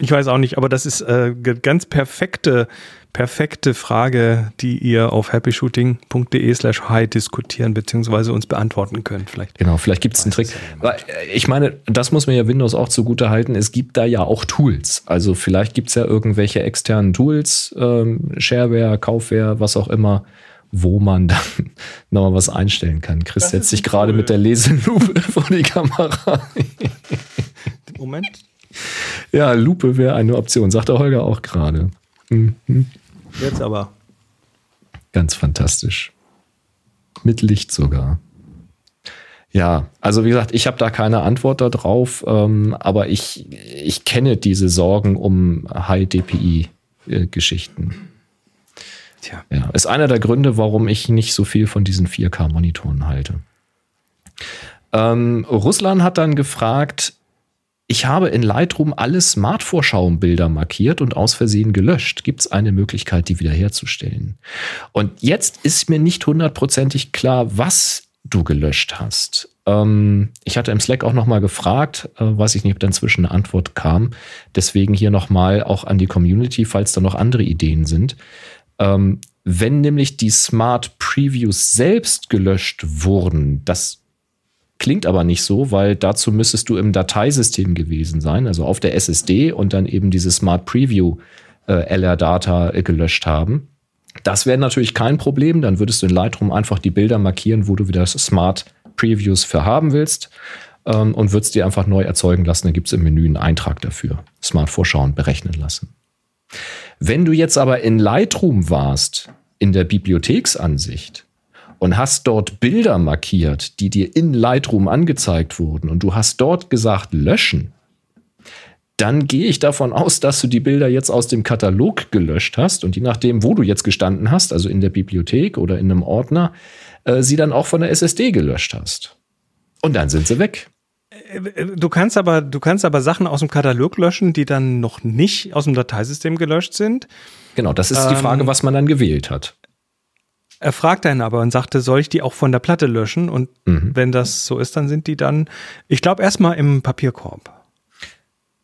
[0.00, 2.68] Ich weiß auch nicht, aber das ist äh, ganz perfekte,
[3.14, 8.30] perfekte Frage, die ihr auf happyshooting.de slash high diskutieren bzw.
[8.30, 9.30] uns beantworten könnt.
[9.30, 9.56] Vielleicht.
[9.56, 10.48] Genau, vielleicht gibt es einen Trick.
[10.80, 13.54] Weil, äh, ich meine, das muss man ja Windows auch zugute halten.
[13.54, 15.04] Es gibt da ja auch Tools.
[15.06, 20.24] Also vielleicht gibt es ja irgendwelche externen Tools, ähm, Shareware, Kaufware, was auch immer,
[20.72, 21.38] wo man dann
[22.10, 23.24] nochmal was einstellen kann.
[23.24, 24.18] Chris Das setzt sich gerade Tool.
[24.18, 26.42] mit der Leselupe vor die Kamera.
[27.98, 28.26] Moment.
[29.32, 31.90] ja, Lupe wäre eine Option, sagt der Holger auch gerade.
[32.28, 32.54] Mhm.
[33.40, 33.92] Jetzt aber.
[35.12, 36.12] Ganz fantastisch.
[37.22, 38.18] Mit Licht sogar.
[39.50, 44.36] Ja, also wie gesagt, ich habe da keine Antwort darauf, ähm, aber ich, ich kenne
[44.36, 47.94] diese Sorgen um High-DPI-Geschichten.
[49.26, 49.44] Tja.
[49.50, 53.40] Ja, ist einer der Gründe, warum ich nicht so viel von diesen 4K-Monitoren halte.
[54.92, 57.14] Ähm, Russland hat dann gefragt,
[57.88, 62.22] ich habe in Lightroom alle Smart-Vorschauenbilder markiert und aus Versehen gelöscht.
[62.22, 64.38] Gibt es eine Möglichkeit, die wiederherzustellen?
[64.92, 69.48] Und jetzt ist mir nicht hundertprozentig klar, was du gelöscht hast.
[69.66, 72.86] Ähm, ich hatte im Slack auch noch mal gefragt, äh, weiß ich nicht, ob da
[72.86, 74.10] inzwischen eine Antwort kam.
[74.54, 78.16] Deswegen hier noch mal auch an die Community, falls da noch andere Ideen sind.
[78.78, 84.02] Ähm, wenn nämlich die Smart Previews selbst gelöscht wurden, das
[84.78, 88.94] klingt aber nicht so, weil dazu müsstest du im Dateisystem gewesen sein, also auf der
[88.94, 91.16] SSD und dann eben diese Smart Preview
[91.68, 93.68] äh, LR-Data äh, gelöscht haben.
[94.24, 97.76] Das wäre natürlich kein Problem, dann würdest du in Lightroom einfach die Bilder markieren, wo
[97.76, 98.64] du wieder Smart
[98.96, 100.30] Previews für haben willst
[100.86, 102.66] ähm, und würdest die einfach neu erzeugen lassen.
[102.66, 104.24] Dann gibt es im Menü einen Eintrag dafür.
[104.42, 105.94] Smart Vorschauen berechnen lassen.
[106.98, 111.26] Wenn du jetzt aber in Lightroom warst, in der Bibliotheksansicht,
[111.78, 116.70] und hast dort Bilder markiert, die dir in Lightroom angezeigt wurden und du hast dort
[116.70, 117.72] gesagt löschen,
[118.96, 122.82] dann gehe ich davon aus, dass du die Bilder jetzt aus dem Katalog gelöscht hast
[122.82, 126.02] und je nachdem, wo du jetzt gestanden hast, also in der Bibliothek oder in einem
[126.02, 126.54] Ordner,
[127.04, 129.16] äh, sie dann auch von der SSD gelöscht hast.
[129.82, 130.70] Und dann sind sie weg.
[131.76, 135.54] Du kannst aber, du kannst aber Sachen aus dem Katalog löschen, die dann noch nicht
[135.54, 137.08] aus dem Dateisystem gelöscht sind.
[137.54, 139.56] Genau, das ist die Ähm, Frage, was man dann gewählt hat.
[140.60, 143.28] Er fragte einen aber und sagte, soll ich die auch von der Platte löschen?
[143.28, 143.90] Und Mhm.
[143.94, 145.48] wenn das so ist, dann sind die dann,
[145.88, 147.50] ich glaube, erstmal im Papierkorb.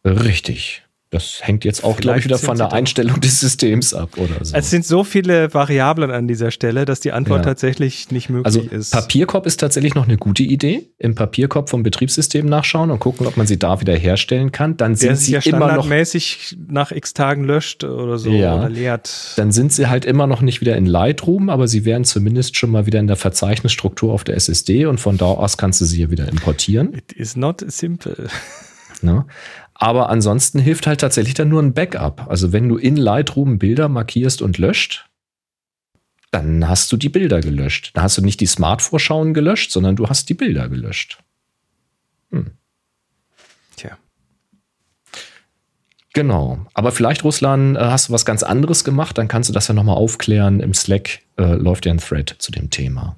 [0.04, 0.81] Richtig.
[1.12, 4.56] Das hängt jetzt auch, glaube ich, wieder von der Einstellung des Systems ab oder so.
[4.56, 7.50] Es sind so viele Variablen an dieser Stelle, dass die Antwort Ja.
[7.50, 8.92] tatsächlich nicht möglich Also ist.
[8.92, 10.88] Papierkorb ist tatsächlich noch eine gute Idee.
[10.96, 14.78] Im Papierkorb vom Betriebssystem nachschauen und gucken, ob man sie da wieder herstellen kann.
[14.78, 18.56] Dann der sind sie ja immer noch, standardmäßig nach x Tagen löscht oder so Ja.
[18.56, 19.34] oder leert.
[19.36, 22.70] dann sind sie halt immer noch nicht wieder in Lightroom, aber sie wären zumindest schon
[22.70, 25.98] mal wieder in der Verzeichnisstruktur auf der SSD und von da aus kannst du sie
[25.98, 26.94] hier wieder importieren.
[26.94, 28.28] It is not simple.
[29.04, 29.26] Ne?
[29.74, 32.26] Aber ansonsten hilft halt tatsächlich dann nur ein Backup.
[32.28, 35.08] Also wenn du in Lightroom Bilder markierst und löscht,
[36.30, 37.90] dann hast du die Bilder gelöscht.
[37.94, 41.18] Da hast du nicht die Smart-Vorschauen gelöscht, sondern du hast die Bilder gelöscht.
[43.76, 43.98] Tja.
[46.14, 46.64] Genau.
[46.74, 49.74] Aber vielleicht, Russland, äh, hast du was ganz anderes gemacht, dann kannst du das ja
[49.74, 50.60] nochmal aufklären.
[50.60, 53.16] Im Slack äh, läuft ja ein Thread zu dem Thema.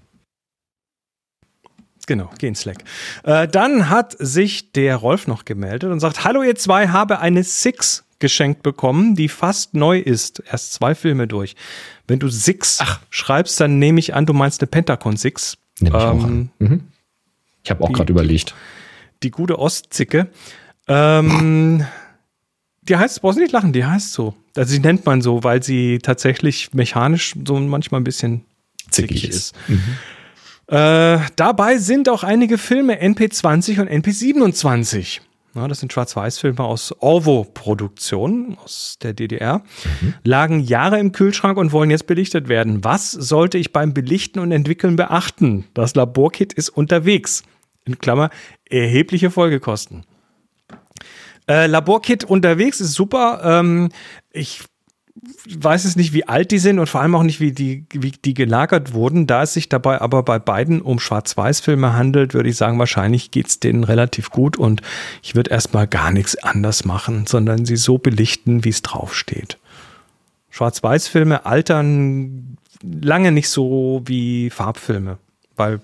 [2.06, 2.84] Genau, geh in Slack.
[3.22, 7.42] Äh, dann hat sich der Rolf noch gemeldet und sagt: Hallo, ihr zwei, habe eine
[7.44, 10.42] Six geschenkt bekommen, die fast neu ist.
[10.50, 11.56] Erst zwei Filme durch.
[12.06, 12.78] Wenn du Six
[13.10, 15.56] schreibst, dann nehme ich an, du meinst eine Pentacon Six.
[15.80, 16.50] Nehme ich auch Ähm, an.
[16.58, 16.80] Mhm.
[17.62, 18.54] Ich habe auch gerade überlegt.
[19.22, 20.28] Die gute Ostzicke.
[20.86, 21.86] Ähm,
[22.82, 24.34] die heißt, brauchst du nicht lachen, die heißt so.
[24.54, 28.44] Also die nennt man so, weil sie tatsächlich mechanisch so manchmal ein bisschen
[28.90, 29.36] Zickig zickig ist.
[29.36, 29.54] ist.
[30.66, 35.20] Äh, dabei sind auch einige Filme NP20 und NP27.
[35.54, 39.62] Ja, das sind Schwarz-Weiß-Filme aus Orvo-Produktion aus der DDR.
[40.24, 42.82] Lagen Jahre im Kühlschrank und wollen jetzt belichtet werden.
[42.82, 45.66] Was sollte ich beim Belichten und Entwickeln beachten?
[45.72, 47.44] Das Laborkit ist unterwegs.
[47.84, 48.30] In Klammer,
[48.68, 50.04] erhebliche Folgekosten.
[51.48, 53.40] Äh, Laborkit unterwegs ist super.
[53.44, 53.90] Ähm,
[54.32, 54.62] ich
[55.48, 58.12] weiß es nicht, wie alt die sind und vor allem auch nicht, wie die, wie
[58.12, 59.26] die gelagert wurden.
[59.26, 63.60] Da es sich dabei aber bei beiden um Schwarz-Weiß-Filme handelt, würde ich sagen, wahrscheinlich geht's
[63.60, 64.80] denen relativ gut und
[65.22, 69.58] ich würde erstmal gar nichts anders machen, sondern sie so belichten, wie es draufsteht.
[70.50, 75.18] Schwarz-Weiß-Filme altern lange nicht so wie Farbfilme,
[75.56, 75.80] weil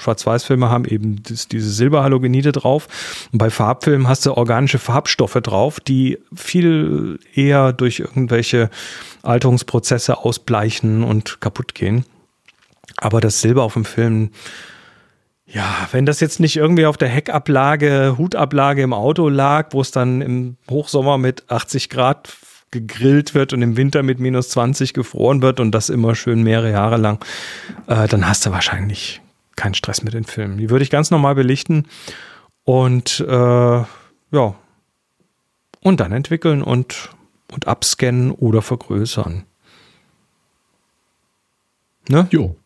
[0.00, 2.88] Schwarz-Weiß-Filme haben eben das, diese Silberhalogenide drauf.
[3.32, 8.70] Und bei Farbfilmen hast du organische Farbstoffe drauf, die viel eher durch irgendwelche
[9.22, 12.04] Alterungsprozesse ausbleichen und kaputt gehen.
[12.96, 14.30] Aber das Silber auf dem Film,
[15.46, 19.90] Ja, wenn das jetzt nicht irgendwie auf der Heckablage, Hutablage im Auto lag, wo es
[19.90, 22.28] dann im Hochsommer mit 80 Grad
[22.70, 26.70] gegrillt wird und im Winter mit minus 20 gefroren wird und das immer schön mehrere
[26.70, 27.24] Jahre lang,
[27.88, 29.20] äh, dann hast du wahrscheinlich
[29.60, 30.56] keinen Stress mit den Filmen.
[30.56, 31.86] Die würde ich ganz normal belichten
[32.64, 33.84] und äh,
[34.32, 34.54] ja,
[35.82, 37.10] und dann entwickeln und,
[37.52, 39.44] und abscannen oder vergrößern.
[42.08, 42.26] Ne?
[42.30, 42.56] Jo,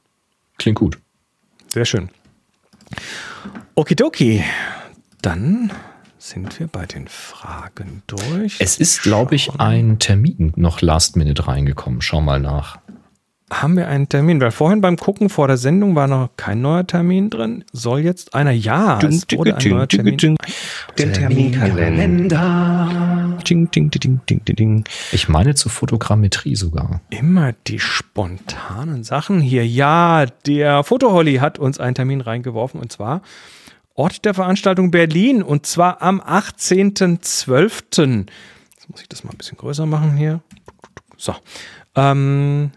[0.57, 0.99] klingt gut.
[1.67, 2.11] Sehr schön.
[3.75, 4.45] Okidoki.
[5.21, 5.73] Dann
[6.19, 8.57] sind wir bei den Fragen durch.
[8.61, 12.03] Es ist, glaube ich, ein Termin noch last minute reingekommen.
[12.03, 12.79] Schau mal nach.
[13.53, 14.41] Haben wir einen Termin?
[14.41, 17.63] Weil vorhin beim Gucken vor der Sendung war noch kein neuer Termin drin.
[17.73, 18.53] Soll jetzt einer?
[18.53, 20.17] Ja, es wurde ein neuer Termin.
[20.17, 20.39] Den
[21.13, 23.37] Terminkalender.
[23.49, 24.85] Ding, ding, ding, ding, ding, ding.
[25.13, 27.03] Ich meine zur Fotogrammetrie sogar.
[27.11, 29.67] Immer die spontanen Sachen hier.
[29.67, 33.21] Ja, der Fotoholly hat uns einen Termin reingeworfen und zwar
[33.97, 38.27] Ort der Veranstaltung Berlin und zwar am 18.12.
[38.75, 40.41] Jetzt muss ich das mal ein bisschen größer machen hier.
[41.17, 41.37] So.
[41.95, 42.73] Ähm,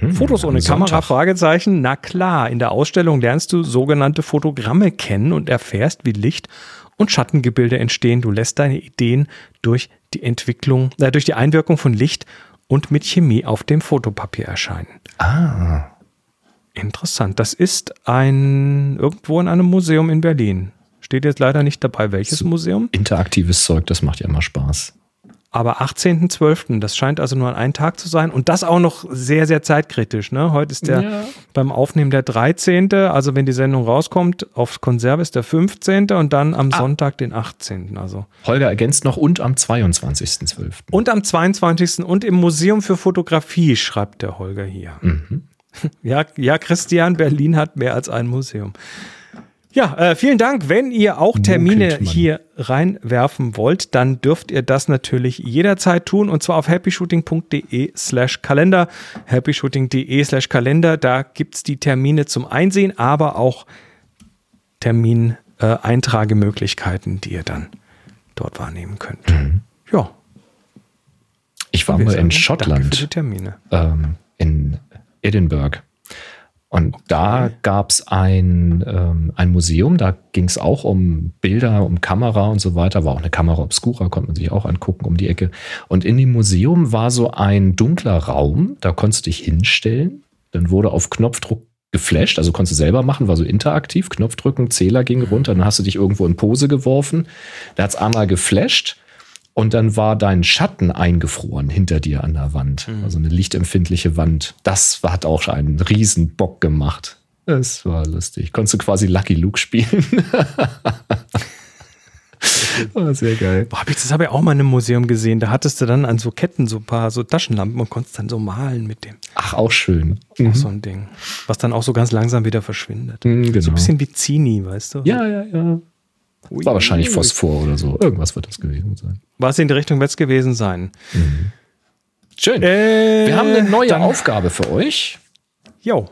[0.00, 1.80] mhm, Fotos ohne Kamera, Fragezeichen.
[1.80, 6.48] Na klar, in der Ausstellung lernst du sogenannte Fotogramme kennen und erfährst, wie Licht
[6.96, 8.20] und Schattengebilde entstehen.
[8.20, 9.28] Du lässt deine Ideen
[9.62, 12.26] durch die Entwicklung, äh, durch die Einwirkung von Licht
[12.68, 14.88] und mit Chemie auf dem Fotopapier erscheinen.
[15.18, 15.90] Ah.
[16.74, 17.40] Interessant.
[17.40, 20.72] Das ist ein irgendwo in einem Museum in Berlin.
[21.00, 22.88] Steht jetzt leider nicht dabei, welches so Museum.
[22.92, 24.92] Interaktives Zeug, das macht ja immer Spaß.
[25.56, 29.06] Aber 18.12., das scheint also nur an einem Tag zu sein und das auch noch
[29.08, 30.30] sehr, sehr zeitkritisch.
[30.30, 30.52] Ne?
[30.52, 31.24] Heute ist der ja.
[31.54, 36.10] beim Aufnehmen der 13., also wenn die Sendung rauskommt, auf Konserve ist der 15.
[36.10, 36.76] und dann am ah.
[36.76, 37.96] Sonntag den 18.
[37.96, 38.26] Also.
[38.44, 40.72] Holger ergänzt noch und am 22.12.
[40.90, 42.04] Und am 22.
[42.04, 44.92] und im Museum für Fotografie, schreibt der Holger hier.
[45.00, 45.44] Mhm.
[46.02, 48.72] Ja, ja, Christian, Berlin hat mehr als ein Museum.
[49.76, 50.70] Ja, äh, vielen Dank.
[50.70, 56.42] Wenn ihr auch Termine hier reinwerfen wollt, dann dürft ihr das natürlich jederzeit tun und
[56.42, 58.88] zwar auf happyshooting.de slash Kalender.
[59.26, 63.66] happyshooting.de slash Kalender, da gibt es die Termine zum Einsehen, aber auch
[64.80, 67.66] Termineintragemöglichkeiten, äh, die ihr dann
[68.34, 69.28] dort wahrnehmen könnt.
[69.28, 69.60] Mhm.
[69.92, 70.10] Ja.
[71.70, 72.84] Ich war mal in Schottland.
[72.84, 73.56] Danke für die Termine.
[73.70, 74.78] Ähm, in
[75.20, 75.80] Edinburgh.
[76.76, 77.04] Und okay.
[77.08, 82.48] da gab es ein, ähm, ein Museum, da ging es auch um Bilder, um Kamera
[82.48, 83.02] und so weiter.
[83.02, 85.50] War auch eine Kamera Obscura, konnte man sich auch angucken um die Ecke.
[85.88, 90.22] Und in dem Museum war so ein dunkler Raum, da konntest du dich hinstellen.
[90.50, 91.62] Dann wurde auf Knopfdruck
[91.92, 95.78] geflasht, also konntest du selber machen, war so interaktiv, Knopfdrücken, Zähler ging runter, dann hast
[95.78, 97.26] du dich irgendwo in Pose geworfen.
[97.76, 98.98] Da hat es einmal geflasht
[99.56, 102.88] und dann war dein Schatten eingefroren hinter dir an der Wand.
[102.88, 103.04] Mhm.
[103.04, 104.54] Also eine lichtempfindliche Wand.
[104.64, 107.16] Das hat auch einen riesen Bock gemacht.
[107.46, 108.52] Es war lustig.
[108.52, 110.04] Konntest du quasi Lucky Luke spielen.
[112.92, 113.64] oh, sehr geil.
[113.64, 115.40] Boah, hab ich, das habe ich auch mal in einem Museum gesehen.
[115.40, 118.28] Da hattest du dann an so Ketten so ein paar so Taschenlampen und konntest dann
[118.28, 119.14] so malen mit dem.
[119.36, 120.20] Ach, auch schön.
[120.36, 120.50] Mhm.
[120.50, 121.08] Auch so ein Ding.
[121.46, 123.24] Was dann auch so ganz langsam wieder verschwindet.
[123.24, 123.60] Mhm, genau.
[123.60, 125.00] So ein bisschen wie Zini, weißt du?
[125.04, 125.80] Ja, ja, ja.
[126.50, 127.98] War wahrscheinlich Phosphor oder so.
[128.00, 129.20] Irgendwas wird das gewesen sein.
[129.38, 130.90] Was in die Richtung wird es gewesen sein.
[131.12, 131.52] Mhm.
[132.38, 132.62] Schön.
[132.62, 135.18] Äh, Wir haben eine neue Aufgabe für euch.
[135.80, 136.08] Jo.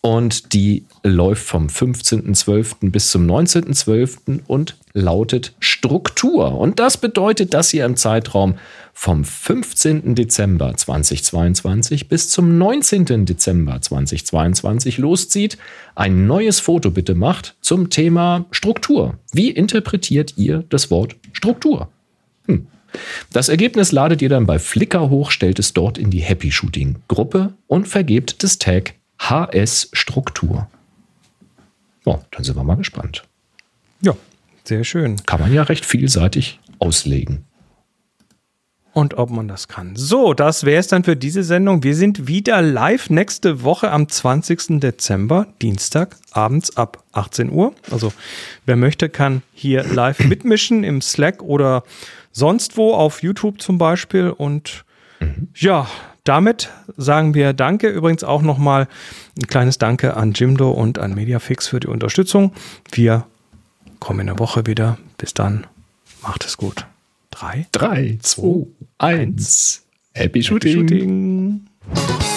[0.00, 2.90] Und die läuft vom 15.12.
[2.90, 4.40] bis zum 19.12.
[4.46, 6.58] und lautet Struktur.
[6.58, 8.54] Und das bedeutet, dass ihr im Zeitraum
[8.98, 10.14] vom 15.
[10.14, 13.26] Dezember 2022 bis zum 19.
[13.26, 15.58] Dezember 2022 loszieht,
[15.94, 19.18] ein neues Foto bitte macht zum Thema Struktur.
[19.32, 21.90] Wie interpretiert ihr das Wort Struktur?
[22.46, 22.68] Hm.
[23.30, 26.96] Das Ergebnis ladet ihr dann bei Flickr hoch, stellt es dort in die Happy Shooting
[27.06, 30.70] Gruppe und vergebt das Tag HS Struktur.
[32.06, 33.24] Ja, dann sind wir mal gespannt.
[34.00, 34.16] Ja,
[34.64, 35.16] sehr schön.
[35.26, 37.45] Kann man ja recht vielseitig auslegen
[38.96, 39.94] und ob man das kann.
[39.94, 41.82] So, das wäre es dann für diese Sendung.
[41.82, 44.80] Wir sind wieder live nächste Woche am 20.
[44.80, 47.74] Dezember, Dienstag, abends ab 18 Uhr.
[47.90, 48.14] Also
[48.64, 51.82] wer möchte, kann hier live mitmischen im Slack oder
[52.32, 54.30] sonst wo, auf YouTube zum Beispiel.
[54.30, 54.86] Und
[55.20, 55.48] mhm.
[55.54, 55.88] ja,
[56.24, 57.90] damit sagen wir Danke.
[57.90, 58.88] Übrigens auch nochmal
[59.36, 62.54] ein kleines Danke an Jimdo und an Mediafix für die Unterstützung.
[62.92, 63.26] Wir
[64.00, 64.96] kommen in der Woche wieder.
[65.18, 65.66] Bis dann.
[66.22, 66.86] Macht es gut.
[67.38, 69.84] Drei, drei, zwei, eins.
[70.14, 70.74] Happy Shooting.
[70.74, 72.35] Happy Shooting.